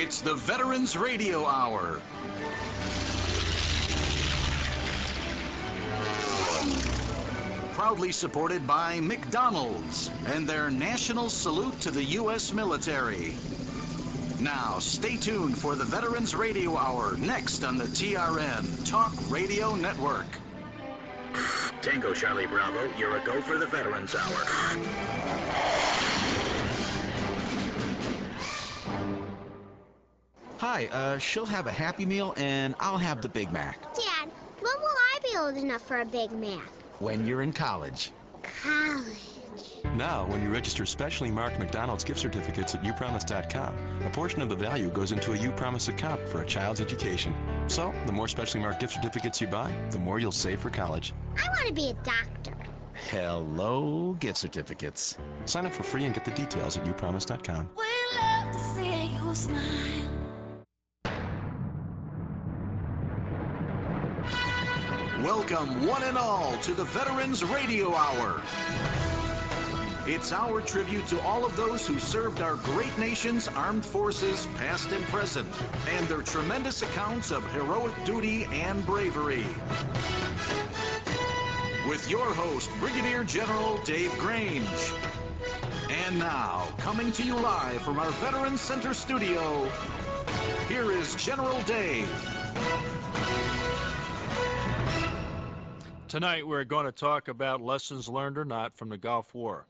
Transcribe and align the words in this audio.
It's 0.00 0.22
the 0.22 0.34
Veterans 0.34 0.96
Radio 0.96 1.44
Hour. 1.44 2.00
Proudly 7.74 8.10
supported 8.10 8.66
by 8.66 8.98
McDonald's 9.00 10.10
and 10.24 10.48
their 10.48 10.70
national 10.70 11.28
salute 11.28 11.78
to 11.80 11.90
the 11.90 12.02
U.S. 12.02 12.54
military. 12.54 13.36
Now, 14.38 14.78
stay 14.78 15.18
tuned 15.18 15.58
for 15.58 15.76
the 15.76 15.84
Veterans 15.84 16.34
Radio 16.34 16.78
Hour 16.78 17.18
next 17.18 17.62
on 17.62 17.76
the 17.76 17.84
TRN 17.84 18.82
Talk 18.88 19.12
Radio 19.28 19.74
Network. 19.74 20.38
Tango 21.82 22.14
Charlie 22.14 22.46
Bravo, 22.46 22.90
you're 22.98 23.18
a 23.18 23.24
go 23.26 23.42
for 23.42 23.58
the 23.58 23.66
Veterans 23.66 24.14
Hour. 24.14 25.79
Hi, 30.60 30.88
uh, 30.92 31.16
she'll 31.16 31.46
have 31.46 31.66
a 31.66 31.72
Happy 31.72 32.04
Meal 32.04 32.34
and 32.36 32.74
I'll 32.80 32.98
have 32.98 33.22
the 33.22 33.30
Big 33.30 33.50
Mac. 33.50 33.80
Dad, 33.94 34.28
when 34.60 34.74
will 34.78 34.98
I 35.14 35.18
be 35.22 35.38
old 35.38 35.56
enough 35.56 35.80
for 35.80 36.02
a 36.02 36.04
Big 36.04 36.32
Mac? 36.32 36.70
When 36.98 37.26
you're 37.26 37.40
in 37.40 37.54
college. 37.54 38.12
College. 38.62 39.06
Now, 39.96 40.26
when 40.26 40.42
you 40.42 40.50
register 40.50 40.84
specially 40.84 41.30
marked 41.30 41.58
McDonald's 41.58 42.04
gift 42.04 42.20
certificates 42.20 42.74
at 42.74 42.82
upromise.com, 42.82 43.74
a 44.04 44.10
portion 44.10 44.42
of 44.42 44.50
the 44.50 44.54
value 44.54 44.90
goes 44.90 45.12
into 45.12 45.32
a 45.32 45.36
uPromise 45.38 45.88
account 45.88 46.20
for 46.28 46.42
a 46.42 46.46
child's 46.46 46.82
education. 46.82 47.34
So, 47.66 47.94
the 48.04 48.12
more 48.12 48.28
specially 48.28 48.60
marked 48.60 48.80
gift 48.80 48.92
certificates 48.92 49.40
you 49.40 49.46
buy, 49.46 49.72
the 49.90 49.98
more 49.98 50.18
you'll 50.18 50.30
save 50.30 50.60
for 50.60 50.68
college. 50.68 51.14
I 51.38 51.48
want 51.48 51.68
to 51.68 51.72
be 51.72 51.88
a 51.88 51.94
doctor. 52.04 52.54
Hello, 53.08 54.14
gift 54.20 54.36
certificates. 54.36 55.16
Sign 55.46 55.64
up 55.64 55.72
for 55.72 55.84
free 55.84 56.04
and 56.04 56.14
get 56.14 56.26
the 56.26 56.32
details 56.32 56.76
at 56.76 56.84
upromise.com. 56.84 57.70
We 57.78 58.18
love 58.20 58.52
to 58.52 58.58
see 58.74 59.06
you 59.06 59.34
smile. 59.34 59.99
Welcome, 65.22 65.86
one 65.86 66.02
and 66.04 66.16
all, 66.16 66.56
to 66.62 66.72
the 66.72 66.84
Veterans 66.84 67.44
Radio 67.44 67.94
Hour. 67.94 68.40
It's 70.06 70.32
our 70.32 70.62
tribute 70.62 71.06
to 71.08 71.20
all 71.20 71.44
of 71.44 71.54
those 71.56 71.86
who 71.86 71.98
served 71.98 72.40
our 72.40 72.54
great 72.56 72.96
nation's 72.96 73.46
armed 73.46 73.84
forces, 73.84 74.48
past 74.56 74.90
and 74.92 75.04
present, 75.04 75.46
and 75.90 76.08
their 76.08 76.22
tremendous 76.22 76.80
accounts 76.80 77.32
of 77.32 77.44
heroic 77.52 77.92
duty 78.06 78.46
and 78.50 78.84
bravery. 78.86 79.44
With 81.86 82.08
your 82.08 82.32
host, 82.32 82.70
Brigadier 82.80 83.22
General 83.22 83.76
Dave 83.84 84.16
Grange. 84.16 84.66
And 86.06 86.18
now, 86.18 86.66
coming 86.78 87.12
to 87.12 87.22
you 87.22 87.34
live 87.36 87.82
from 87.82 87.98
our 87.98 88.10
Veterans 88.12 88.62
Center 88.62 88.94
studio, 88.94 89.70
here 90.66 90.90
is 90.90 91.14
General 91.16 91.60
Dave. 91.64 92.08
Tonight, 96.10 96.44
we're 96.44 96.64
going 96.64 96.86
to 96.86 96.90
talk 96.90 97.28
about 97.28 97.60
lessons 97.60 98.08
learned 98.08 98.36
or 98.36 98.44
not 98.44 98.76
from 98.76 98.88
the 98.88 98.98
Gulf 98.98 99.32
War, 99.32 99.68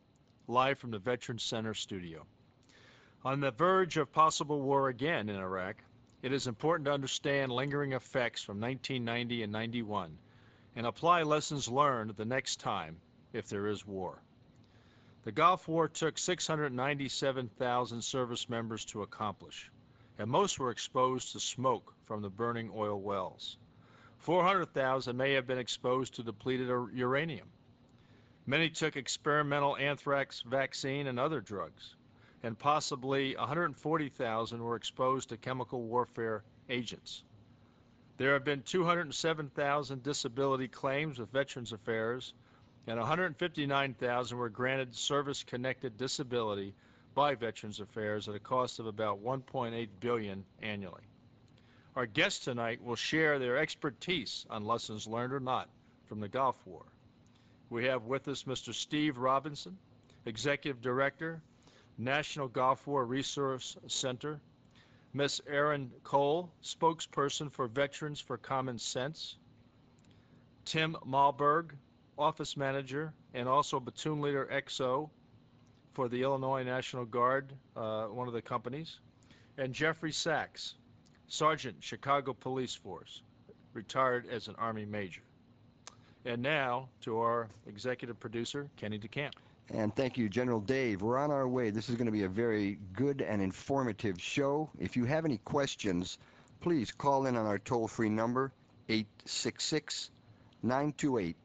live 0.48 0.78
from 0.78 0.90
the 0.90 0.98
Veterans 0.98 1.42
Center 1.42 1.74
studio. 1.74 2.24
On 3.26 3.40
the 3.40 3.50
verge 3.50 3.98
of 3.98 4.10
possible 4.10 4.62
war 4.62 4.88
again 4.88 5.28
in 5.28 5.36
Iraq, 5.36 5.84
it 6.22 6.32
is 6.32 6.46
important 6.46 6.86
to 6.86 6.94
understand 6.94 7.52
lingering 7.52 7.92
effects 7.92 8.42
from 8.42 8.58
1990 8.58 9.42
and 9.42 9.52
91 9.52 10.16
and 10.76 10.86
apply 10.86 11.24
lessons 11.24 11.68
learned 11.68 12.16
the 12.16 12.24
next 12.24 12.58
time 12.58 12.96
if 13.34 13.50
there 13.50 13.66
is 13.66 13.86
war. 13.86 14.22
The 15.24 15.32
Gulf 15.32 15.68
War 15.68 15.88
took 15.88 16.16
697,000 16.16 18.02
service 18.02 18.48
members 18.48 18.86
to 18.86 19.02
accomplish, 19.02 19.70
and 20.18 20.30
most 20.30 20.58
were 20.58 20.70
exposed 20.70 21.32
to 21.32 21.38
smoke 21.40 21.92
from 22.06 22.22
the 22.22 22.30
burning 22.30 22.70
oil 22.74 22.98
wells. 22.98 23.58
400,000 24.20 25.16
may 25.16 25.32
have 25.32 25.46
been 25.46 25.58
exposed 25.58 26.14
to 26.14 26.22
depleted 26.22 26.68
uranium. 26.92 27.48
Many 28.46 28.68
took 28.68 28.96
experimental 28.96 29.76
anthrax 29.76 30.42
vaccine 30.42 31.06
and 31.06 31.18
other 31.18 31.40
drugs, 31.40 31.96
and 32.42 32.58
possibly 32.58 33.34
140,000 33.36 34.62
were 34.62 34.76
exposed 34.76 35.30
to 35.30 35.36
chemical 35.36 35.82
warfare 35.82 36.44
agents. 36.68 37.22
There 38.18 38.34
have 38.34 38.44
been 38.44 38.62
207,000 38.62 40.02
disability 40.02 40.68
claims 40.68 41.18
with 41.18 41.32
Veterans 41.32 41.72
Affairs, 41.72 42.34
and 42.86 42.98
159,000 42.98 44.36
were 44.36 44.48
granted 44.48 44.94
service-connected 44.94 45.96
disability 45.96 46.74
by 47.14 47.34
Veterans 47.34 47.80
Affairs 47.80 48.28
at 48.28 48.34
a 48.34 48.40
cost 48.40 48.78
of 48.78 48.86
about 48.86 49.22
1.8 49.22 49.88
billion 50.00 50.44
annually. 50.60 51.09
Our 51.96 52.06
guests 52.06 52.44
tonight 52.44 52.82
will 52.82 52.96
share 52.96 53.38
their 53.38 53.58
expertise 53.58 54.46
on 54.48 54.64
lessons 54.64 55.08
learned 55.08 55.32
or 55.32 55.40
not 55.40 55.68
from 56.06 56.20
the 56.20 56.28
Gulf 56.28 56.56
War. 56.64 56.84
We 57.68 57.86
have 57.86 58.04
with 58.04 58.28
us 58.28 58.44
Mr. 58.44 58.72
Steve 58.72 59.18
Robinson, 59.18 59.76
Executive 60.24 60.80
Director, 60.80 61.42
National 61.98 62.46
Gulf 62.46 62.86
War 62.86 63.04
Resource 63.04 63.76
Center, 63.88 64.40
Ms. 65.12 65.42
Erin 65.48 65.90
Cole, 66.04 66.52
spokesperson 66.62 67.50
for 67.50 67.66
Veterans 67.66 68.20
for 68.20 68.38
Common 68.38 68.78
Sense, 68.78 69.36
Tim 70.64 70.96
Malberg, 71.04 71.72
Office 72.16 72.56
Manager 72.56 73.12
and 73.34 73.48
also 73.48 73.80
Platoon 73.80 74.20
Leader 74.20 74.48
XO 74.52 75.10
for 75.94 76.08
the 76.08 76.22
Illinois 76.22 76.62
National 76.62 77.04
Guard, 77.04 77.52
uh, 77.74 78.04
one 78.04 78.28
of 78.28 78.34
the 78.34 78.42
companies, 78.42 79.00
and 79.58 79.74
Jeffrey 79.74 80.12
Sachs, 80.12 80.74
Sergeant, 81.30 81.76
Chicago 81.78 82.34
Police 82.34 82.74
Force, 82.74 83.22
retired 83.72 84.26
as 84.28 84.48
an 84.48 84.56
Army 84.58 84.84
Major. 84.84 85.22
And 86.24 86.42
now 86.42 86.88
to 87.02 87.20
our 87.20 87.48
executive 87.68 88.18
producer, 88.18 88.68
Kenny 88.76 88.98
DeCamp. 88.98 89.30
And 89.72 89.94
thank 89.94 90.18
you, 90.18 90.28
General 90.28 90.60
Dave. 90.60 91.02
We're 91.02 91.18
on 91.18 91.30
our 91.30 91.46
way. 91.46 91.70
This 91.70 91.88
is 91.88 91.94
going 91.94 92.06
to 92.06 92.12
be 92.12 92.24
a 92.24 92.28
very 92.28 92.80
good 92.94 93.22
and 93.22 93.40
informative 93.40 94.20
show. 94.20 94.68
If 94.80 94.96
you 94.96 95.04
have 95.04 95.24
any 95.24 95.38
questions, 95.38 96.18
please 96.60 96.90
call 96.90 97.26
in 97.26 97.36
on 97.36 97.46
our 97.46 97.60
toll 97.60 97.86
free 97.86 98.08
number, 98.08 98.52
866 98.88 100.10
928 100.64 101.36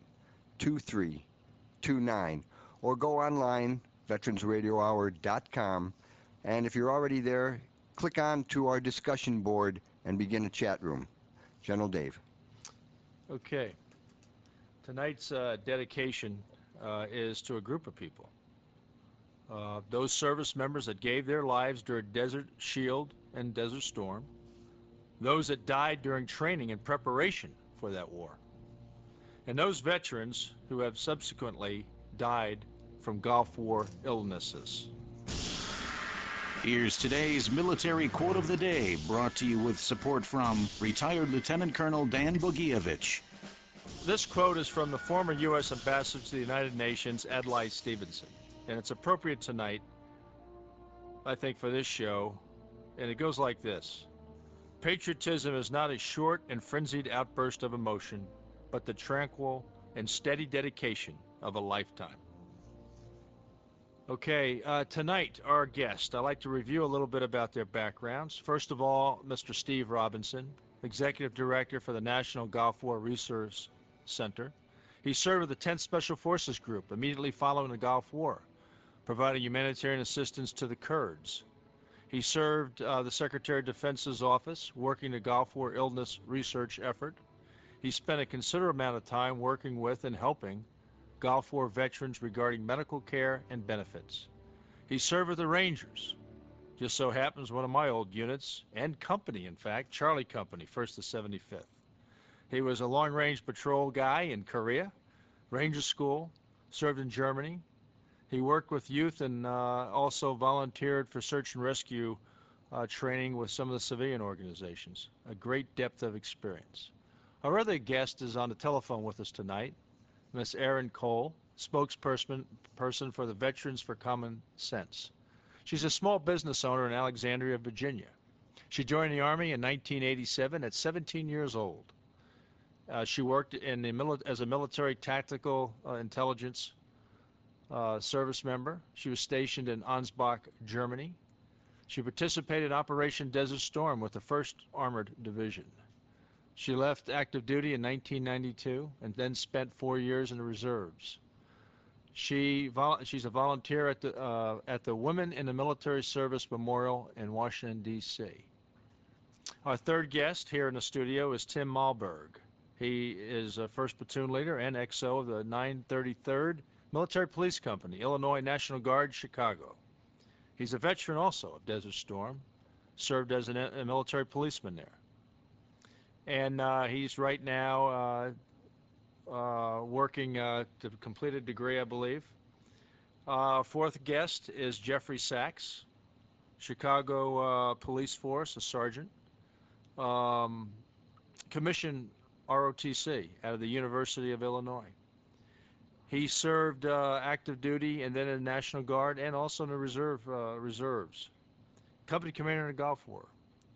2329, 0.58 2.44
or 2.82 2.96
go 2.96 3.20
online, 3.20 3.82
veteransradiohour.com. 4.10 5.94
And 6.44 6.66
if 6.66 6.76
you're 6.76 6.92
already 6.92 7.20
there, 7.20 7.62
click 7.96 8.18
on 8.18 8.44
to 8.46 8.68
our 8.68 8.80
discussion 8.80 9.42
board 9.42 9.82
and 10.06 10.18
begin 10.18 10.46
a 10.46 10.50
chat 10.50 10.82
room. 10.84 11.08
General 11.62 11.88
Dave. 11.88 12.20
Okay. 13.32 13.74
Tonight's 14.84 15.32
uh, 15.32 15.58
dedication 15.66 16.38
uh, 16.84 17.06
is 17.12 17.42
to 17.42 17.58
a 17.58 17.62
group 17.62 17.88
of 17.88 17.96
people. 17.96 18.30
Uh, 19.52 19.82
those 19.90 20.12
service 20.12 20.56
members 20.56 20.86
that 20.86 21.00
gave 21.00 21.26
their 21.26 21.44
lives 21.44 21.82
during 21.82 22.06
Desert 22.14 22.48
Shield 22.58 23.14
and 23.34 23.54
Desert 23.54 23.84
Storm, 23.84 24.24
those 25.22 25.48
that 25.48 25.66
died 25.66 26.02
during 26.02 26.26
training 26.26 26.72
and 26.72 26.84
preparation 26.84 27.52
for 27.80 27.92
that 27.92 28.12
war, 28.12 28.38
and 29.48 29.58
those 29.58 29.80
veterans 29.80 30.56
who 30.70 30.80
have 30.80 30.98
subsequently 30.98 31.86
died 32.18 32.66
from 33.02 33.20
Gulf 33.20 33.56
War 33.58 33.88
illnesses. 34.04 34.90
Here's 36.64 36.98
today's 36.98 37.52
military 37.52 38.10
quote 38.10 38.38
of 38.38 38.48
the 38.48 38.58
day, 38.58 38.96
brought 38.96 39.36
to 39.36 39.46
you 39.46 39.60
with 39.60 39.80
support 39.80 40.26
from 40.26 40.68
retired 40.80 41.30
Lieutenant 41.30 41.74
Colonel 41.74 42.06
Dan 42.06 42.40
Bogievich. 42.40 43.22
This 44.04 44.26
quote 44.26 44.58
is 44.58 44.68
from 44.68 44.90
the 44.90 44.98
former 44.98 45.34
U.S. 45.34 45.72
Ambassador 45.72 46.24
to 46.24 46.32
the 46.32 46.40
United 46.40 46.76
Nations, 46.76 47.26
Adlai 47.30 47.68
Stevenson, 47.68 48.30
and 48.68 48.80
it's 48.80 48.92
appropriate 48.92 49.42
tonight, 49.42 49.82
I 51.26 51.36
think, 51.36 51.60
for 51.60 51.70
this 51.70 51.88
show, 51.88 52.38
and 52.98 53.12
it 53.12 53.18
goes 53.20 53.38
like 53.38 53.62
this. 53.62 54.06
Patriotism 54.82 55.56
is 55.56 55.72
not 55.72 55.92
a 55.92 55.98
short 55.98 56.42
and 56.50 56.64
frenzied 56.64 57.10
outburst 57.10 57.64
of 57.64 57.74
emotion, 57.74 58.28
but 58.72 58.86
the 58.86 58.94
tranquil 58.94 59.66
and 59.96 60.10
steady 60.10 60.46
dedication 60.46 61.16
of 61.42 61.56
a 61.56 61.60
lifetime. 61.60 62.18
Okay, 64.08 64.62
uh, 64.64 64.84
tonight, 64.84 65.40
our 65.44 65.66
guest, 65.66 66.14
I'd 66.14 66.20
like 66.20 66.42
to 66.42 66.50
review 66.50 66.86
a 66.86 66.86
little 66.86 67.08
bit 67.08 67.24
about 67.24 67.54
their 67.54 67.66
backgrounds. 67.66 68.38
First 68.38 68.70
of 68.70 68.80
all, 68.80 69.20
Mr. 69.28 69.56
Steve 69.56 69.90
Robinson, 69.90 70.48
Executive 70.84 71.34
Director 71.34 71.80
for 71.80 71.92
the 71.92 72.02
National 72.02 72.46
Gulf 72.46 72.84
War 72.84 73.00
Resource 73.00 73.68
Center. 74.06 74.54
He 75.04 75.14
served 75.14 75.50
with 75.50 75.50
the 75.50 75.70
10th 75.70 75.80
Special 75.80 76.16
Forces 76.16 76.60
Group 76.60 76.92
immediately 76.92 77.32
following 77.32 77.72
the 77.72 77.78
Gulf 77.78 78.06
War, 78.14 78.44
providing 79.08 79.42
humanitarian 79.42 80.02
assistance 80.02 80.54
to 80.54 80.68
the 80.68 80.76
Kurds. 80.76 81.42
He 82.08 82.22
served 82.22 82.84
uh, 82.84 83.02
the 83.02 83.10
Secretary 83.10 83.58
of 83.58 83.66
Defense's 83.66 84.22
office, 84.22 84.72
working 84.76 85.10
the 85.10 85.20
Gulf 85.20 85.56
War 85.56 85.74
illness 85.74 86.20
research 86.28 86.80
effort. 86.80 87.16
He 87.82 87.90
spent 87.90 88.22
a 88.22 88.28
considerable 88.28 88.80
amount 88.80 88.98
of 88.98 89.06
time 89.06 89.40
working 89.40 89.82
with 89.82 90.04
and 90.04 90.16
helping 90.16 90.64
Gulf 91.20 91.54
War 91.54 91.68
veterans 91.68 92.22
regarding 92.22 92.66
medical 92.66 93.02
care 93.02 93.44
and 93.50 93.66
benefits. 93.66 94.28
He 94.88 94.98
served 94.98 95.30
with 95.30 95.38
the 95.38 95.48
Rangers, 95.48 96.16
Just 96.78 96.96
so 96.96 97.10
happens 97.10 97.52
one 97.52 97.64
of 97.64 97.70
my 97.70 97.90
old 97.90 98.14
units 98.14 98.64
and 98.74 99.00
company, 99.00 99.46
in 99.46 99.56
fact, 99.56 99.92
Charlie 99.92 100.26
Company, 100.26 100.66
1st 100.66 100.96
to 100.96 101.02
75th. 101.02 101.64
He 102.50 102.62
was 102.62 102.82
a 102.82 102.88
long 102.88 103.14
range 103.14 103.46
patrol 103.46 103.90
guy 103.90 104.24
in 104.24 104.44
Korea, 104.44 104.92
Ranger 105.50 105.82
School, 105.82 106.32
served 106.70 107.00
in 107.00 107.10
Germany. 107.10 107.60
He 108.30 108.42
worked 108.42 108.72
with 108.72 108.92
youth 108.92 109.22
and 109.22 109.46
uh, 109.46 109.90
also 109.92 110.34
volunteered 110.34 111.10
for 111.10 111.22
search 111.22 111.56
and 111.56 111.64
rescue 111.64 112.18
uh, 112.72 112.86
training 112.88 113.38
with 113.38 113.50
some 113.50 113.70
of 113.70 113.74
the 113.74 113.80
civilian 113.80 114.22
organizations. 114.22 115.10
A 115.30 115.36
great 115.36 115.74
depth 115.76 116.04
of 116.04 116.16
experience. 116.16 116.92
Our 117.44 117.58
other 117.60 117.78
guest 117.78 118.22
is 118.22 118.36
on 118.36 118.50
the 118.50 118.56
telephone 118.56 119.04
with 119.04 119.20
us 119.20 119.32
tonight, 119.32 119.74
Miss 120.36 120.54
Erin 120.54 120.90
Cole, 120.90 121.34
spokesperson 121.58 122.44
person 122.76 123.12
for 123.12 123.26
the 123.26 123.34
Veterans 123.34 123.82
for 123.82 123.96
Common 123.96 124.42
Sense. 124.58 125.12
She's 125.64 125.86
a 125.86 125.90
small 125.90 126.20
business 126.20 126.66
owner 126.66 126.86
in 126.86 126.94
Alexandria, 126.94 127.58
Virginia. 127.58 128.10
She 128.70 128.84
joined 128.84 129.14
the 129.14 129.22
Army 129.22 129.54
in 129.54 129.62
1987 129.62 130.64
at 130.64 130.74
17 130.74 131.30
years 131.30 131.56
old. 131.56 131.86
Uh, 132.90 133.06
she 133.06 133.22
worked 133.22 133.54
in 133.54 133.82
the 133.82 133.92
mili- 133.92 134.22
as 134.26 134.42
a 134.42 134.46
military 134.46 134.94
tactical 134.94 135.74
uh, 135.86 135.94
intelligence 135.94 136.72
uh, 137.72 138.00
service 138.00 138.44
member. 138.44 138.82
She 138.94 139.10
was 139.10 139.20
stationed 139.20 139.70
in 139.70 139.82
Ansbach, 139.84 140.40
Germany. 140.66 141.14
She 141.88 142.02
participated 142.02 142.68
in 142.68 142.74
Operation 142.74 143.30
Desert 143.30 143.62
Storm 143.62 144.02
with 144.02 144.12
the 144.12 144.22
1st 144.22 144.56
Armored 144.74 145.10
Division. 145.22 145.66
She 146.58 146.74
left 146.74 147.10
active 147.10 147.46
duty 147.46 147.74
in 147.74 147.82
1992 147.82 148.90
and 149.02 149.14
then 149.16 149.36
spent 149.36 149.74
four 149.78 150.00
years 150.00 150.32
in 150.32 150.38
the 150.38 150.44
reserves. 150.44 151.20
She 152.14 152.72
she's 153.04 153.26
a 153.26 153.30
volunteer 153.30 153.90
at 153.90 154.00
the 154.00 154.18
uh, 154.18 154.62
at 154.66 154.86
the 154.86 154.96
Women 154.96 155.34
in 155.34 155.46
the 155.46 155.54
Military 155.54 156.02
Service 156.02 156.50
Memorial 156.50 157.12
in 157.18 157.34
Washington 157.34 157.82
D.C. 157.82 158.46
Our 159.66 159.76
third 159.76 160.10
guest 160.10 160.48
here 160.48 160.70
in 160.70 160.76
the 160.76 160.82
studio 160.82 161.34
is 161.34 161.46
Tim 161.46 161.68
Malberg. 161.68 162.38
He 162.80 163.12
is 163.12 163.58
a 163.58 163.68
first 163.68 163.98
platoon 163.98 164.32
leader 164.32 164.58
and 164.58 164.78
XO 164.78 165.20
of 165.20 165.28
the 165.28 165.44
933rd 165.44 166.60
Military 166.94 167.28
Police 167.28 167.60
Company, 167.60 168.00
Illinois 168.00 168.40
National 168.40 168.80
Guard, 168.80 169.14
Chicago. 169.14 169.76
He's 170.56 170.74
a 170.74 170.78
veteran 170.78 171.18
also 171.18 171.56
of 171.56 171.66
Desert 171.66 171.94
Storm, 171.94 172.42
served 172.96 173.34
as 173.34 173.50
an, 173.50 173.58
a 173.58 173.84
military 173.84 174.26
policeman 174.26 174.78
there. 174.78 174.98
And 176.28 176.60
uh, 176.60 176.84
he's 176.86 177.18
right 177.18 177.44
now 177.44 178.34
uh, 179.30 179.32
uh, 179.32 179.84
working 179.84 180.36
to 180.36 180.66
complete 181.02 181.34
a 181.34 181.42
degree, 181.42 181.80
I 181.80 181.84
believe. 181.84 182.24
Fourth 183.64 184.04
guest 184.04 184.50
is 184.50 184.78
Jeffrey 184.78 185.18
Sachs, 185.20 185.86
Chicago 186.60 187.76
Police 187.76 188.16
Force, 188.16 188.58
a 188.58 188.62
sergeant. 188.62 189.10
Um, 189.98 190.70
commissioned 191.50 192.10
ROTC 192.50 193.30
out 193.44 193.54
of 193.54 193.60
the 193.60 193.68
University 193.68 194.32
of 194.32 194.44
Illinois. 194.44 194.92
He 196.08 196.28
served 196.28 196.86
uh, 196.86 197.20
active 197.24 197.62
duty 197.62 198.04
and 198.04 198.16
then 198.16 198.28
in 198.28 198.44
the 198.44 198.52
National 198.52 198.84
Guard 198.84 199.20
and 199.20 199.36
also 199.36 199.64
in 199.64 199.70
the 199.70 199.78
reserve 199.78 200.20
uh, 200.28 200.60
reserves. 200.60 201.30
Company 202.08 202.32
commander 202.32 202.62
in 202.62 202.68
the 202.68 202.74
Gulf 202.74 203.08
War 203.08 203.26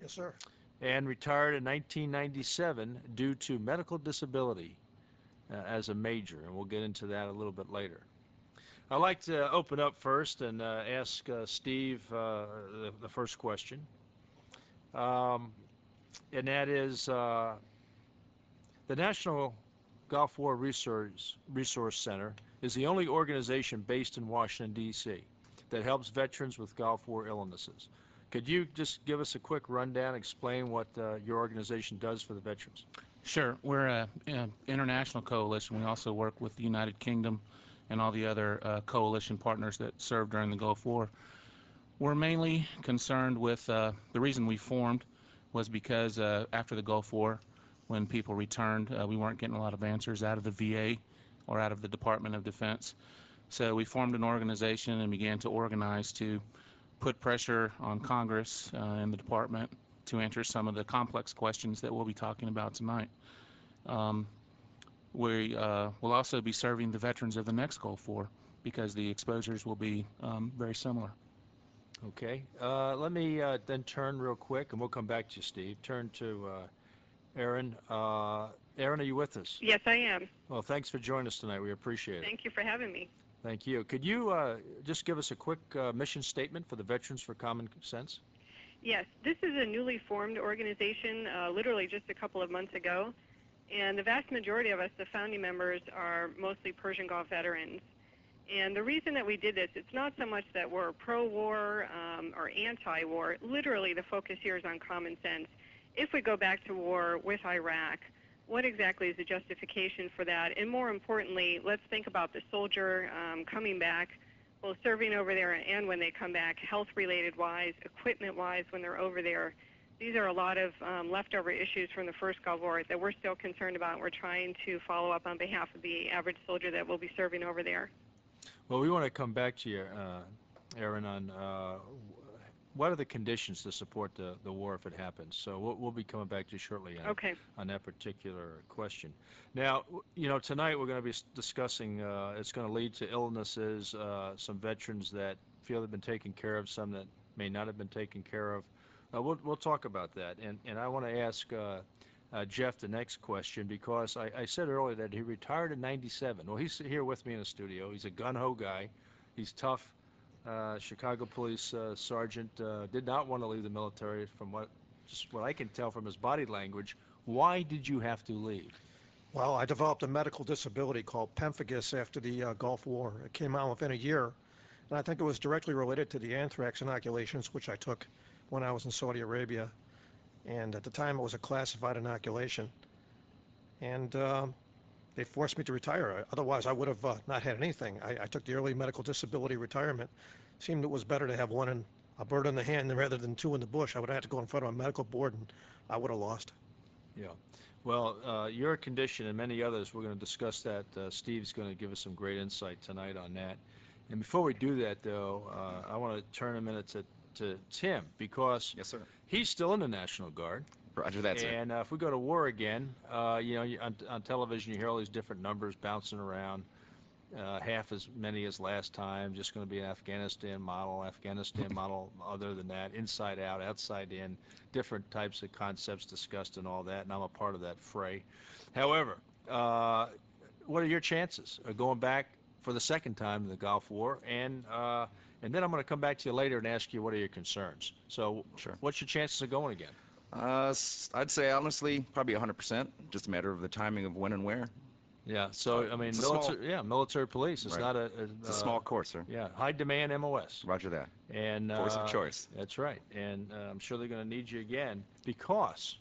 Yes, 0.01 0.13
sir. 0.13 0.33
And 0.81 1.07
retired 1.07 1.55
in 1.55 1.63
1997 1.63 2.99
due 3.15 3.35
to 3.35 3.59
medical 3.59 3.97
disability 3.97 4.75
uh, 5.51 5.57
as 5.67 5.89
a 5.89 5.93
major, 5.93 6.37
and 6.45 6.53
we'll 6.53 6.65
get 6.65 6.83
into 6.83 7.07
that 7.07 7.27
a 7.27 7.31
little 7.31 7.51
bit 7.51 7.69
later. 7.69 7.99
I'd 8.91 8.97
like 8.97 9.21
to 9.21 9.51
open 9.51 9.79
up 9.79 10.01
first 10.01 10.41
and 10.41 10.61
uh, 10.61 10.81
ask 10.89 11.29
uh, 11.29 11.45
Steve 11.45 12.01
uh, 12.11 12.45
the, 12.81 12.91
the 13.01 13.09
first 13.09 13.37
question, 13.37 13.85
um, 14.95 15.51
and 16.33 16.47
that 16.47 16.69
is 16.69 17.07
uh, 17.07 17.53
the 18.87 18.95
National 18.95 19.53
Gulf 20.07 20.39
War 20.39 20.55
Resource, 20.55 21.37
Resource 21.53 21.99
Center 21.99 22.33
is 22.61 22.73
the 22.73 22.87
only 22.87 23.07
organization 23.07 23.83
based 23.85 24.17
in 24.17 24.27
Washington, 24.27 24.73
D.C. 24.73 25.23
that 25.69 25.83
helps 25.83 26.09
veterans 26.09 26.57
with 26.57 26.75
Gulf 26.75 27.07
War 27.07 27.27
illnesses. 27.27 27.89
Could 28.31 28.47
you 28.47 28.67
just 28.75 29.03
give 29.05 29.19
us 29.19 29.35
a 29.35 29.39
quick 29.39 29.63
rundown, 29.69 30.13
explain 30.13 30.69
what 30.69 30.87
uh, 30.97 31.15
your 31.25 31.37
organization 31.37 31.97
does 31.97 32.21
for 32.21 32.33
the 32.33 32.39
veterans? 32.39 32.85
Sure. 33.23 33.57
We're 33.63 34.07
an 34.27 34.51
international 34.67 35.23
coalition. 35.23 35.79
We 35.79 35.85
also 35.85 36.13
work 36.13 36.39
with 36.39 36.55
the 36.55 36.63
United 36.63 36.99
Kingdom 36.99 37.41
and 37.89 37.99
all 37.99 38.11
the 38.11 38.27
other 38.27 38.59
uh, 38.61 38.81
coalition 38.81 39.37
partners 39.37 39.77
that 39.77 39.99
served 39.99 40.31
during 40.31 40.51
the 40.51 40.55
Gulf 40.55 40.85
War. 40.85 41.09
We're 41.97 42.15
mainly 42.15 42.67
concerned 42.83 43.37
with 43.37 43.67
uh, 43.69 43.91
the 44.13 44.19
reason 44.19 44.45
we 44.45 44.57
formed 44.57 45.03
was 45.51 45.67
because 45.67 46.19
uh, 46.19 46.45
after 46.53 46.75
the 46.75 46.81
Gulf 46.81 47.11
War, 47.11 47.41
when 47.87 48.05
people 48.05 48.35
returned, 48.35 48.95
uh, 48.95 49.07
we 49.07 49.17
weren't 49.17 49.39
getting 49.39 49.55
a 49.55 49.61
lot 49.61 49.73
of 49.73 49.83
answers 49.83 50.21
out 50.21 50.37
of 50.37 50.43
the 50.43 50.51
VA 50.51 50.99
or 51.47 51.59
out 51.59 51.71
of 51.71 51.81
the 51.81 51.87
Department 51.87 52.35
of 52.35 52.43
Defense. 52.43 52.93
So 53.49 53.73
we 53.73 53.83
formed 53.83 54.13
an 54.13 54.23
organization 54.23 55.01
and 55.01 55.09
began 55.09 55.39
to 55.39 55.49
organize 55.49 56.11
to 56.13 56.39
put 56.99 57.19
pressure 57.19 57.71
on 57.79 57.99
Congress 57.99 58.71
uh, 58.73 58.77
and 58.77 59.13
the 59.13 59.17
department 59.17 59.69
to 60.07 60.19
answer 60.19 60.43
some 60.43 60.67
of 60.67 60.75
the 60.75 60.83
complex 60.83 61.33
questions 61.33 61.81
that 61.81 61.93
we'll 61.93 62.05
be 62.05 62.13
talking 62.13 62.49
about 62.49 62.73
tonight. 62.73 63.09
Um, 63.85 64.27
we 65.13 65.55
uh, 65.55 65.89
will 66.01 66.11
also 66.11 66.41
be 66.41 66.51
serving 66.51 66.91
the 66.91 66.97
veterans 66.97 67.37
of 67.37 67.45
the 67.45 67.51
next 67.51 67.79
Gulf 67.79 68.07
War 68.07 68.29
because 68.63 68.93
the 68.93 69.09
exposures 69.09 69.65
will 69.65 69.75
be 69.75 70.05
um, 70.21 70.51
very 70.57 70.75
similar. 70.75 71.11
Okay. 72.07 72.43
Uh, 72.61 72.95
let 72.95 73.11
me 73.11 73.41
uh, 73.41 73.57
then 73.65 73.83
turn 73.83 74.19
real 74.19 74.35
quick, 74.35 74.71
and 74.71 74.79
we'll 74.79 74.89
come 74.89 75.05
back 75.05 75.29
to 75.29 75.37
you, 75.37 75.41
Steve. 75.41 75.81
Turn 75.83 76.09
to 76.15 76.47
uh, 76.47 77.39
Erin. 77.39 77.75
Uh, 77.89 78.47
Erin, 78.77 79.01
are 79.01 79.03
you 79.03 79.15
with 79.15 79.35
us? 79.37 79.57
Yes, 79.61 79.81
I 79.85 79.95
am. 79.95 80.29
Well, 80.47 80.61
thanks 80.61 80.89
for 80.89 80.97
joining 80.97 81.27
us 81.27 81.39
tonight. 81.39 81.59
We 81.59 81.71
appreciate 81.71 82.19
it. 82.19 82.23
Thank 82.23 82.45
you 82.45 82.51
for 82.51 82.61
having 82.61 82.93
me. 82.93 83.09
Thank 83.43 83.65
you. 83.65 83.83
Could 83.85 84.03
you 84.03 84.29
uh, 84.31 84.57
just 84.83 85.05
give 85.05 85.17
us 85.17 85.31
a 85.31 85.35
quick 85.35 85.59
uh, 85.75 85.93
mission 85.93 86.21
statement 86.21 86.67
for 86.67 86.75
the 86.75 86.83
Veterans 86.83 87.21
for 87.21 87.33
Common 87.33 87.69
Sense? 87.81 88.19
Yes, 88.81 89.05
this 89.23 89.35
is 89.43 89.53
a 89.55 89.65
newly 89.65 89.99
formed 90.07 90.37
organization, 90.37 91.27
uh, 91.27 91.49
literally 91.49 91.87
just 91.87 92.03
a 92.09 92.13
couple 92.13 92.41
of 92.41 92.49
months 92.49 92.73
ago. 92.73 93.13
And 93.73 93.97
the 93.97 94.03
vast 94.03 94.31
majority 94.31 94.71
of 94.71 94.79
us, 94.79 94.89
the 94.97 95.05
founding 95.11 95.41
members, 95.41 95.81
are 95.95 96.31
mostly 96.39 96.71
Persian 96.71 97.07
Gulf 97.07 97.27
veterans. 97.29 97.81
And 98.53 98.75
the 98.75 98.81
reason 98.81 99.13
that 99.13 99.25
we 99.25 99.37
did 99.37 99.55
this, 99.55 99.69
it's 99.75 99.93
not 99.93 100.13
so 100.17 100.25
much 100.25 100.45
that 100.53 100.69
we're 100.69 100.91
pro-war 100.93 101.87
um, 101.93 102.33
or 102.35 102.49
anti-war. 102.49 103.37
Literally, 103.41 103.93
the 103.93 104.03
focus 104.09 104.37
here 104.41 104.57
is 104.57 104.65
on 104.65 104.79
common 104.79 105.17
sense. 105.21 105.47
If 105.95 106.09
we 106.13 106.21
go 106.21 106.35
back 106.35 106.63
to 106.65 106.73
war 106.73 107.19
with 107.23 107.41
Iraq, 107.45 107.99
what 108.49 108.65
exactly 108.65 109.07
is 109.07 109.15
the 109.15 109.23
justification 109.23 110.09
for 110.15 110.25
that? 110.25 110.57
And 110.57 110.69
more 110.69 110.89
importantly, 110.89 111.59
let's 111.63 111.81
think 111.89 112.07
about 112.07 112.33
the 112.33 112.41
soldier 112.49 113.09
um, 113.15 113.45
coming 113.45 113.77
back, 113.77 114.09
both 114.61 114.75
serving 114.83 115.13
over 115.13 115.35
there 115.35 115.53
and 115.53 115.87
when 115.87 115.99
they 115.99 116.11
come 116.11 116.33
back, 116.33 116.57
health-related 116.59 117.37
wise, 117.37 117.73
equipment-wise 117.85 118.65
when 118.71 118.81
they're 118.81 118.99
over 118.99 119.21
there. 119.21 119.53
These 119.99 120.15
are 120.15 120.27
a 120.27 120.33
lot 120.33 120.57
of 120.57 120.71
um, 120.81 121.11
leftover 121.11 121.51
issues 121.51 121.89
from 121.93 122.07
the 122.07 122.13
first 122.13 122.43
Gulf 122.43 122.61
War 122.61 122.81
that 122.89 122.99
we're 122.99 123.11
still 123.11 123.35
concerned 123.35 123.75
about. 123.75 123.93
And 123.93 124.01
we're 124.01 124.09
trying 124.09 124.55
to 124.65 124.79
follow 124.87 125.11
up 125.11 125.27
on 125.27 125.37
behalf 125.37 125.67
of 125.75 125.81
the 125.81 126.09
average 126.09 126.37
soldier 126.47 126.71
that 126.71 126.87
will 126.87 126.97
be 126.97 127.11
serving 127.15 127.43
over 127.43 127.61
there. 127.63 127.91
Well, 128.67 128.79
we 128.79 128.89
want 128.89 129.03
to 129.03 129.11
come 129.11 129.33
back 129.33 129.57
to 129.57 129.69
you, 129.69 129.83
uh, 129.95 130.21
Erin, 130.77 131.05
on 131.05 131.29
uh, 131.31 131.75
what 132.75 132.91
are 132.91 132.95
the 132.95 133.05
conditions 133.05 133.63
to 133.63 133.71
support 133.71 134.13
the, 134.15 134.35
the 134.43 134.51
war 134.51 134.75
if 134.75 134.85
it 134.85 134.93
happens. 134.97 135.35
So 135.35 135.57
we'll, 135.59 135.75
we'll 135.75 135.91
be 135.91 136.03
coming 136.03 136.27
back 136.27 136.47
to 136.47 136.53
you 136.53 136.57
shortly 136.59 136.99
on, 136.99 137.07
Okay. 137.11 137.33
on 137.57 137.67
that 137.67 137.83
particular 137.83 138.61
question. 138.69 139.13
Now, 139.55 139.83
you 140.15 140.29
know, 140.29 140.39
tonight 140.39 140.77
we're 140.77 140.85
going 140.85 140.99
to 141.01 141.03
be 141.03 141.13
discussing, 141.35 142.01
uh, 142.01 142.35
it's 142.37 142.51
going 142.51 142.67
to 142.67 142.73
lead 142.73 142.93
to 142.95 143.09
illnesses, 143.09 143.93
uh, 143.95 144.33
some 144.37 144.59
veterans 144.59 145.11
that 145.11 145.37
feel 145.65 145.81
they've 145.81 145.91
been 145.91 145.99
taken 145.99 146.31
care 146.33 146.57
of, 146.57 146.69
some 146.69 146.91
that 146.91 147.05
may 147.37 147.49
not 147.49 147.67
have 147.67 147.77
been 147.77 147.87
taken 147.87 148.21
care 148.23 148.53
of. 148.53 148.63
Uh, 149.13 149.21
we'll, 149.21 149.39
we'll 149.43 149.55
talk 149.55 149.85
about 149.85 150.13
that. 150.15 150.37
And, 150.41 150.59
and 150.65 150.77
I 150.77 150.87
want 150.87 151.05
to 151.07 151.19
ask 151.19 151.51
uh, 151.51 151.79
uh, 152.31 152.45
Jeff 152.45 152.77
the 152.79 152.87
next 152.87 153.21
question 153.21 153.65
because 153.65 154.15
I, 154.15 154.29
I 154.37 154.45
said 154.45 154.69
earlier 154.69 154.95
that 154.95 155.11
he 155.11 155.21
retired 155.21 155.71
in 155.71 155.81
97. 155.81 156.45
Well, 156.45 156.57
he's 156.57 156.77
here 156.77 157.03
with 157.03 157.25
me 157.25 157.33
in 157.33 157.39
the 157.39 157.45
studio. 157.45 157.89
He's 157.91 158.05
a 158.05 158.11
gun-ho 158.11 158.53
guy. 158.53 158.89
He's 159.35 159.51
tough. 159.53 159.81
Uh, 160.47 160.79
Chicago 160.79 161.25
police 161.25 161.73
uh, 161.73 161.95
sergeant 161.95 162.49
uh, 162.59 162.87
did 162.87 163.05
not 163.05 163.27
want 163.27 163.43
to 163.43 163.47
leave 163.47 163.63
the 163.63 163.69
military 163.69 164.27
from 164.37 164.51
what 164.51 164.69
just 165.07 165.31
what 165.33 165.43
I 165.43 165.53
can 165.53 165.69
tell 165.69 165.91
from 165.91 166.05
his 166.05 166.15
body 166.15 166.45
language. 166.45 166.95
Why 167.25 167.63
did 167.63 167.87
you 167.87 167.99
have 167.99 168.23
to 168.25 168.33
leave? 168.33 168.71
Well, 169.33 169.55
I 169.55 169.65
developed 169.65 170.03
a 170.03 170.07
medical 170.07 170.43
disability 170.43 171.03
called 171.03 171.35
pemphigus 171.35 171.99
after 171.99 172.19
the 172.19 172.43
uh, 172.43 172.53
Gulf 172.53 172.85
War. 172.85 173.13
It 173.25 173.33
came 173.33 173.55
out 173.55 173.69
within 173.69 173.91
a 173.91 173.95
year, 173.95 174.31
and 174.89 174.97
I 174.97 175.01
think 175.01 175.19
it 175.19 175.23
was 175.23 175.37
directly 175.37 175.73
related 175.73 176.09
to 176.11 176.19
the 176.19 176.35
anthrax 176.35 176.81
inoculations, 176.81 177.53
which 177.53 177.69
I 177.69 177.75
took 177.75 178.07
when 178.49 178.63
I 178.63 178.71
was 178.71 178.85
in 178.85 178.91
Saudi 178.91 179.19
Arabia. 179.19 179.69
And 180.47 180.75
at 180.75 180.83
the 180.83 180.89
time, 180.89 181.19
it 181.19 181.21
was 181.21 181.35
a 181.35 181.37
classified 181.37 181.97
inoculation. 181.97 182.69
And 183.81 184.15
um, 184.15 184.55
they 185.19 185.25
forced 185.25 185.57
me 185.57 185.65
to 185.65 185.73
retire. 185.73 186.23
Otherwise, 186.31 186.65
I 186.65 186.71
would 186.71 186.87
have 186.87 187.03
uh, 187.03 187.15
not 187.27 187.43
had 187.43 187.57
anything. 187.57 187.99
I, 188.01 188.23
I 188.23 188.25
took 188.25 188.45
the 188.45 188.53
early 188.53 188.73
medical 188.73 189.03
disability 189.03 189.57
retirement. 189.57 190.09
Seemed 190.59 190.85
it 190.85 190.89
was 190.89 191.03
better 191.03 191.27
to 191.27 191.35
have 191.35 191.49
one 191.49 191.67
in 191.67 191.83
a 192.19 192.23
bird 192.23 192.47
in 192.47 192.55
the 192.55 192.63
hand 192.63 192.95
rather 192.95 193.17
than 193.17 193.35
two 193.35 193.53
in 193.53 193.59
the 193.59 193.67
bush. 193.67 193.97
I 193.97 193.99
would 193.99 194.07
have 194.07 194.15
had 194.15 194.23
to 194.23 194.29
go 194.29 194.39
in 194.39 194.45
front 194.45 194.65
of 194.65 194.73
a 194.73 194.77
medical 194.77 195.03
board, 195.03 195.33
and 195.33 195.51
I 195.89 195.97
would 195.97 196.09
have 196.09 196.21
lost. 196.21 196.53
Yeah. 197.17 197.27
Well, 197.83 198.15
uh, 198.25 198.45
your 198.45 198.77
condition 198.77 199.27
and 199.27 199.35
many 199.35 199.61
others, 199.61 199.93
we're 199.93 200.03
going 200.03 200.13
to 200.13 200.19
discuss 200.19 200.61
that. 200.61 200.85
Uh, 200.95 201.09
Steve's 201.09 201.51
going 201.51 201.67
to 201.67 201.75
give 201.75 201.91
us 201.91 201.99
some 201.99 202.13
great 202.13 202.37
insight 202.37 202.81
tonight 202.81 203.17
on 203.17 203.33
that. 203.33 203.57
And 204.11 204.19
before 204.19 204.41
we 204.41 204.53
do 204.53 204.77
that, 204.83 205.03
though, 205.03 205.51
uh, 205.53 205.91
I 205.93 205.97
want 205.97 206.15
to 206.15 206.23
turn 206.39 206.55
a 206.55 206.61
minute 206.61 206.87
to, 206.89 207.03
to 207.35 207.59
Tim 207.71 208.05
because 208.17 208.73
Yes, 208.77 208.87
sir. 208.87 209.01
he's 209.27 209.49
still 209.49 209.73
in 209.73 209.81
the 209.81 209.87
National 209.89 210.29
Guard. 210.29 210.63
Roger 210.99 211.21
that, 211.23 211.39
sir. 211.39 211.47
And 211.47 211.71
uh, 211.71 211.81
if 211.81 211.91
we 211.91 211.97
go 211.97 212.09
to 212.09 212.17
war 212.17 212.47
again, 212.47 212.93
uh, 213.11 213.39
you 213.41 213.55
know, 213.55 213.63
you, 213.63 213.79
on, 213.79 213.95
on 214.09 214.21
television 214.21 214.71
you 214.73 214.77
hear 214.77 214.89
all 214.89 214.97
these 214.97 215.09
different 215.09 215.41
numbers 215.41 215.75
bouncing 215.75 216.19
around. 216.19 216.63
Uh, 217.37 217.59
half 217.59 217.91
as 217.91 218.07
many 218.15 218.45
as 218.45 218.59
last 218.59 218.91
time. 218.93 219.35
Just 219.35 219.53
going 219.53 219.63
to 219.63 219.69
be 219.69 219.77
an 219.77 219.85
Afghanistan 219.85 220.59
model. 220.59 221.05
Afghanistan 221.05 221.71
model. 221.71 222.11
Other 222.27 222.55
than 222.55 222.69
that, 222.69 222.95
inside 222.95 223.37
out, 223.37 223.61
outside 223.61 224.11
in, 224.11 224.35
different 224.73 225.11
types 225.11 225.43
of 225.43 225.51
concepts 225.51 226.05
discussed 226.05 226.57
and 226.57 226.65
all 226.65 226.83
that. 226.83 227.03
And 227.03 227.13
I'm 227.13 227.21
a 227.21 227.27
part 227.27 227.53
of 227.53 227.61
that 227.61 227.79
fray. 227.79 228.23
However, 228.73 229.17
uh, 229.47 230.07
what 230.65 230.81
are 230.81 230.87
your 230.87 231.01
chances 231.01 231.59
of 231.65 231.77
going 231.77 231.99
back 231.99 232.25
for 232.63 232.73
the 232.73 232.79
second 232.79 233.15
time 233.15 233.43
in 233.43 233.49
the 233.49 233.57
Gulf 233.57 233.89
War? 233.91 234.17
And 234.27 234.63
uh, 234.71 235.05
and 235.43 235.53
then 235.53 235.63
I'm 235.63 235.69
going 235.69 235.83
to 235.83 235.87
come 235.87 236.01
back 236.01 236.17
to 236.19 236.29
you 236.29 236.33
later 236.33 236.57
and 236.57 236.65
ask 236.67 236.91
you 236.93 237.01
what 237.03 237.13
are 237.13 237.17
your 237.17 237.27
concerns. 237.27 237.93
So, 238.07 238.43
Sure. 238.57 238.75
what's 238.79 238.99
your 239.01 239.07
chances 239.07 239.41
of 239.41 239.49
going 239.49 239.73
again? 239.73 239.93
Uh, 240.31 240.73
I'd 241.13 241.31
say 241.31 241.51
honestly, 241.51 242.05
probably 242.13 242.35
100%. 242.35 242.87
Just 243.09 243.27
a 243.27 243.31
matter 243.31 243.51
of 243.51 243.61
the 243.61 243.67
timing 243.67 244.05
of 244.05 244.15
when 244.15 244.33
and 244.33 244.43
where. 244.43 244.67
Yeah. 245.25 245.49
So 245.51 245.83
Uh, 245.87 245.93
I 245.93 245.95
mean, 245.95 246.09
a 246.09 246.13
small- 246.13 246.33
military. 246.33 246.69
yeah, 246.69 246.81
military 246.81 247.27
police. 247.27 247.65
It's 247.65 247.75
Right. 247.75 247.81
not 247.81 247.95
a. 247.95 248.11
a 248.19 248.23
It's 248.23 248.47
a 248.49 248.51
uh, 248.51 248.53
small 248.53 248.79
course, 248.79 249.09
sir. 249.09 249.25
Yeah, 249.27 249.49
high 249.49 249.71
demand 249.71 250.11
MOS. 250.19 250.63
Roger 250.65 250.89
that. 250.89 251.09
And 251.29 251.71
Force 251.71 251.95
uh, 251.95 252.01
of 252.01 252.09
choice. 252.11 252.47
That's 252.55 252.77
right. 252.77 253.01
And 253.13 253.51
uh, 253.51 253.55
I'm 253.69 253.79
sure 253.79 253.97
they're 253.97 254.07
going 254.07 254.23
to 254.23 254.27
need 254.35 254.49
you 254.49 254.59
again 254.59 255.03
because 255.25 255.97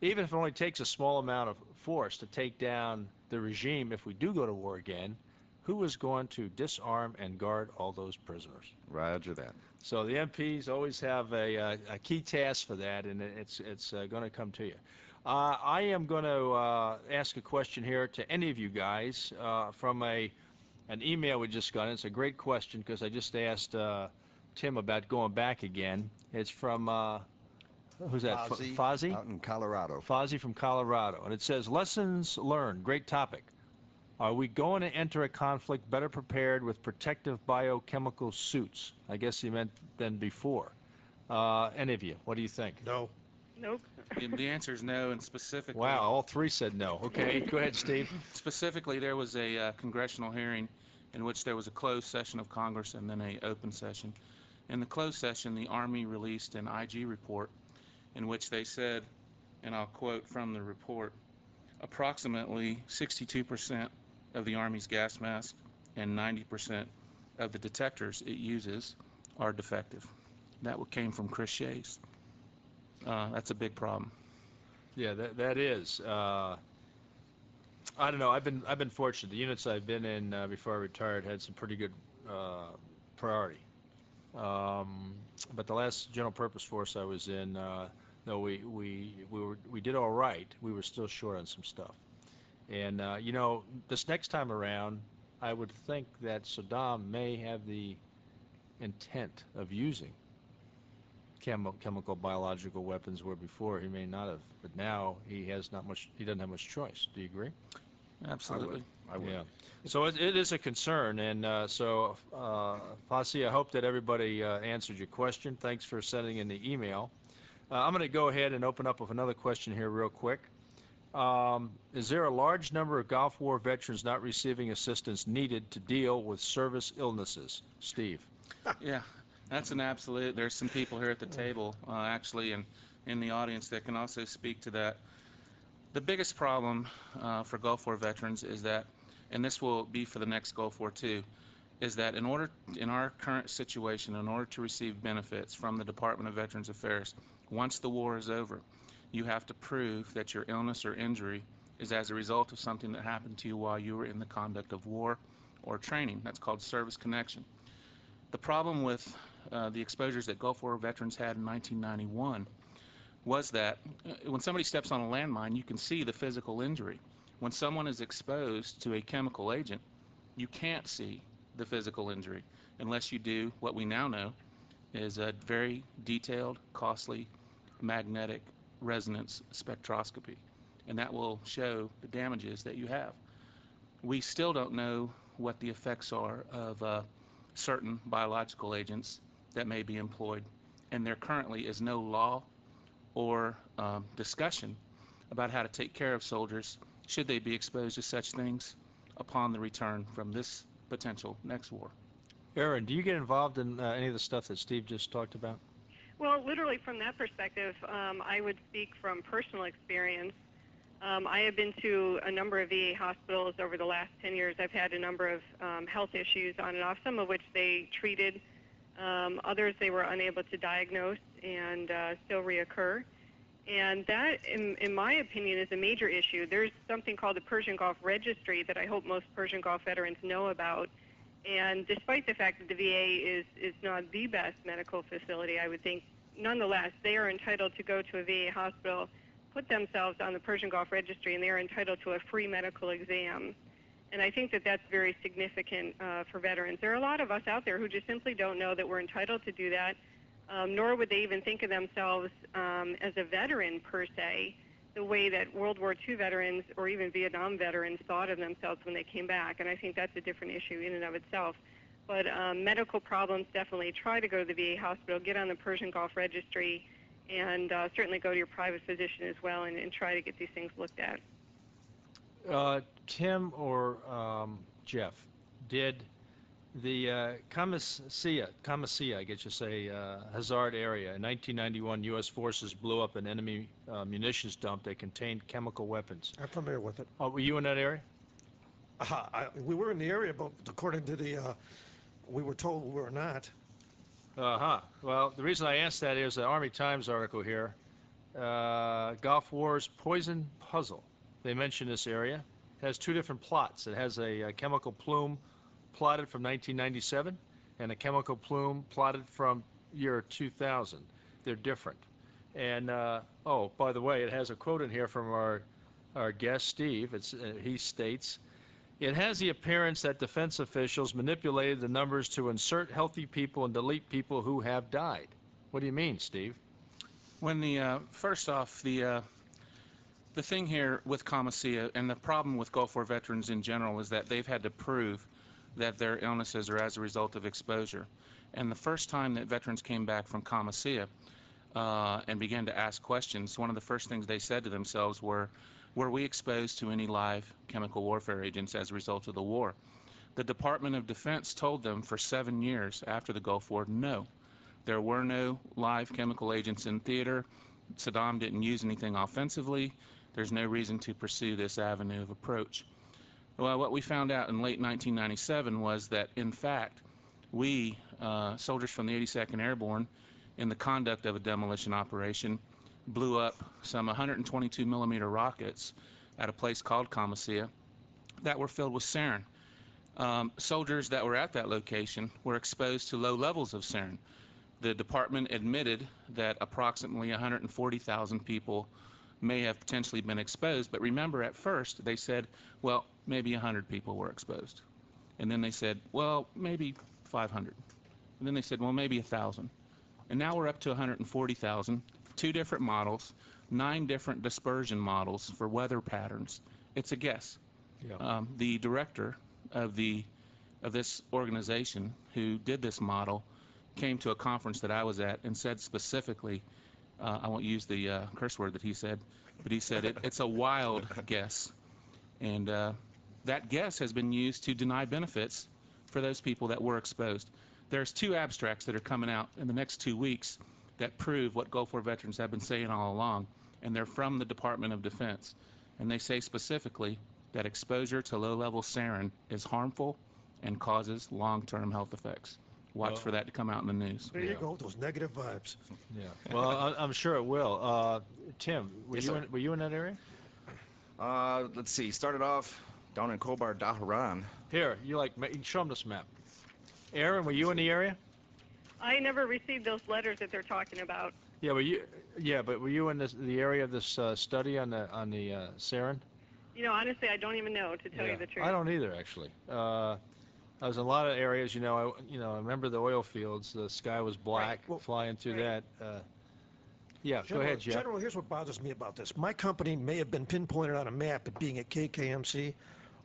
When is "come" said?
14.30-14.50, 443.52-443.70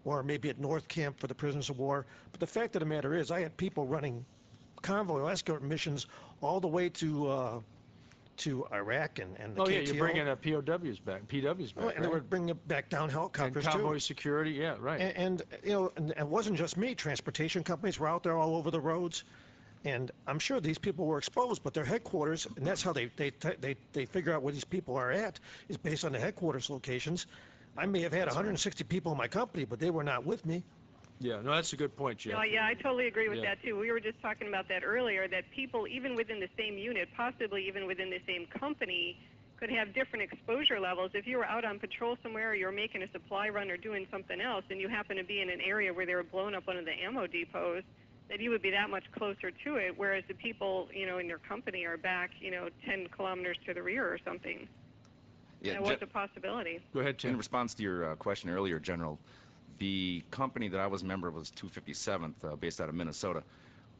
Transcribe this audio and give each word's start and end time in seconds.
or 0.08 0.24
maybe 0.24 0.50
at 0.50 0.58
North 0.58 0.88
Camp 0.88 1.20
for 1.20 1.28
the 1.28 1.36
prisoners 1.36 1.70
of 1.70 1.78
war. 1.78 2.06
But 2.32 2.39
the 2.39 2.48
fact 2.48 2.76
of 2.76 2.80
the 2.80 2.86
matter 2.86 3.13
is, 3.13 3.30
I 3.30 3.41
had 3.41 3.56
people 3.58 3.86
running 3.86 4.26
convoy 4.82 5.20
or 5.20 5.30
escort 5.30 5.62
missions 5.62 6.08
all 6.41 6.60
the 6.62 6.67
way 6.67 6.88
to 6.89 7.28
uh, 7.30 7.60
to 8.38 8.65
Iraq 8.72 9.20
and, 9.20 9.36
and 9.38 9.56
the 9.56 9.63
Oh 9.63 9.67
yeah, 9.67 9.80
you're 9.80 9.96
bringing 9.96 10.28
uh, 10.28 10.36
POWs 10.36 11.00
back, 11.00 11.28
PWs 11.28 11.76
back, 11.76 11.84
Oh, 11.84 11.89
and 11.89 12.06
they 12.06 12.08
were 12.08 12.22
bringing 12.22 12.50
it 12.50 12.67
back 12.67 12.88
down 12.89 13.10
helicopters 13.10 13.65
and 13.65 13.74
convoy 13.74 13.96
too. 13.96 14.00
security. 14.00 14.52
Yeah, 14.52 14.76
right. 14.80 15.02
And, 15.02 15.17
and 15.17 15.41
you 15.63 15.72
know, 15.74 15.91
and 15.98 16.12
it 16.12 16.28
wasn't 16.28 16.58
just 16.58 16.78
me. 16.78 16.96
Transportation 16.96 17.63
companies 17.63 18.00
were 18.00 18.08
out 18.08 18.24
there 18.24 18.38
all 18.38 18.56
over 18.56 18.72
the 18.72 18.80
roads, 18.80 19.24
and 19.84 20.12
I'm 20.26 20.39
sure 20.39 20.62
these 20.62 20.78
people 20.78 21.06
were 21.06 21.17
exposed. 21.17 21.63
But 21.63 21.74
their 21.74 21.84
headquarters, 21.86 22.48
and 22.56 22.65
that's 22.65 22.82
how 22.82 22.93
they 22.93 23.08
they 23.17 23.32
they 23.60 23.76
they 23.91 24.06
figure 24.06 24.34
out 24.34 24.41
where 24.41 24.54
these 24.54 24.63
people 24.63 24.96
are 24.96 25.12
at, 25.12 25.39
is 25.67 25.76
based 25.76 26.06
on 26.06 26.13
the 26.13 26.20
headquarters 26.20 26.70
locations. 26.70 27.26
I 27.77 27.85
may 27.85 28.01
have 28.01 28.13
had 28.13 28.27
160 28.27 28.83
people 28.85 29.11
in 29.11 29.17
my 29.17 29.27
company, 29.27 29.65
but 29.65 29.79
they 29.79 29.91
were 29.91 30.03
not 30.03 30.25
with 30.25 30.45
me. 30.45 30.63
yeah, 31.19 31.41
no, 31.41 31.51
that's 31.55 31.73
a 31.73 31.77
good 31.77 31.95
point, 31.95 32.19
Jeff. 32.19 32.33
No, 32.33 32.43
yeah, 32.43 32.65
I 32.65 32.75
totally 32.75 33.07
agree 33.07 33.27
with 33.27 33.39
Yeah. 33.39 33.55
that 33.55 33.61
too. 33.63 33.77
We 33.79 33.91
were 33.91 33.99
just 33.99 34.21
talking 34.21 34.47
about 34.47 34.67
that 34.69 34.83
earlier. 34.83 35.27
That 35.27 35.49
people, 35.49 35.87
even 35.87 36.15
within 36.15 36.39
the 36.39 36.49
same 36.57 36.77
unit, 36.77 37.09
possibly 37.17 37.67
even 37.67 37.87
within 37.87 38.09
the 38.11 38.21
same 38.27 38.45
company, 38.47 39.17
could 39.57 39.71
have 39.71 39.93
different 39.93 40.31
exposure 40.31 40.79
levels. 40.79 41.11
If 41.15 41.25
you 41.25 41.37
were 41.37 41.45
out 41.45 41.65
on 41.65 41.79
patrol 41.79 42.15
somewhere, 42.21 42.51
or 42.51 42.55
you're 42.55 42.71
making 42.71 43.01
a 43.01 43.09
supply 43.11 43.49
run 43.49 43.71
or 43.71 43.77
doing 43.77 44.05
something 44.11 44.39
else, 44.39 44.63
and 44.69 44.79
you 44.79 44.87
happen 44.87 45.17
to 45.17 45.23
be 45.23 45.41
in 45.41 45.49
an 45.49 45.61
area 45.61 45.91
where 45.91 46.05
they 46.05 46.13
were 46.13 46.23
blowing 46.23 46.53
up 46.53 46.67
one 46.67 46.77
of 46.77 46.85
the 46.85 46.93
ammo 46.93 47.25
depots, 47.25 47.83
that 48.29 48.39
you 48.39 48.51
would 48.51 48.61
be 48.61 48.69
that 48.69 48.89
much 48.91 49.05
closer 49.17 49.49
to 49.49 49.75
it, 49.77 49.97
whereas 49.97 50.23
the 50.27 50.35
people, 50.35 50.87
you 50.93 51.07
know, 51.07 51.17
in 51.17 51.27
your 51.27 51.39
company 51.39 51.85
are 51.85 51.97
back, 51.97 52.29
you 52.39 52.51
know, 52.51 52.69
10 52.85 53.07
kilometers 53.15 53.57
to 53.65 53.73
the 53.73 53.81
rear 53.81 54.05
or 54.05 54.19
something. 54.23 54.67
Yeah, 55.62 55.74
that 55.74 55.80
ge- 55.84 55.89
was 55.89 55.98
a 56.02 56.08
possibility. 56.08 56.80
Go 56.93 57.00
ahead, 57.00 57.24
In 57.24 57.38
response 57.38 57.74
to 57.76 57.84
your 57.84 58.12
uh, 58.12 58.15
question 58.15 58.50
earlier, 58.50 58.80
General, 58.80 59.20
the 59.80 60.24
company 60.32 60.67
that 60.70 60.80
I 60.80 60.88
was 60.88 61.02
a 61.02 61.06
member 61.06 61.28
of 61.28 61.36
was 61.36 61.52
257th, 61.52 62.34
uh, 62.43 62.56
based 62.56 62.82
out 62.82 62.89
of 62.89 62.96
Minnesota. 62.96 63.43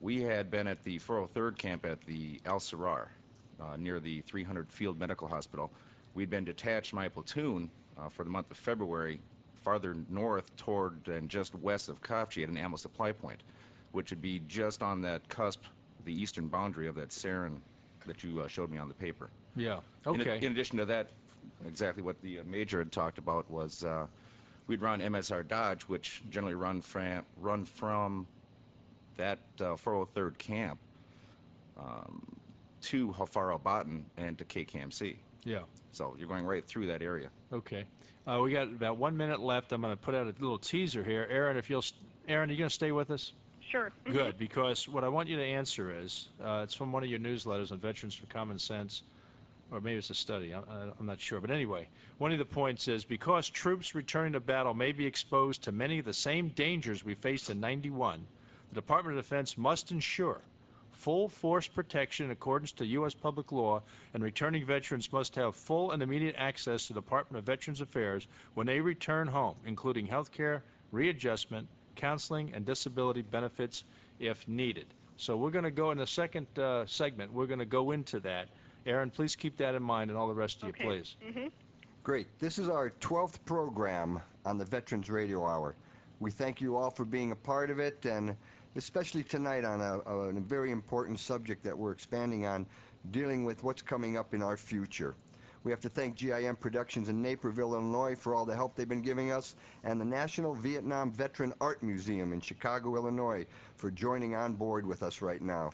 We 0.02 0.22
had 0.22 0.52
been 0.52 0.68
at 0.68 0.84
the 0.84 1.00
403rd 1.00 1.58
camp 1.58 1.86
at 1.86 2.00
the 2.06 2.40
Al 2.46 2.60
Sarar, 2.60 3.08
uh, 3.60 3.76
near 3.78 4.00
the 4.00 4.22
300 4.22 4.72
Field 4.72 5.00
Medical 5.00 5.28
Hospital. 5.28 5.72
We'd 6.14 6.30
been 6.30 6.46
detached, 6.46 6.94
my 6.94 7.08
platoon, 7.10 7.70
uh, 7.98 8.10
for 8.10 8.24
the 8.24 8.30
month 8.30 8.52
of 8.52 8.58
February, 8.58 9.20
farther 9.64 9.96
north 10.10 10.56
toward 10.56 11.08
and 11.08 11.30
just 11.30 11.54
west 11.56 11.90
of 11.90 12.02
Khafji 12.02 12.44
at 12.44 12.50
an 12.50 12.58
ammo 12.58 12.78
supply 12.78 13.12
point, 13.12 13.42
which 13.92 14.12
would 14.12 14.22
be 14.22 14.42
just 14.48 14.82
on 14.84 15.02
that 15.02 15.28
cusp, 15.30 15.62
the 16.06 16.14
eastern 16.14 16.48
boundary 16.48 16.88
of 16.88 16.96
that 16.96 17.10
sarin 17.10 17.58
that 18.06 18.24
you 18.24 18.40
uh, 18.42 18.48
showed 18.48 18.70
me 18.70 18.78
on 18.78 18.88
the 18.88 18.94
paper. 18.94 19.30
Yeah. 19.56 19.80
In, 20.06 20.22
Okay. 20.22 20.38
in 20.46 20.52
addition 20.52 20.78
to 20.78 20.86
that, 20.86 21.10
exactly 21.68 22.04
what 22.04 22.22
the 22.22 22.40
uh, 22.40 22.44
major 22.46 22.80
had 22.80 22.92
talked 22.92 23.18
about 23.18 23.50
was 23.50 23.84
uh, 23.84 24.08
we'd 24.68 24.82
run 24.82 25.00
MSR 25.00 25.48
Dodge, 25.48 25.84
which 25.84 26.22
generally 26.30 26.56
run 26.56 26.82
from 26.82 27.24
run 27.40 27.66
from 27.66 28.28
that 29.18 29.40
uh, 29.60 29.76
403rd 29.76 30.38
camp 30.38 30.80
um, 31.78 32.22
to 32.82 33.12
Hafar 33.14 33.52
al 33.52 33.58
Batin 33.58 34.06
and 34.18 34.38
to 34.38 34.46
KKMC. 34.46 35.16
Yeah. 35.44 35.60
So 35.92 36.16
you're 36.20 36.28
going 36.28 36.46
right 36.46 36.66
through 36.66 36.88
that 36.88 37.02
area. 37.02 37.30
Okay. 37.52 37.86
Uh, 38.28 38.40
we 38.42 38.52
got 38.52 38.64
about 38.64 38.98
one 38.98 39.16
minute 39.16 39.40
left. 39.40 39.72
I'm 39.72 39.82
going 39.82 39.94
to 39.94 39.98
put 39.98 40.14
out 40.14 40.28
a 40.28 40.34
little 40.40 40.60
teaser 40.60 41.04
here. 41.04 41.26
Erin, 41.30 41.58
if 41.58 41.70
you'll, 41.70 41.82
st- 41.82 42.02
Erin, 42.28 42.50
are 42.50 42.54
you 42.54 42.60
going 42.60 42.70
to 42.70 42.74
stay 42.74 42.92
with 42.92 43.10
us? 43.10 43.32
Sure. 43.62 43.92
Good, 44.06 44.38
because 44.38 44.88
what 44.88 45.04
I 45.04 45.10
want 45.10 45.28
you 45.28 45.38
to 45.38 45.44
answer 45.44 45.94
is, 46.02 46.30
uh, 46.44 46.62
it's 46.64 46.74
from 46.74 46.92
one 46.92 47.04
of 47.04 47.10
your 47.10 47.20
newsletters 47.20 47.72
on 47.72 47.80
Veterans 47.80 48.16
for 48.16 48.26
Common 48.28 48.60
Sense, 48.60 49.04
or 49.72 49.82
maybe 49.82 49.98
it's 49.98 50.10
a 50.10 50.16
study, 50.16 50.54
I'm, 50.54 51.06
not 51.06 51.20
sure. 51.20 51.42
But 51.42 51.52
anyway, 51.52 51.88
one 52.18 52.32
of 52.32 52.38
the 52.40 52.46
points 52.46 52.88
is, 52.88 53.04
because 53.04 53.50
troops 53.50 53.96
returning 53.96 54.34
to 54.34 54.40
battle 54.40 54.74
may 54.74 54.92
be 54.92 55.06
exposed 55.06 55.64
to 55.64 55.72
many 55.72 56.00
of 56.00 56.06
the 56.06 56.14
same 56.14 56.50
dangers 56.50 57.04
we 57.04 57.16
faced 57.16 57.50
in 57.50 57.60
91, 57.60 58.26
the 58.70 58.76
Department 58.76 59.18
of 59.18 59.24
Defense 59.24 59.58
must 59.58 59.92
ensure 59.92 60.42
full 60.92 61.30
force 61.30 61.68
protection 61.68 62.26
in 62.26 62.32
accordance 62.32 62.72
to 62.74 62.86
U.S. 62.86 63.14
public 63.14 63.52
law, 63.52 63.82
and 64.14 64.24
returning 64.24 64.66
veterans 64.66 65.12
must 65.12 65.36
have 65.36 65.56
full 65.56 65.92
and 65.92 66.02
immediate 66.02 66.36
access 66.38 66.88
to 66.88 66.94
the 66.94 67.02
Department 67.02 67.40
of 67.40 67.46
Veterans 67.46 67.82
Affairs 67.82 68.28
when 68.56 68.68
they 68.68 68.82
return 68.82 69.28
home, 69.28 69.56
including 69.66 70.06
health 70.06 70.32
care, 70.32 70.64
readjustment, 70.92 71.68
counseling, 71.96 72.52
and 72.54 72.66
disability 72.66 73.22
benefits 73.22 73.84
if 74.20 74.48
needed. 74.48 74.88
So 75.18 75.38
we're 75.38 75.52
going 75.52 75.64
to 75.64 75.72
go 75.72 75.92
in 75.92 75.98
the 75.98 76.08
second 76.08 76.48
uh, 76.60 76.86
segment, 76.86 77.32
we're 77.32 77.48
going 77.48 77.60
to 77.60 77.66
go 77.66 77.92
into 77.92 78.20
that. 78.22 78.50
Erin, 78.88 79.12
please 79.12 79.36
keep 79.36 79.58
that 79.58 79.76
in 79.76 79.84
mind 79.84 80.10
and 80.10 80.18
all 80.18 80.30
the 80.30 80.34
rest 80.34 80.64
of 80.64 80.70
you, 80.70 80.74
please. 80.74 81.16
Mm-hmm. 81.26 81.48
Great. 82.04 82.28
This 82.40 82.58
is 82.58 82.70
our 82.70 82.92
12th 83.02 83.44
program 83.46 84.22
on 84.46 84.58
the 84.58 84.64
Veterans 84.64 85.10
Radio 85.10 85.46
Hour. 85.46 85.76
We 86.22 86.32
thank 86.32 86.62
you 86.62 86.78
all 86.78 86.90
for 86.90 87.04
being 87.04 87.32
a 87.32 87.36
part 87.36 87.70
of 87.70 87.80
it, 87.80 88.06
and 88.06 88.36
especially 88.78 89.24
tonight 89.24 89.66
on 89.66 89.82
a, 89.82 90.00
a, 90.10 90.16
a 90.30 90.40
very 90.40 90.72
important 90.72 91.20
subject 91.20 91.66
that 91.66 91.78
we're 91.78 91.92
expanding 91.92 92.46
on, 92.46 92.66
dealing 93.12 93.44
with 93.44 93.62
what's 93.62 93.82
coming 93.82 94.18
up 94.18 94.34
in 94.34 94.42
our 94.42 94.56
future. 94.56 95.16
We 95.66 95.72
have 95.72 95.82
to 95.82 95.90
thank 95.90 96.16
GIM 96.16 96.56
Productions 96.56 97.10
in 97.10 97.22
Naperville, 97.22 97.74
Illinois 97.74 98.16
for 98.16 98.34
all 98.34 98.46
the 98.46 98.56
help 98.56 98.76
they've 98.76 98.88
been 98.88 99.02
giving 99.02 99.34
us, 99.34 99.56
and 99.84 100.00
the 100.00 100.06
National 100.06 100.56
Vietnam 100.56 101.12
Veteran 101.12 101.54
Art 101.60 101.84
Museum 101.84 102.32
in 102.32 102.40
Chicago, 102.40 102.96
Illinois 102.96 103.46
for 103.76 103.92
joining 103.92 104.34
on 104.34 104.54
board 104.54 104.86
with 104.86 105.04
us 105.04 105.22
right 105.22 105.42
now. 105.42 105.72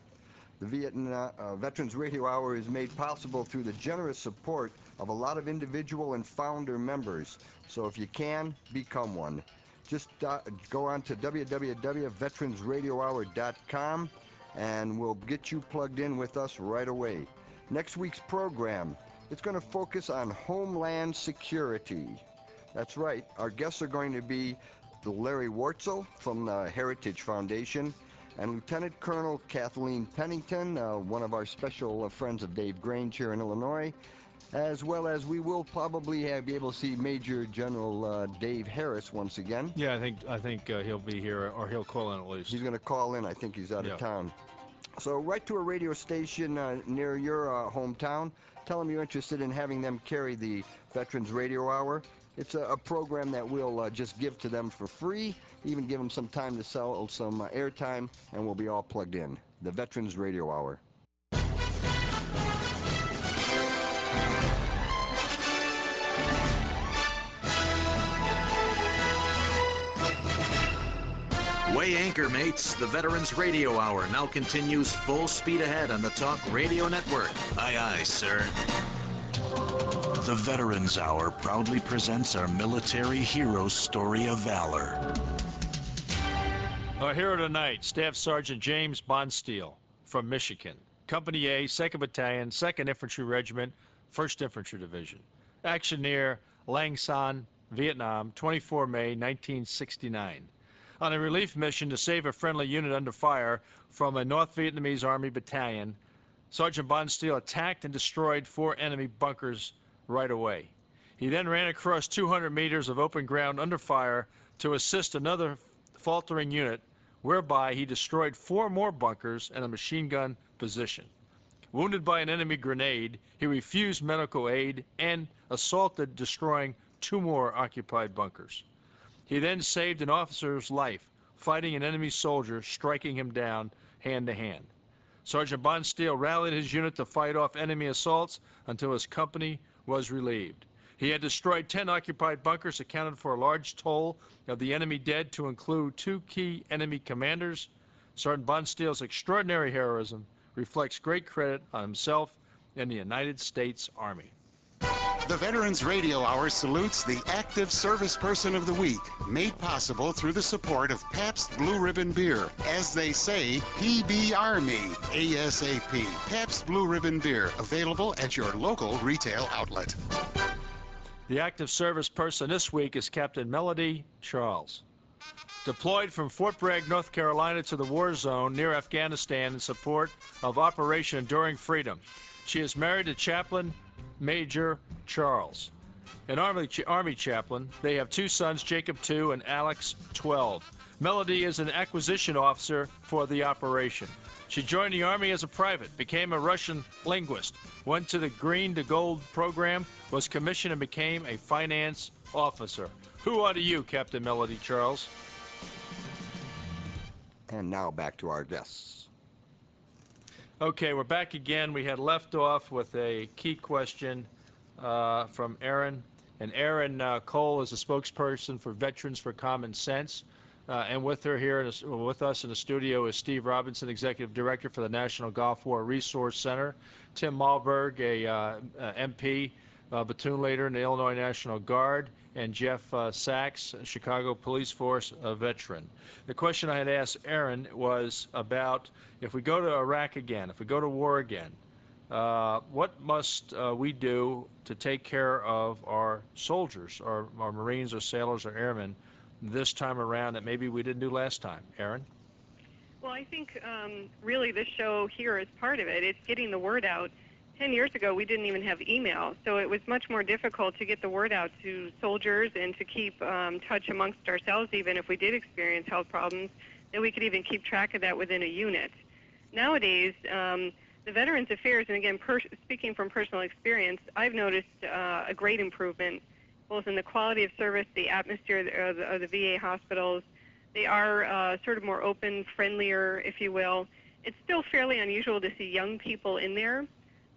The 0.63 0.69
Vietnam 0.69 1.31
uh, 1.37 1.55
Veterans 1.57 1.93
Radio 1.93 2.25
Hour 2.25 2.55
is 2.55 2.69
made 2.69 2.95
possible 2.95 3.43
through 3.43 3.63
the 3.63 3.73
generous 3.73 4.17
support 4.17 4.71
of 4.97 5.09
a 5.09 5.13
lot 5.13 5.37
of 5.37 5.49
individual 5.49 6.13
and 6.13 6.25
founder 6.25 6.79
members. 6.79 7.37
So 7.67 7.85
if 7.85 7.97
you 7.97 8.07
can, 8.07 8.55
become 8.71 9.13
one. 9.13 9.43
Just 9.89 10.07
uh, 10.25 10.39
go 10.69 10.85
on 10.85 11.01
to 11.01 11.17
www.veteransradiohour.com 11.17 14.09
and 14.55 14.97
we'll 14.97 15.15
get 15.15 15.51
you 15.51 15.59
plugged 15.69 15.99
in 15.99 16.15
with 16.15 16.37
us 16.37 16.61
right 16.61 16.87
away. 16.87 17.27
Next 17.69 17.97
week's 17.97 18.21
program, 18.29 18.95
it's 19.31 19.41
going 19.41 19.59
to 19.59 19.67
focus 19.67 20.09
on 20.09 20.29
homeland 20.29 21.13
security. 21.13 22.07
That's 22.73 22.95
right. 22.95 23.25
Our 23.37 23.49
guests 23.49 23.81
are 23.81 23.87
going 23.87 24.13
to 24.13 24.21
be 24.21 24.55
Larry 25.03 25.49
Wortzel 25.49 26.07
from 26.19 26.45
the 26.45 26.69
Heritage 26.69 27.23
Foundation 27.23 27.93
and 28.37 28.51
Lieutenant 28.51 28.99
Colonel 28.99 29.41
Kathleen 29.47 30.05
Pennington, 30.15 30.77
uh, 30.77 30.97
one 30.97 31.23
of 31.23 31.33
our 31.33 31.45
special 31.45 32.05
uh, 32.05 32.09
friends 32.09 32.43
of 32.43 32.53
Dave 32.55 32.81
Grange 32.81 33.15
here 33.17 33.33
in 33.33 33.39
Illinois, 33.39 33.93
as 34.53 34.83
well 34.83 35.07
as 35.07 35.25
we 35.25 35.39
will 35.39 35.63
probably 35.63 36.23
have, 36.23 36.45
be 36.45 36.55
able 36.55 36.71
to 36.71 36.77
see 36.77 36.95
Major 36.95 37.45
General 37.45 38.05
uh, 38.05 38.25
Dave 38.39 38.67
Harris 38.67 39.11
once 39.13 39.37
again. 39.37 39.71
Yeah, 39.75 39.95
I 39.95 39.99
think 39.99 40.17
I 40.27 40.37
think 40.39 40.69
uh, 40.69 40.81
he'll 40.81 40.99
be 40.99 41.19
here, 41.19 41.49
or 41.55 41.67
he'll 41.67 41.83
call 41.83 42.13
in 42.13 42.19
at 42.19 42.27
least. 42.27 42.49
He's 42.51 42.61
going 42.61 42.73
to 42.73 42.79
call 42.79 43.15
in. 43.15 43.25
I 43.25 43.33
think 43.33 43.55
he's 43.55 43.71
out 43.71 43.85
Yeah. 43.85 43.93
of 43.93 43.99
town. 43.99 44.31
So 44.99 45.17
write 45.17 45.45
to 45.47 45.55
a 45.55 45.61
radio 45.61 45.93
station 45.93 46.57
uh, 46.57 46.77
near 46.85 47.17
your 47.17 47.67
uh, 47.67 47.71
hometown. 47.71 48.31
Tell 48.65 48.79
them 48.79 48.89
you're 48.91 49.01
interested 49.01 49.41
in 49.41 49.49
having 49.51 49.81
them 49.81 49.99
carry 50.05 50.35
the 50.35 50.63
Veterans 50.93 51.31
Radio 51.31 51.69
Hour. 51.69 52.03
It's 52.37 52.55
a, 52.55 52.61
a 52.61 52.77
program 52.77 53.31
that 53.31 53.47
we'll 53.47 53.79
uh, 53.79 53.89
just 53.89 54.17
give 54.19 54.37
to 54.39 54.49
them 54.49 54.69
for 54.69 54.87
free, 54.87 55.35
even 55.65 55.87
give 55.87 55.99
them 55.99 56.09
some 56.09 56.27
time 56.27 56.57
to 56.57 56.63
sell 56.63 57.07
some 57.07 57.41
uh, 57.41 57.47
airtime, 57.49 58.09
and 58.33 58.45
we'll 58.45 58.55
be 58.55 58.67
all 58.67 58.83
plugged 58.83 59.15
in. 59.15 59.37
The 59.61 59.71
Veterans 59.71 60.17
Radio 60.17 60.51
Hour. 60.51 60.79
Way 71.75 71.95
anchor, 71.97 72.29
mates. 72.29 72.75
The 72.75 72.85
Veterans 72.85 73.35
Radio 73.35 73.79
Hour 73.79 74.07
now 74.09 74.27
continues 74.27 74.91
full 74.91 75.27
speed 75.27 75.61
ahead 75.61 75.89
on 75.89 76.03
the 76.03 76.11
Talk 76.11 76.39
Radio 76.51 76.87
Network. 76.87 77.31
Aye, 77.57 77.77
aye, 77.77 78.03
sir. 78.03 78.45
The 80.25 80.35
Veterans 80.35 80.97
Hour 80.97 81.31
proudly 81.31 81.79
presents 81.79 82.35
our 82.35 82.47
military 82.47 83.17
hero's 83.17 83.73
story 83.73 84.27
of 84.27 84.39
valor. 84.39 85.13
Our 87.03 87.13
hero 87.13 87.35
tonight, 87.35 87.83
Staff 87.83 88.15
Sergeant 88.15 88.61
James 88.61 89.01
Bondsteel 89.01 89.73
from 90.05 90.29
Michigan, 90.29 90.77
Company 91.05 91.47
A, 91.47 91.65
2nd 91.65 91.99
Battalion, 91.99 92.49
2nd 92.49 92.87
Infantry 92.87 93.25
Regiment, 93.25 93.73
1st 94.15 94.43
Infantry 94.43 94.79
Division. 94.79 95.19
Action 95.65 96.01
near 96.01 96.39
Lang 96.65 96.95
Son, 96.95 97.45
Vietnam, 97.71 98.31
24 98.35 98.87
May 98.87 99.07
1969. 99.15 100.47
On 101.01 101.11
a 101.11 101.19
relief 101.19 101.57
mission 101.57 101.89
to 101.89 101.97
save 101.97 102.25
a 102.25 102.31
friendly 102.31 102.65
unit 102.65 102.93
under 102.93 103.11
fire 103.11 103.61
from 103.89 104.15
a 104.15 104.23
North 104.23 104.55
Vietnamese 104.55 105.03
Army 105.03 105.29
battalion, 105.29 105.93
Sergeant 106.51 106.87
Bondsteel 106.87 107.35
attacked 107.35 107.83
and 107.83 107.91
destroyed 107.91 108.47
four 108.47 108.79
enemy 108.79 109.07
bunkers 109.07 109.73
right 110.07 110.31
away. 110.31 110.69
He 111.17 111.27
then 111.27 111.49
ran 111.49 111.67
across 111.67 112.07
200 112.07 112.49
meters 112.49 112.87
of 112.87 112.97
open 112.97 113.25
ground 113.25 113.59
under 113.59 113.77
fire 113.77 114.29
to 114.59 114.75
assist 114.75 115.15
another 115.15 115.57
faltering 115.97 116.49
unit, 116.49 116.79
whereby 117.23 117.73
he 117.73 117.85
destroyed 117.85 118.35
four 118.35 118.69
more 118.69 118.91
bunkers 118.91 119.49
and 119.55 119.63
a 119.65 119.67
machine 119.67 120.07
gun 120.07 120.37
position. 120.57 121.05
Wounded 121.71 122.05
by 122.05 122.19
an 122.19 122.29
enemy 122.29 122.57
grenade, 122.57 123.17
he 123.37 123.47
refused 123.47 124.03
medical 124.03 124.47
aid 124.47 124.85
and 124.99 125.27
assaulted, 125.49 126.15
destroying 126.15 126.75
two 127.01 127.19
more 127.19 127.55
occupied 127.55 128.13
bunkers. 128.13 128.63
He 129.25 129.39
then 129.39 129.61
saved 129.61 130.01
an 130.01 130.09
officer's 130.09 130.69
life, 130.69 131.09
fighting 131.35 131.75
an 131.75 131.81
enemy 131.81 132.09
soldier, 132.09 132.61
striking 132.61 133.15
him 133.15 133.31
down 133.31 133.71
hand 133.99 134.27
to 134.27 134.33
hand. 134.33 134.67
Sergeant 135.23 135.63
Bondsteel 135.63 136.19
rallied 136.19 136.53
his 136.53 136.73
unit 136.73 136.95
to 136.95 137.05
fight 137.05 137.37
off 137.37 137.55
enemy 137.55 137.87
assaults 137.87 138.41
until 138.67 138.91
his 138.91 139.07
company 139.07 139.59
was 139.85 140.11
relieved. 140.11 140.65
He 140.97 141.09
had 141.09 141.21
destroyed 141.21 141.69
10 141.69 141.89
occupied 141.89 142.43
bunkers, 142.43 142.79
accounted 142.79 143.17
for 143.17 143.33
a 143.33 143.39
large 143.39 143.75
toll 143.75 144.17
of 144.47 144.59
the 144.59 144.73
enemy 144.73 144.97
dead, 144.97 145.31
to 145.33 145.47
include 145.47 145.97
two 145.97 146.21
key 146.27 146.63
enemy 146.71 146.99
commanders. 146.99 147.69
Sergeant 148.15 148.45
Bondsteel's 148.45 149.01
extraordinary 149.01 149.71
heroism 149.71 150.25
reflects 150.55 150.99
great 150.99 151.25
credit 151.25 151.61
on 151.73 151.81
himself 151.81 152.33
and 152.75 152.89
the 152.89 152.95
United 152.95 153.39
States 153.39 153.89
Army. 153.97 154.31
The 155.29 155.37
Veterans 155.37 155.85
Radio 155.85 156.21
Hour 156.21 156.49
salutes 156.49 157.03
the 157.03 157.21
Active 157.27 157.71
Service 157.71 158.17
Person 158.17 158.55
of 158.55 158.65
the 158.65 158.73
Week, 158.73 158.99
made 159.25 159.57
possible 159.57 160.11
through 160.11 160.33
the 160.33 160.41
support 160.41 160.91
of 160.91 161.01
Pabst 161.11 161.57
Blue 161.57 161.79
Ribbon 161.79 162.11
Beer. 162.11 162.49
As 162.67 162.93
they 162.93 163.13
say, 163.13 163.59
PB 163.77 164.37
Army, 164.37 164.89
ASAP. 165.13 166.05
Pabst 166.27 166.65
Blue 166.65 166.85
Ribbon 166.85 167.19
Beer, 167.19 167.51
available 167.57 168.13
at 168.17 168.35
your 168.35 168.51
local 168.53 168.97
retail 168.97 169.47
outlet. 169.53 169.95
The 171.29 171.39
active 171.39 171.69
service 171.69 172.09
person 172.09 172.49
this 172.49 172.73
week 172.73 172.97
is 172.97 173.09
Captain 173.09 173.49
Melody 173.49 174.03
Charles. 174.19 174.83
deployed 175.63 176.11
from 176.11 176.27
Fort 176.27 176.59
Bragg, 176.59 176.89
North 176.89 177.13
Carolina 177.13 177.63
to 177.63 177.77
the 177.77 177.85
war 177.85 178.13
zone 178.13 178.53
near 178.53 178.73
Afghanistan 178.73 179.53
in 179.53 179.59
support 179.61 180.11
of 180.43 180.57
Operation 180.57 181.19
Enduring 181.19 181.55
Freedom. 181.55 181.97
She 182.45 182.59
is 182.59 182.75
married 182.75 183.05
to 183.05 183.15
Chaplain 183.15 183.73
Major 184.19 184.79
Charles. 185.05 185.71
An 186.27 186.39
Army, 186.39 186.67
Army 186.87 187.15
chaplain, 187.15 187.69
they 187.81 187.95
have 187.95 188.09
two 188.09 188.27
sons, 188.27 188.61
Jacob 188.61 189.01
2 189.01 189.31
and 189.31 189.47
Alex 189.47 189.95
12. 190.13 190.69
Melody 190.99 191.45
is 191.45 191.59
an 191.59 191.69
acquisition 191.69 192.35
officer 192.35 192.89
for 193.01 193.27
the 193.27 193.43
operation. 193.43 194.09
She 194.53 194.61
joined 194.61 194.93
the 194.93 195.01
Army 195.01 195.31
as 195.31 195.41
a 195.41 195.47
private, 195.47 195.97
became 195.97 196.31
a 196.31 196.37
Russian 196.37 196.85
linguist, 197.05 197.55
went 197.85 198.07
to 198.09 198.19
the 198.19 198.29
Green 198.29 198.75
to 198.75 198.83
Gold 198.83 199.23
program, 199.33 199.83
was 200.11 200.27
commissioned 200.27 200.71
and 200.71 200.79
became 200.79 201.25
a 201.25 201.37
finance 201.37 202.11
officer. 202.35 202.87
Who 203.23 203.39
are 203.39 203.57
you, 203.57 203.81
Captain 203.81 204.23
Melody 204.23 204.59
Charles? 204.61 205.07
And 207.49 207.71
now 207.71 207.89
back 207.89 208.15
to 208.17 208.29
our 208.29 208.43
guests. 208.43 209.07
Okay, 210.61 210.93
we're 210.93 211.03
back 211.03 211.33
again. 211.33 211.73
We 211.73 211.83
had 211.83 211.97
left 211.97 212.35
off 212.35 212.69
with 212.69 212.93
a 212.93 213.27
key 213.35 213.55
question 213.55 214.23
uh, 214.77 215.25
from 215.25 215.57
Erin. 215.63 216.03
And 216.39 216.53
Erin 216.53 217.01
uh, 217.01 217.21
Cole 217.21 217.63
is 217.63 217.71
a 217.71 217.75
spokesperson 217.75 218.61
for 218.61 218.71
Veterans 218.71 219.17
for 219.17 219.33
Common 219.33 219.73
Sense. 219.73 220.23
Uh, 220.69 220.85
and 220.87 221.03
with 221.03 221.23
her 221.23 221.37
here, 221.37 221.69
with 221.83 222.21
us 222.21 222.45
in 222.45 222.49
the 222.49 222.55
studio 222.55 223.05
is 223.05 223.17
Steve 223.17 223.45
Robinson, 223.45 223.89
Executive 223.89 224.33
Director 224.33 224.69
for 224.69 224.79
the 224.79 224.87
National 224.87 225.29
Gulf 225.29 225.65
War 225.65 225.83
Resource 225.83 226.39
Center, 226.39 226.73
Tim 227.15 227.37
Malberg, 227.37 227.99
a, 227.99 228.25
uh, 228.25 228.55
MP, 228.97 229.51
uh, 229.91 230.05
platoon 230.05 230.41
leader 230.41 230.67
in 230.67 230.73
the 230.73 230.79
Illinois 230.79 231.15
National 231.15 231.59
Guard, 231.59 232.09
and 232.35 232.53
Jeff 232.53 232.81
uh, 232.93 233.11
Sachs, 233.11 233.75
Chicago 233.83 234.33
Police 234.33 234.71
Force 234.71 235.13
a 235.21 235.35
veteran. 235.35 235.87
The 236.27 236.33
question 236.33 236.69
I 236.69 236.77
had 236.77 236.87
asked 236.87 237.17
Erin 237.25 237.67
was 237.73 238.27
about 238.33 238.89
if 239.19 239.33
we 239.33 239.41
go 239.41 239.59
to 239.59 239.75
Iraq 239.75 240.15
again, 240.15 240.49
if 240.49 240.59
we 240.59 240.65
go 240.65 240.79
to 240.79 240.87
war 240.87 241.19
again, 241.19 241.51
uh, 242.09 242.61
what 242.71 242.99
must 243.01 243.53
uh, 243.53 243.75
we 243.75 243.91
do 243.91 244.45
to 244.65 244.75
take 244.75 245.03
care 245.03 245.43
of 245.43 245.77
our 245.85 246.21
soldiers, 246.35 247.01
our, 247.03 247.27
our 247.37 247.51
Marines 247.51 247.93
or 247.93 247.99
sailors 247.99 248.45
or 248.45 248.57
airmen 248.57 248.95
this 249.51 249.73
time 249.73 249.99
around 249.99 250.33
that 250.33 250.43
maybe 250.43 250.69
we 250.69 250.83
didn't 250.83 251.01
do 251.01 251.09
last 251.09 251.41
time? 251.41 251.61
Erin? 251.77 252.05
Well, 253.01 253.11
I 253.11 253.25
think 253.25 253.59
um, 253.63 254.09
really 254.23 254.51
this 254.51 254.67
show 254.77 255.07
here 255.07 255.37
is 255.37 255.47
part 255.59 255.79
of 255.79 255.87
it. 255.87 256.03
It's 256.03 256.19
getting 256.25 256.51
the 256.51 256.59
word 256.59 256.85
out 256.85 257.11
10 257.59 257.71
years 257.71 257.91
ago, 257.93 258.13
we 258.13 258.25
didn't 258.25 258.45
even 258.45 258.63
have 258.63 258.81
email, 258.81 259.35
so 259.45 259.57
it 259.57 259.69
was 259.69 259.79
much 259.87 260.09
more 260.09 260.23
difficult 260.23 260.75
to 260.77 260.85
get 260.85 261.01
the 261.01 261.09
word 261.09 261.31
out 261.31 261.51
to 261.61 261.91
soldiers 262.01 262.51
and 262.55 262.75
to 262.77 262.83
keep 262.83 263.21
um, 263.21 263.59
touch 263.59 263.89
amongst 263.89 264.27
ourselves, 264.27 264.69
even 264.73 264.97
if 264.97 265.07
we 265.07 265.15
did 265.15 265.33
experience 265.33 265.87
health 265.87 266.07
problems, 266.09 266.49
that 266.91 267.01
we 267.01 267.11
could 267.11 267.23
even 267.23 267.43
keep 267.43 267.63
track 267.63 267.93
of 267.93 268.01
that 268.01 268.17
within 268.17 268.41
a 268.41 268.47
unit. 268.47 268.91
Nowadays, 269.51 270.13
um, 270.31 270.71
the 271.05 271.11
Veterans 271.11 271.51
Affairs, 271.51 271.85
and 271.89 271.97
again, 271.97 272.17
per- 272.17 272.39
speaking 272.63 272.95
from 272.95 273.09
personal 273.09 273.41
experience, 273.41 274.01
I've 274.15 274.33
noticed 274.33 274.67
uh, 274.83 275.25
a 275.27 275.33
great 275.33 275.59
improvement 275.59 276.21
both 276.73 276.87
in 276.87 276.95
the 276.95 277.03
quality 277.03 277.43
of 277.43 277.51
service, 277.57 277.85
the 277.95 278.09
atmosphere 278.09 278.59
of 278.59 278.97
the, 278.97 279.03
of 279.03 279.21
the 279.21 279.27
VA 279.27 279.59
hospitals. 279.59 280.23
They 280.73 280.85
are 280.85 281.23
uh, 281.25 281.57
sort 281.63 281.77
of 281.77 281.83
more 281.83 282.01
open, 282.01 282.45
friendlier, 282.55 283.21
if 283.25 283.39
you 283.39 283.51
will. 283.51 283.87
It's 284.23 284.37
still 284.43 284.63
fairly 284.71 284.99
unusual 284.99 285.39
to 285.41 285.51
see 285.57 285.69
young 285.69 285.99
people 285.99 286.37
in 286.37 286.55
there 286.55 286.85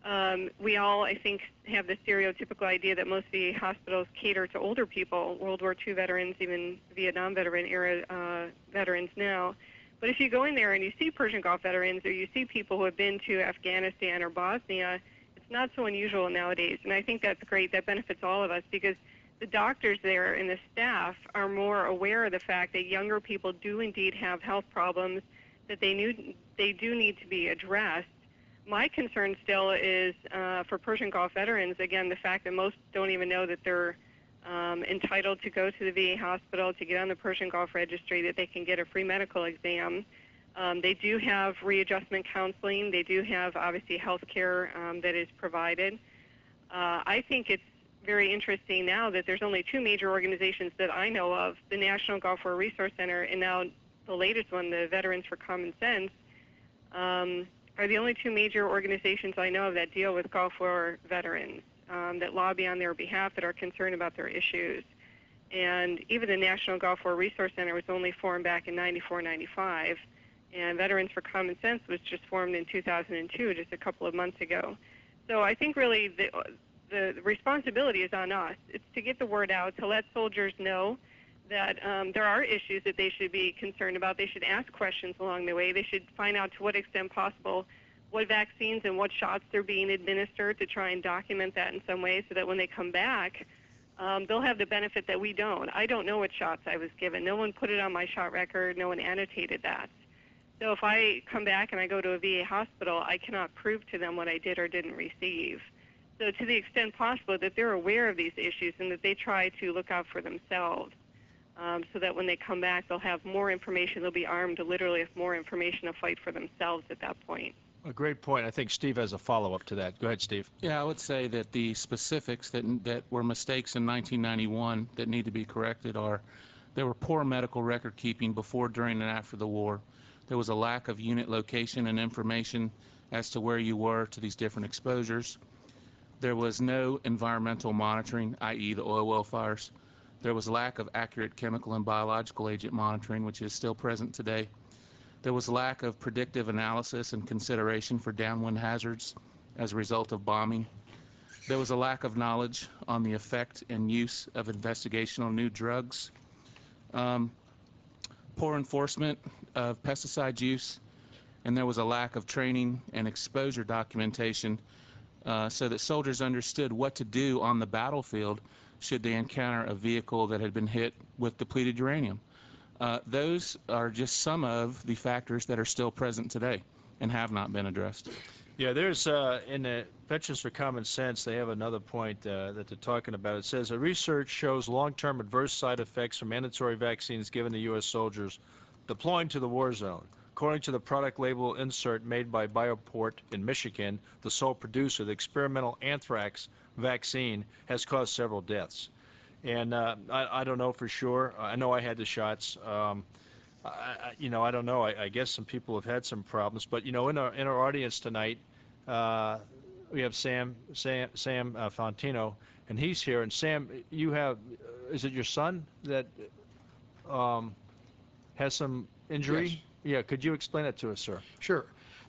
um, 0.06 0.50
we 0.60 0.76
all, 0.76 1.02
I 1.02 1.16
think, 1.16 1.42
have 1.66 1.88
the 1.88 1.96
stereotypical 2.06 2.62
idea 2.62 2.94
that 2.94 3.08
most 3.08 3.26
VA 3.32 3.52
hospitals 3.58 4.06
cater 4.14 4.46
to 4.46 4.58
older 4.58 4.86
people, 4.86 5.36
World 5.40 5.62
War 5.62 5.74
II 5.84 5.94
veterans, 5.94 6.36
even 6.38 6.78
Vietnam 6.94 7.34
veteran 7.34 7.66
era 7.66 8.04
uh, 8.08 8.46
veterans 8.72 9.10
now. 9.16 9.56
But 9.98 10.10
if 10.10 10.20
you 10.20 10.30
go 10.30 10.44
in 10.44 10.54
there 10.54 10.74
and 10.74 10.84
you 10.84 10.92
see 10.98 11.10
Persian 11.10 11.40
Gulf 11.40 11.62
veterans 11.62 12.04
or 12.04 12.12
you 12.12 12.28
see 12.32 12.44
people 12.44 12.78
who 12.78 12.84
have 12.84 12.96
been 12.96 13.18
to 13.26 13.40
Afghanistan 13.40 14.22
or 14.22 14.30
Bosnia, 14.30 15.00
it's 15.34 15.50
not 15.50 15.70
so 15.74 15.86
unusual 15.86 16.30
nowadays. 16.30 16.78
And 16.84 16.92
I 16.92 17.02
think 17.02 17.22
that's 17.22 17.42
great. 17.42 17.72
That 17.72 17.84
benefits 17.84 18.22
all 18.22 18.44
of 18.44 18.52
us 18.52 18.62
because 18.70 18.94
the 19.40 19.46
doctors 19.46 19.98
there 20.02 20.34
and 20.34 20.48
the 20.48 20.58
staff 20.72 21.14
are 21.34 21.48
more 21.48 21.86
aware 21.86 22.24
of 22.24 22.32
the 22.32 22.40
fact 22.40 22.72
that 22.72 22.86
younger 22.86 23.20
people 23.20 23.52
do 23.52 23.80
indeed 23.80 24.14
have 24.14 24.42
health 24.42 24.64
problems, 24.72 25.22
that 25.68 25.80
they, 25.80 25.94
knew, 25.94 26.34
they 26.56 26.72
do 26.72 26.94
need 26.94 27.18
to 27.20 27.26
be 27.26 27.48
addressed 27.48 28.08
my 28.68 28.88
concern 28.88 29.36
still 29.42 29.70
is 29.70 30.14
uh, 30.32 30.64
for 30.64 30.78
Persian 30.78 31.10
Gulf 31.10 31.32
veterans, 31.32 31.76
again, 31.78 32.08
the 32.08 32.16
fact 32.16 32.44
that 32.44 32.52
most 32.52 32.76
don't 32.92 33.10
even 33.10 33.28
know 33.28 33.46
that 33.46 33.60
they're 33.64 33.96
um, 34.44 34.82
entitled 34.84 35.40
to 35.42 35.50
go 35.50 35.70
to 35.70 35.90
the 35.90 35.90
VA 35.90 36.20
hospital 36.20 36.72
to 36.74 36.84
get 36.84 37.00
on 37.00 37.08
the 37.08 37.16
Persian 37.16 37.48
Gulf 37.48 37.74
registry, 37.74 38.22
that 38.22 38.36
they 38.36 38.46
can 38.46 38.64
get 38.64 38.78
a 38.78 38.84
free 38.84 39.04
medical 39.04 39.44
exam. 39.44 40.04
Um, 40.56 40.80
they 40.80 40.94
do 40.94 41.18
have 41.18 41.54
readjustment 41.62 42.26
counseling. 42.32 42.90
They 42.90 43.02
do 43.02 43.22
have, 43.22 43.56
obviously, 43.56 43.98
health 43.98 44.24
care 44.32 44.72
um, 44.76 45.00
that 45.02 45.14
is 45.14 45.28
provided. 45.36 45.94
Uh, 46.70 47.02
I 47.06 47.22
think 47.28 47.50
it's 47.50 47.62
very 48.06 48.32
interesting 48.32 48.86
now 48.86 49.10
that 49.10 49.26
there's 49.26 49.42
only 49.42 49.64
two 49.70 49.80
major 49.80 50.10
organizations 50.10 50.72
that 50.78 50.90
I 50.90 51.08
know 51.08 51.34
of, 51.34 51.56
the 51.70 51.76
National 51.76 52.18
Gulf 52.18 52.40
War 52.44 52.56
Resource 52.56 52.92
Center 52.96 53.22
and 53.22 53.40
now 53.40 53.64
the 54.06 54.14
latest 54.14 54.52
one, 54.52 54.70
the 54.70 54.86
Veterans 54.90 55.24
for 55.28 55.36
Common 55.36 55.74
Sense, 55.80 56.10
um, 56.92 57.46
are 57.78 57.86
the 57.86 57.98
only 57.98 58.14
two 58.14 58.30
major 58.30 58.68
organizations 58.68 59.34
I 59.36 59.50
know 59.50 59.68
of 59.68 59.74
that 59.74 59.92
deal 59.92 60.14
with 60.14 60.30
Gulf 60.30 60.54
War 60.60 60.98
veterans, 61.08 61.62
um, 61.90 62.18
that 62.20 62.34
lobby 62.34 62.66
on 62.66 62.78
their 62.78 62.94
behalf, 62.94 63.34
that 63.34 63.44
are 63.44 63.52
concerned 63.52 63.94
about 63.94 64.16
their 64.16 64.28
issues. 64.28 64.84
And 65.52 66.02
even 66.08 66.28
the 66.28 66.36
National 66.36 66.78
Gulf 66.78 67.00
War 67.04 67.14
Resource 67.14 67.52
Center 67.54 67.74
was 67.74 67.84
only 67.88 68.12
formed 68.12 68.44
back 68.44 68.68
in 68.68 68.74
94, 68.74 69.22
95. 69.22 69.96
And 70.54 70.78
Veterans 70.78 71.10
for 71.12 71.20
Common 71.20 71.56
Sense 71.60 71.82
was 71.88 72.00
just 72.00 72.24
formed 72.26 72.54
in 72.54 72.64
2002, 72.64 73.54
just 73.54 73.72
a 73.72 73.76
couple 73.76 74.06
of 74.06 74.14
months 74.14 74.40
ago. 74.40 74.76
So 75.28 75.42
I 75.42 75.54
think 75.54 75.76
really 75.76 76.08
the, 76.08 76.30
the 76.90 77.14
responsibility 77.22 78.02
is 78.02 78.12
on 78.12 78.32
us. 78.32 78.56
It's 78.68 78.84
to 78.94 79.02
get 79.02 79.18
the 79.18 79.26
word 79.26 79.50
out, 79.50 79.76
to 79.78 79.86
let 79.86 80.04
soldiers 80.14 80.52
know 80.58 80.98
that 81.48 81.76
um, 81.86 82.12
there 82.12 82.24
are 82.24 82.42
issues 82.42 82.82
that 82.84 82.96
they 82.96 83.10
should 83.10 83.32
be 83.32 83.54
concerned 83.58 83.96
about. 83.96 84.16
They 84.16 84.26
should 84.26 84.44
ask 84.44 84.70
questions 84.72 85.14
along 85.20 85.46
the 85.46 85.52
way. 85.52 85.72
They 85.72 85.84
should 85.84 86.04
find 86.16 86.36
out 86.36 86.52
to 86.56 86.62
what 86.62 86.74
extent 86.74 87.12
possible 87.12 87.66
what 88.10 88.28
vaccines 88.28 88.82
and 88.84 88.96
what 88.96 89.10
shots 89.12 89.44
they're 89.50 89.62
being 89.62 89.90
administered 89.90 90.58
to 90.58 90.66
try 90.66 90.90
and 90.90 91.02
document 91.02 91.54
that 91.54 91.74
in 91.74 91.82
some 91.86 92.02
way 92.02 92.24
so 92.28 92.34
that 92.34 92.46
when 92.46 92.56
they 92.56 92.66
come 92.66 92.90
back, 92.90 93.46
um, 93.98 94.26
they'll 94.26 94.42
have 94.42 94.58
the 94.58 94.66
benefit 94.66 95.06
that 95.06 95.20
we 95.20 95.32
don't. 95.32 95.68
I 95.74 95.86
don't 95.86 96.06
know 96.06 96.18
what 96.18 96.30
shots 96.32 96.62
I 96.66 96.76
was 96.76 96.90
given. 96.98 97.24
No 97.24 97.36
one 97.36 97.52
put 97.52 97.70
it 97.70 97.80
on 97.80 97.92
my 97.92 98.06
shot 98.06 98.32
record. 98.32 98.76
No 98.76 98.88
one 98.88 99.00
annotated 99.00 99.62
that. 99.62 99.88
So 100.60 100.72
if 100.72 100.82
I 100.82 101.22
come 101.30 101.44
back 101.44 101.72
and 101.72 101.80
I 101.80 101.86
go 101.86 102.00
to 102.00 102.10
a 102.10 102.18
VA 102.18 102.44
hospital, 102.44 103.02
I 103.06 103.18
cannot 103.18 103.54
prove 103.54 103.86
to 103.90 103.98
them 103.98 104.16
what 104.16 104.28
I 104.28 104.38
did 104.38 104.58
or 104.58 104.68
didn't 104.68 104.96
receive. 104.96 105.60
So 106.18 106.30
to 106.30 106.46
the 106.46 106.54
extent 106.54 106.94
possible 106.94 107.36
that 107.38 107.54
they're 107.54 107.72
aware 107.72 108.08
of 108.08 108.16
these 108.16 108.32
issues 108.36 108.74
and 108.78 108.90
that 108.90 109.02
they 109.02 109.14
try 109.14 109.50
to 109.60 109.72
look 109.72 109.90
out 109.90 110.06
for 110.06 110.20
themselves 110.20 110.92
um, 111.58 111.84
so 111.92 111.98
that 111.98 112.14
when 112.14 112.26
they 112.26 112.36
come 112.36 112.60
back, 112.60 112.88
they'll 112.88 112.98
have 112.98 113.24
more 113.24 113.50
information. 113.50 114.02
They'll 114.02 114.10
be 114.10 114.26
armed 114.26 114.58
literally 114.58 115.00
with 115.00 115.14
more 115.14 115.34
information 115.34 115.86
to 115.86 115.92
fight 115.92 116.18
for 116.18 116.32
themselves 116.32 116.84
at 116.90 117.00
that 117.00 117.16
point. 117.26 117.54
A 117.84 117.92
great 117.92 118.20
point. 118.20 118.44
I 118.44 118.50
think 118.50 118.70
Steve 118.70 118.96
has 118.96 119.12
a 119.12 119.18
follow-up 119.18 119.62
to 119.64 119.76
that. 119.76 119.98
Go 120.00 120.08
ahead, 120.08 120.20
Steve. 120.20 120.50
Yeah, 120.60 120.80
I 120.80 120.84
would 120.84 120.98
say 120.98 121.28
that 121.28 121.52
the 121.52 121.72
specifics 121.74 122.50
that 122.50 122.64
that 122.84 123.04
were 123.10 123.22
mistakes 123.22 123.76
in 123.76 123.86
1991 123.86 124.88
that 124.96 125.08
need 125.08 125.24
to 125.26 125.30
be 125.30 125.44
corrected 125.44 125.96
are 125.96 126.20
there 126.74 126.84
were 126.84 126.94
poor 126.94 127.24
medical 127.24 127.62
record 127.62 127.94
keeping 127.96 128.32
before, 128.32 128.68
during, 128.68 129.00
and 129.00 129.10
after 129.10 129.36
the 129.36 129.46
war. 129.46 129.80
There 130.26 130.36
was 130.36 130.48
a 130.48 130.54
lack 130.54 130.88
of 130.88 130.98
unit 130.98 131.28
location 131.28 131.86
and 131.86 131.98
information 131.98 132.72
as 133.12 133.30
to 133.30 133.40
where 133.40 133.58
you 133.58 133.76
were 133.76 134.06
to 134.06 134.20
these 134.20 134.34
different 134.34 134.66
exposures. 134.66 135.38
There 136.18 136.36
was 136.36 136.60
no 136.60 136.98
environmental 137.04 137.72
monitoring, 137.72 138.36
i.e., 138.40 138.74
the 138.74 138.82
oil 138.82 139.06
well 139.06 139.24
fires. 139.24 139.70
There 140.22 140.32
was 140.32 140.48
lack 140.48 140.78
of 140.78 140.88
accurate 140.94 141.36
chemical 141.36 141.74
and 141.74 141.84
biological 141.84 142.48
agent 142.48 142.72
monitoring, 142.72 143.24
which 143.24 143.42
is 143.42 143.52
still 143.52 143.74
present 143.74 144.14
today. 144.14 144.48
There 145.22 145.34
was 145.34 145.48
lack 145.48 145.82
of 145.82 145.98
predictive 145.98 146.48
analysis 146.48 147.12
and 147.12 147.26
consideration 147.26 147.98
for 147.98 148.12
downwind 148.12 148.58
hazards 148.58 149.14
as 149.58 149.72
a 149.72 149.76
result 149.76 150.12
of 150.12 150.24
bombing. 150.24 150.66
There 151.48 151.58
was 151.58 151.70
a 151.70 151.76
lack 151.76 152.04
of 152.04 152.16
knowledge 152.16 152.68
on 152.88 153.02
the 153.02 153.12
effect 153.12 153.62
and 153.68 153.90
use 153.90 154.26
of 154.34 154.46
investigational 154.46 155.32
new 155.32 155.50
drugs. 155.50 156.10
Um, 156.94 157.30
poor 158.36 158.56
enforcement 158.56 159.18
of 159.54 159.82
pesticide 159.82 160.40
use, 160.40 160.80
and 161.44 161.56
there 161.56 161.66
was 161.66 161.78
a 161.78 161.84
lack 161.84 162.16
of 162.16 162.26
training 162.26 162.80
and 162.94 163.06
exposure 163.06 163.64
documentation 163.64 164.58
uh, 165.26 165.48
so 165.48 165.68
that 165.68 165.80
soldiers 165.80 166.22
understood 166.22 166.72
what 166.72 166.94
to 166.94 167.04
do 167.04 167.40
on 167.42 167.58
the 167.58 167.66
battlefield 167.66 168.40
should 168.78 169.02
they 169.02 169.14
encounter 169.14 169.64
a 169.64 169.74
vehicle 169.74 170.26
that 170.28 170.40
had 170.40 170.54
been 170.54 170.66
hit 170.66 170.94
with 171.18 171.36
depleted 171.38 171.78
uranium. 171.78 172.20
Uh, 172.80 172.98
those 173.06 173.56
are 173.68 173.90
just 173.90 174.20
some 174.20 174.44
of 174.44 174.84
the 174.86 174.94
factors 174.94 175.46
that 175.46 175.58
are 175.58 175.64
still 175.64 175.90
present 175.90 176.30
today 176.30 176.62
and 177.00 177.10
have 177.10 177.32
not 177.32 177.52
been 177.52 177.66
addressed. 177.66 178.10
Yeah, 178.58 178.72
there's 178.72 179.06
uh, 179.06 179.40
in 179.46 179.62
the 179.62 179.84
Veterans 180.08 180.40
for 180.40 180.48
Common 180.48 180.84
Sense, 180.84 181.24
they 181.24 181.36
have 181.36 181.50
another 181.50 181.80
point 181.80 182.26
uh, 182.26 182.52
that 182.52 182.68
they're 182.68 182.78
talking 182.78 183.14
about. 183.14 183.36
It 183.36 183.44
says 183.44 183.70
a 183.70 183.78
research 183.78 184.30
shows 184.30 184.66
long-term 184.66 185.20
adverse 185.20 185.52
side 185.52 185.80
effects 185.80 186.18
from 186.18 186.30
mandatory 186.30 186.74
vaccines 186.74 187.28
given 187.28 187.52
to 187.52 187.58
U.S. 187.58 187.84
soldiers 187.84 188.38
deploying 188.86 189.28
to 189.28 189.40
the 189.40 189.48
war 189.48 189.72
zone. 189.72 190.06
According 190.36 190.60
to 190.62 190.70
the 190.70 190.80
product 190.80 191.18
label 191.18 191.54
insert 191.54 192.04
made 192.04 192.30
by 192.30 192.46
Bioport 192.46 193.12
in 193.32 193.42
Michigan, 193.42 193.98
the 194.20 194.30
sole 194.30 194.54
producer, 194.54 195.02
the 195.02 195.10
experimental 195.10 195.78
anthrax 195.80 196.50
vaccine 196.76 197.46
has 197.64 197.86
caused 197.86 198.12
several 198.12 198.42
deaths. 198.42 198.90
And 199.44 199.72
uh, 199.72 199.96
I, 200.10 200.40
I 200.42 200.44
don't 200.44 200.58
know 200.58 200.74
for 200.74 200.88
sure. 200.88 201.32
I 201.38 201.56
know 201.56 201.72
I 201.72 201.80
had 201.80 201.96
the 201.96 202.04
shots. 202.04 202.58
Um, 202.66 203.02
I, 203.64 204.12
you 204.18 204.28
know, 204.28 204.42
I 204.42 204.50
don't 204.50 204.66
know. 204.66 204.82
I, 204.82 205.04
I 205.04 205.08
guess 205.08 205.30
some 205.30 205.46
people 205.46 205.74
have 205.74 205.86
had 205.86 206.04
some 206.04 206.22
problems, 206.22 206.66
but 206.66 206.84
you 206.84 206.92
know, 206.92 207.08
in 207.08 207.16
our 207.16 207.32
in 207.32 207.46
our 207.46 207.66
audience 207.66 207.98
tonight, 207.98 208.36
uh, 208.86 209.38
we 209.90 210.02
have 210.02 210.14
Sam 210.14 210.54
Sam 210.74 211.08
Sam 211.14 211.56
uh, 211.58 211.70
Fontino, 211.70 212.34
and 212.68 212.78
he's 212.78 213.00
here. 213.00 213.22
And 213.22 213.32
Sam, 213.32 213.70
you 213.88 214.12
have, 214.12 214.36
is 214.92 215.06
it 215.06 215.14
your 215.14 215.24
son 215.24 215.64
that 215.84 216.06
um, 217.08 217.54
has 218.34 218.54
some 218.54 218.86
injury? 219.08 219.48
Yes. 219.48 219.58
Yeah. 219.86 220.02
Could 220.02 220.24
you 220.24 220.34
explain 220.34 220.64
that 220.64 220.76
to 220.78 220.90
us, 220.90 221.00
sir? 221.00 221.20
Sure. 221.38 221.66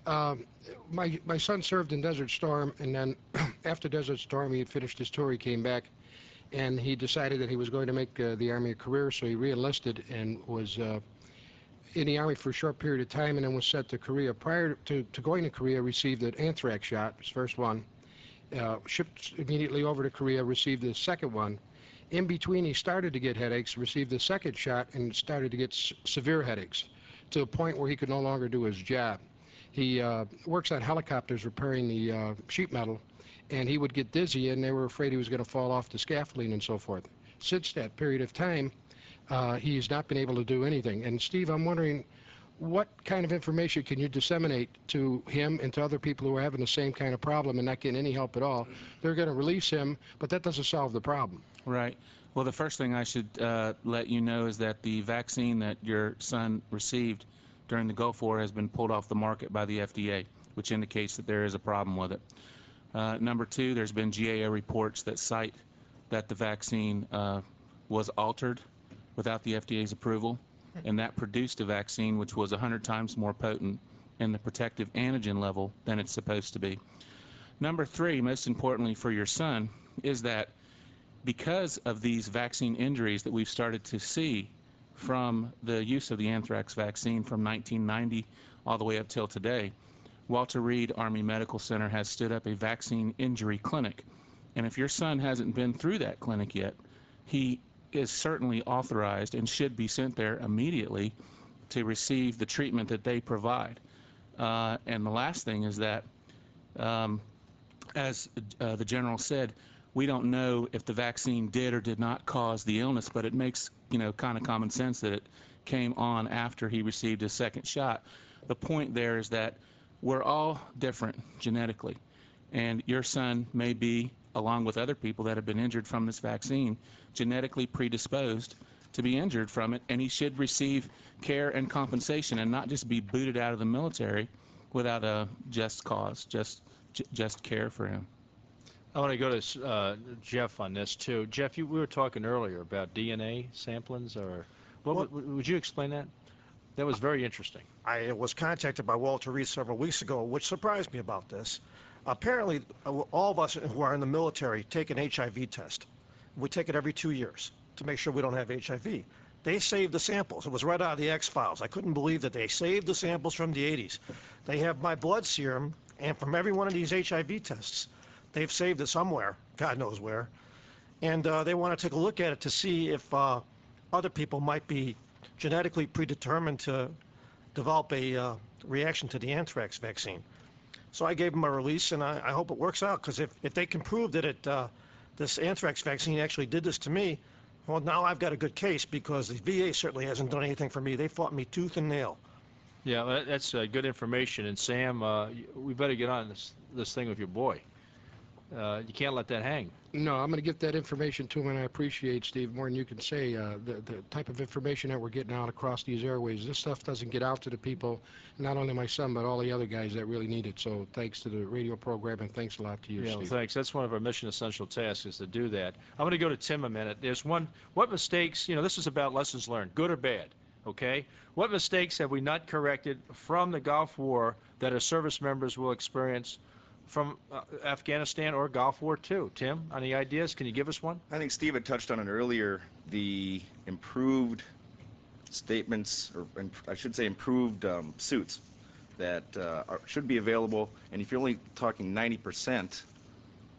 Um, 0.07 0.45
my 0.89 1.19
my 1.25 1.37
son 1.37 1.61
served 1.61 1.93
in 1.93 2.01
Desert 2.01 2.31
Storm, 2.31 2.73
and 2.79 2.95
then 2.95 3.15
after 3.65 3.87
Desert 3.87 4.17
Storm, 4.17 4.51
he 4.51 4.59
had 4.59 4.69
finished 4.69 4.97
his 4.97 5.11
tour. 5.11 5.31
He 5.31 5.37
came 5.37 5.61
back, 5.61 5.83
and 6.51 6.79
he 6.79 6.95
decided 6.95 7.39
that 7.39 7.51
he 7.51 7.55
was 7.55 7.69
going 7.69 7.85
to 7.85 7.93
make 7.93 8.19
uh, 8.19 8.33
the 8.35 8.49
Army 8.49 8.71
a 8.71 8.75
career. 8.75 9.11
So 9.11 9.27
he 9.27 9.35
reenlisted 9.35 10.03
and 10.09 10.39
was 10.47 10.79
uh, 10.79 10.99
in 11.93 12.07
the 12.07 12.17
Army 12.17 12.33
for 12.33 12.49
a 12.49 12.53
short 12.53 12.79
period 12.79 13.01
of 13.01 13.09
time, 13.09 13.37
and 13.37 13.45
then 13.45 13.53
was 13.53 13.65
sent 13.67 13.89
to 13.89 13.99
Korea. 13.99 14.33
Prior 14.33 14.73
to, 14.85 15.03
to 15.03 15.21
going 15.21 15.43
to 15.43 15.51
Korea, 15.51 15.79
received 15.79 16.23
an 16.23 16.33
anthrax 16.39 16.87
shot, 16.87 17.13
his 17.19 17.29
first 17.29 17.59
one. 17.59 17.85
Uh, 18.57 18.77
shipped 18.87 19.33
immediately 19.37 19.83
over 19.83 20.01
to 20.01 20.09
Korea, 20.09 20.43
received 20.43 20.81
the 20.81 20.95
second 20.95 21.31
one. 21.31 21.59
In 22.09 22.25
between, 22.25 22.65
he 22.65 22.73
started 22.73 23.13
to 23.13 23.19
get 23.19 23.37
headaches, 23.37 23.77
received 23.77 24.09
the 24.09 24.19
second 24.19 24.57
shot, 24.57 24.87
and 24.93 25.13
started 25.13 25.51
to 25.51 25.57
get 25.57 25.75
severe 26.05 26.41
headaches 26.41 26.85
to 27.31 27.41
a 27.41 27.45
point 27.45 27.77
where 27.77 27.89
he 27.89 27.95
could 27.95 28.09
no 28.09 28.19
longer 28.19 28.47
do 28.47 28.63
his 28.63 28.77
job. 28.77 29.19
He 29.71 30.01
uh, 30.01 30.25
works 30.45 30.71
on 30.71 30.81
helicopters 30.81 31.45
repairing 31.45 31.87
the 31.87 32.11
uh, 32.11 32.33
sheet 32.47 32.71
metal, 32.71 32.99
and 33.49 33.69
he 33.69 33.77
would 33.77 33.93
get 33.93 34.11
dizzy, 34.11 34.49
and 34.49 34.63
they 34.63 34.71
were 34.71 34.85
afraid 34.85 35.11
he 35.11 35.17
was 35.17 35.29
going 35.29 35.43
to 35.43 35.49
fall 35.49 35.71
off 35.71 35.89
the 35.89 35.99
scaffolding 35.99 36.53
and 36.53 36.61
so 36.61 36.77
forth. 36.77 37.03
Since 37.39 37.73
that 37.73 37.95
period 37.95 38.21
of 38.21 38.33
time, 38.33 38.71
uh, 39.29 39.55
he's 39.55 39.89
not 39.89 40.07
been 40.07 40.17
able 40.17 40.35
to 40.35 40.43
do 40.43 40.65
anything. 40.65 41.05
And 41.05 41.21
Steve, 41.21 41.49
I'm 41.49 41.65
wondering, 41.65 42.05
what 42.59 42.87
kind 43.03 43.23
of 43.23 43.31
information 43.31 43.83
can 43.83 43.99
you 43.99 44.09
disseminate 44.09 44.69
to 44.87 45.21
him 45.27 45.59
and 45.61 45.71
to 45.73 45.83
other 45.83 45.99
people 45.99 46.27
who 46.27 46.35
are 46.35 46.41
having 46.41 46.59
the 46.59 46.67
same 46.67 46.91
kind 46.91 47.13
of 47.13 47.21
problem 47.21 47.59
and 47.59 47.65
not 47.67 47.79
getting 47.79 47.99
any 47.99 48.11
help 48.11 48.35
at 48.35 48.41
all? 48.41 48.67
They're 49.01 49.15
going 49.15 49.27
to 49.27 49.35
release 49.35 49.69
him, 49.69 49.97
but 50.17 50.29
that 50.31 50.41
doesn't 50.41 50.63
solve 50.63 50.93
the 50.93 51.01
problem. 51.01 51.43
Right. 51.65 51.97
Well, 52.37 52.43
the 52.43 52.51
first 52.51 52.77
thing 52.77 52.93
I 52.93 53.03
should 53.03 53.41
uh, 53.41 53.73
let 53.83 54.05
you 54.09 54.21
know 54.21 54.45
is 54.45 54.59
that 54.59 54.83
the 54.83 55.01
vaccine 55.01 55.57
that 55.57 55.77
your 55.81 56.15
son 56.19 56.61
received 56.69 57.25
during 57.67 57.87
the 57.87 57.95
Gulf 57.95 58.21
War 58.21 58.39
has 58.39 58.51
been 58.51 58.69
pulled 58.69 58.91
off 58.91 59.09
the 59.09 59.15
market 59.15 59.51
by 59.51 59.65
the 59.65 59.79
FDA, 59.79 60.27
which 60.53 60.71
indicates 60.71 61.17
that 61.17 61.25
there 61.25 61.45
is 61.45 61.55
a 61.55 61.59
problem 61.59 61.97
with 61.97 62.11
it. 62.11 62.21
Uh, 62.93 63.17
number 63.19 63.43
two, 63.43 63.73
there's 63.73 63.91
been 63.91 64.11
GAO 64.11 64.49
reports 64.49 65.01
that 65.01 65.17
cite 65.17 65.55
that 66.09 66.29
the 66.29 66.35
vaccine 66.35 67.07
uh, 67.11 67.41
was 67.89 68.09
altered 68.09 68.61
without 69.15 69.41
the 69.41 69.53
FDA's 69.53 69.91
approval, 69.91 70.37
and 70.85 70.99
that 70.99 71.15
produced 71.15 71.59
a 71.59 71.65
vaccine 71.65 72.19
which 72.19 72.35
was 72.35 72.51
100 72.51 72.83
times 72.83 73.17
more 73.17 73.33
potent 73.33 73.79
in 74.19 74.31
the 74.31 74.37
protective 74.37 74.93
antigen 74.93 75.39
level 75.39 75.73
than 75.85 75.97
it's 75.97 76.11
supposed 76.11 76.53
to 76.53 76.59
be. 76.59 76.77
Number 77.59 77.83
three, 77.83 78.21
most 78.21 78.45
importantly 78.45 78.93
for 78.93 79.09
your 79.09 79.25
son, 79.25 79.69
is 80.03 80.21
that 80.21 80.49
because 81.27 81.75
of 81.79 81.99
these 81.99 82.29
vaccine 82.29 82.73
injuries 82.77 83.21
that 83.21 83.33
we've 83.33 83.49
started 83.49 83.83
to 83.83 83.99
see 83.99 84.49
from 84.93 85.51
the 85.61 85.83
use 85.83 86.09
of 86.09 86.17
the 86.17 86.29
anthrax 86.29 86.73
vaccine 86.73 87.21
from 87.21 87.43
1990 87.43 88.25
all 88.65 88.77
the 88.77 88.85
way 88.85 88.97
up 88.97 89.09
till 89.09 89.27
today, 89.27 89.73
Walter 90.29 90.61
Reed 90.61 90.93
Army 90.95 91.21
Medical 91.21 91.59
Center 91.59 91.89
has 91.89 92.07
stood 92.07 92.31
up 92.31 92.47
a 92.47 92.53
vaccine 92.53 93.13
injury 93.17 93.57
clinic. 93.57 94.05
And 94.55 94.65
if 94.65 94.77
your 94.77 94.87
son 94.87 95.19
hasn't 95.19 95.53
been 95.53 95.73
through 95.73 95.97
that 95.97 96.21
clinic 96.21 96.55
yet, 96.55 96.75
he 97.25 97.59
is 97.91 98.09
certainly 98.09 98.63
authorized 98.63 99.35
and 99.35 99.49
should 99.49 99.75
be 99.75 99.89
sent 99.89 100.15
there 100.15 100.37
immediately 100.37 101.11
to 101.71 101.83
receive 101.83 102.37
the 102.37 102.45
treatment 102.45 102.87
that 102.87 103.03
they 103.03 103.19
provide. 103.19 103.81
Uh, 104.39 104.77
and 104.85 105.05
the 105.05 105.11
last 105.11 105.43
thing 105.43 105.63
is 105.63 105.75
that, 105.75 106.05
um, 106.79 107.19
as 107.95 108.29
uh, 108.61 108.77
the 108.77 108.85
general 108.85 109.17
said, 109.17 109.51
we 109.97 110.05
don't 110.05 110.25
know 110.25 110.67
if 110.73 110.85
the 110.85 110.93
vaccine 110.93 111.47
did 111.47 111.73
or 111.73 111.81
did 111.81 111.97
not 111.97 112.23
cause 112.23 112.63
the 112.63 112.81
illness, 112.81 113.09
but 113.09 113.25
it 113.25 113.33
makes, 113.33 113.71
you 113.89 113.97
know, 113.97 114.13
kind 114.13 114.37
of 114.37 114.43
common 114.43 114.69
sense 114.69 114.99
that 114.99 115.11
it 115.11 115.23
came 115.65 115.91
on 115.93 116.27
after 116.27 116.69
he 116.69 116.83
received 116.83 117.19
his 117.19 117.33
second 117.33 117.65
shot. 117.65 118.03
The 118.45 118.53
point 118.53 118.93
there 118.93 119.17
is 119.17 119.29
that 119.29 119.57
we're 120.03 120.21
all 120.21 120.61
different 120.77 121.15
genetically, 121.39 121.97
and 122.53 122.83
your 122.85 123.01
son 123.01 123.47
may 123.53 123.73
be, 123.73 124.11
along 124.35 124.65
with 124.65 124.77
other 124.77 124.93
people 124.93 125.25
that 125.25 125.35
have 125.35 125.47
been 125.47 125.57
injured 125.57 125.87
from 125.87 126.05
this 126.05 126.19
vaccine, 126.19 126.77
genetically 127.15 127.65
predisposed 127.65 128.53
to 128.93 129.01
be 129.01 129.17
injured 129.17 129.49
from 129.49 129.73
it, 129.73 129.81
and 129.89 129.99
he 129.99 130.09
should 130.09 130.37
receive 130.37 130.87
care 131.21 131.49
and 131.49 131.71
compensation 131.71 132.37
and 132.37 132.51
not 132.51 132.69
just 132.69 132.87
be 132.87 132.99
booted 132.99 133.35
out 133.35 133.51
of 133.51 133.57
the 133.57 133.65
military 133.65 134.29
without 134.73 135.03
a 135.03 135.27
just 135.49 135.83
cause, 135.83 136.23
just 136.25 136.61
just 137.13 137.41
care 137.41 137.71
for 137.71 137.87
him. 137.87 138.05
I 138.97 138.99
want 138.99 139.11
to 139.11 139.17
go 139.17 139.39
to 139.39 139.63
uh, 139.63 139.95
Jeff 140.23 140.59
on 140.59 140.73
this 140.73 140.95
too. 140.95 141.27
Jeff, 141.27 141.55
you, 141.55 141.67
we 141.67 141.77
were 141.77 141.85
talking 141.85 142.25
earlier 142.25 142.61
about 142.61 142.95
DNA 142.95 143.45
samplings, 143.53 144.17
or 144.17 144.47
what, 144.81 144.95
Well- 144.95 145.07
would, 145.11 145.35
would 145.35 145.47
you 145.47 145.55
explain 145.55 145.91
that? 145.91 146.07
That 146.77 146.87
was 146.87 146.97
very 146.97 147.23
interesting. 147.23 147.61
I 147.85 148.11
was 148.11 148.33
contacted 148.33 148.87
by 148.87 148.95
Walter 148.95 149.31
Reed 149.31 149.47
several 149.47 149.77
weeks 149.77 150.01
ago, 150.01 150.23
which 150.23 150.47
surprised 150.47 150.91
me 150.93 150.97
about 150.97 151.29
this. 151.29 151.59
Apparently, 152.07 152.61
uh, 152.87 152.89
all 153.11 153.29
of 153.29 153.37
us 153.37 153.53
who 153.53 153.81
are 153.81 153.93
in 153.93 153.99
the 153.99 154.07
military 154.07 154.63
take 154.63 154.89
an 154.89 154.97
HIV 154.97 155.51
test. 155.51 155.85
We 156.35 156.49
take 156.49 156.67
it 156.67 156.75
every 156.75 156.93
two 156.93 157.11
years 157.11 157.51
to 157.75 157.85
make 157.85 157.99
sure 157.99 158.11
we 158.11 158.23
don't 158.23 158.33
have 158.33 158.49
HIV. 158.49 159.03
They 159.43 159.59
saved 159.59 159.93
the 159.93 159.99
samples. 159.99 160.47
It 160.47 160.51
was 160.51 160.63
right 160.63 160.81
out 160.81 160.93
of 160.93 160.97
the 160.97 161.11
X 161.11 161.27
Files. 161.27 161.61
I 161.61 161.67
couldn't 161.67 161.93
believe 161.93 162.21
that 162.21 162.33
they 162.33 162.47
saved 162.47 162.87
the 162.87 162.95
samples 162.95 163.35
from 163.35 163.53
the 163.53 163.63
80s. 163.77 163.99
They 164.45 164.57
have 164.57 164.81
my 164.81 164.95
blood 164.95 165.23
serum, 165.23 165.75
and 165.99 166.17
from 166.17 166.33
every 166.33 166.51
one 166.51 166.65
of 166.65 166.73
these 166.73 166.89
HIV 166.89 167.43
tests, 167.43 167.89
they've 168.33 168.51
saved 168.51 168.81
it 168.81 168.87
somewhere. 168.87 169.35
God 169.57 169.77
knows 169.77 169.99
where. 169.99 170.29
And 171.01 171.25
uh, 171.27 171.43
they 171.43 171.53
want 171.53 171.77
to 171.77 171.81
take 171.81 171.93
a 171.93 171.99
look 171.99 172.19
at 172.19 172.31
it 172.31 172.41
to 172.41 172.49
see 172.49 172.89
if 172.89 173.13
uh, 173.13 173.39
other 173.93 174.09
people 174.09 174.39
might 174.39 174.65
be 174.67 174.95
genetically 175.37 175.85
predetermined 175.85 176.59
to 176.61 176.89
develop 177.53 177.91
a 177.93 178.15
uh, 178.15 178.33
reaction 178.65 179.07
to 179.09 179.19
the 179.19 179.31
anthrax 179.31 179.77
vaccine. 179.77 180.23
So 180.91 181.05
I 181.05 181.13
gave 181.13 181.33
them 181.33 181.43
a 181.43 181.51
release, 181.51 181.91
and 181.91 182.03
I, 182.03 182.21
I 182.25 182.31
hope 182.31 182.49
it 182.49 182.57
works 182.57 182.81
out, 182.81 183.01
because 183.01 183.19
if, 183.19 183.29
if 183.43 183.53
they 183.53 183.65
can 183.65 183.81
prove 183.81 184.11
that 184.13 184.25
it, 184.25 184.47
uh, 184.47 184.67
this 185.17 185.37
anthrax 185.37 185.81
vaccine 185.81 186.19
actually 186.19 186.47
did 186.47 186.63
this 186.63 186.77
to 186.79 186.89
me, 186.89 187.19
well, 187.67 187.79
now 187.81 188.03
I've 188.03 188.19
got 188.19 188.33
a 188.33 188.37
good 188.37 188.55
case, 188.55 188.85
because 188.85 189.27
the 189.27 189.35
VA 189.35 189.73
certainly 189.73 190.05
hasn't 190.05 190.31
done 190.31 190.43
anything 190.43 190.69
for 190.69 190.81
me. 190.81 190.95
They 190.95 191.07
fought 191.07 191.33
me 191.33 191.45
tooth 191.45 191.77
and 191.77 191.87
nail. 191.87 192.17
Yeah, 192.83 193.21
that's 193.27 193.53
uh, 193.53 193.65
good 193.69 193.85
information. 193.85 194.45
And 194.45 194.57
Sam, 194.57 195.03
uh, 195.03 195.27
we 195.55 195.73
better 195.73 195.95
get 195.95 196.09
on 196.09 196.29
this 196.29 196.53
this 196.73 196.93
thing 196.93 197.09
with 197.09 197.17
your 197.19 197.27
boy. 197.27 197.61
Uh, 198.55 198.81
you 198.87 198.93
can't 198.93 199.13
let 199.13 199.27
that 199.27 199.43
hang. 199.43 199.69
No, 199.93 200.15
I'm 200.15 200.29
going 200.29 200.37
to 200.37 200.45
get 200.45 200.59
that 200.61 200.75
information 200.75 201.27
to 201.27 201.41
him, 201.41 201.49
and 201.49 201.59
I 201.59 201.63
appreciate, 201.63 202.23
Steve, 202.23 202.53
more 202.53 202.65
than 202.67 202.75
you 202.75 202.85
can 202.85 202.99
say, 202.99 203.35
uh, 203.35 203.55
the, 203.65 203.73
the 203.85 204.01
type 204.09 204.29
of 204.29 204.39
information 204.39 204.89
that 204.89 204.99
we're 204.99 205.09
getting 205.09 205.33
out 205.33 205.49
across 205.49 205.83
these 205.83 206.03
airways. 206.03 206.45
This 206.45 206.59
stuff 206.59 206.83
doesn't 206.83 207.09
get 207.09 207.23
out 207.23 207.41
to 207.41 207.49
the 207.49 207.57
people, 207.57 208.01
not 208.37 208.55
only 208.55 208.73
my 208.73 208.85
son, 208.85 209.13
but 209.13 209.25
all 209.25 209.37
the 209.39 209.51
other 209.51 209.65
guys 209.65 209.93
that 209.95 210.05
really 210.05 210.27
need 210.27 210.45
it. 210.45 210.59
So 210.59 210.87
thanks 210.93 211.19
to 211.21 211.29
the 211.29 211.45
radio 211.45 211.75
program, 211.75 212.19
and 212.21 212.33
thanks 212.33 212.59
a 212.59 212.61
lot 212.61 212.81
to 212.83 212.93
you, 212.93 213.01
Yeah, 213.01 213.15
Steve. 213.15 213.29
thanks. 213.29 213.53
That's 213.53 213.73
one 213.73 213.83
of 213.83 213.91
our 213.93 213.99
mission 213.99 214.29
essential 214.29 214.65
tasks 214.65 215.05
is 215.05 215.17
to 215.17 215.27
do 215.27 215.49
that. 215.49 215.75
I'm 215.97 216.03
going 216.03 216.11
to 216.11 216.17
go 216.17 216.29
to 216.29 216.37
Tim 216.37 216.63
a 216.63 216.69
minute. 216.69 216.97
There's 217.01 217.25
one. 217.25 217.47
What 217.73 217.91
mistakes? 217.91 218.47
You 218.47 218.55
know, 218.55 218.61
this 218.61 218.77
is 218.77 218.87
about 218.87 219.13
lessons 219.13 219.49
learned, 219.49 219.75
good 219.75 219.91
or 219.91 219.97
bad. 219.97 220.27
Okay. 220.65 221.05
What 221.35 221.51
mistakes 221.51 221.97
have 221.97 222.11
we 222.11 222.19
not 222.21 222.45
corrected 222.47 223.01
from 223.13 223.51
the 223.51 223.59
Gulf 223.59 223.97
War 223.97 224.35
that 224.59 224.73
our 224.73 224.79
service 224.79 225.21
members 225.21 225.57
will 225.57 225.71
experience 225.71 226.39
from 226.87 227.17
uh, 227.31 227.41
Afghanistan 227.63 228.33
or 228.33 228.47
Gulf 228.47 228.81
War 228.81 228.97
II. 229.09 229.29
Tim, 229.35 229.69
any 229.75 229.93
ideas? 229.93 230.35
Can 230.35 230.45
you 230.45 230.53
give 230.53 230.69
us 230.69 230.81
one? 230.81 230.99
I 231.11 231.17
think 231.17 231.31
Steve 231.31 231.53
had 231.53 231.65
touched 231.65 231.91
on 231.91 231.99
it 231.99 232.07
earlier, 232.07 232.61
the 232.89 233.41
improved 233.65 234.43
statements, 235.29 236.11
or 236.15 236.25
imp- 236.39 236.55
I 236.67 236.75
should 236.75 236.95
say 236.95 237.05
improved 237.05 237.65
um, 237.65 237.93
suits 237.97 238.41
that 238.97 239.23
uh, 239.37 239.63
are, 239.67 239.81
should 239.85 240.07
be 240.07 240.17
available. 240.17 240.69
And 240.91 241.01
if 241.01 241.11
you're 241.11 241.19
only 241.19 241.39
talking 241.55 241.93
90% 241.93 242.81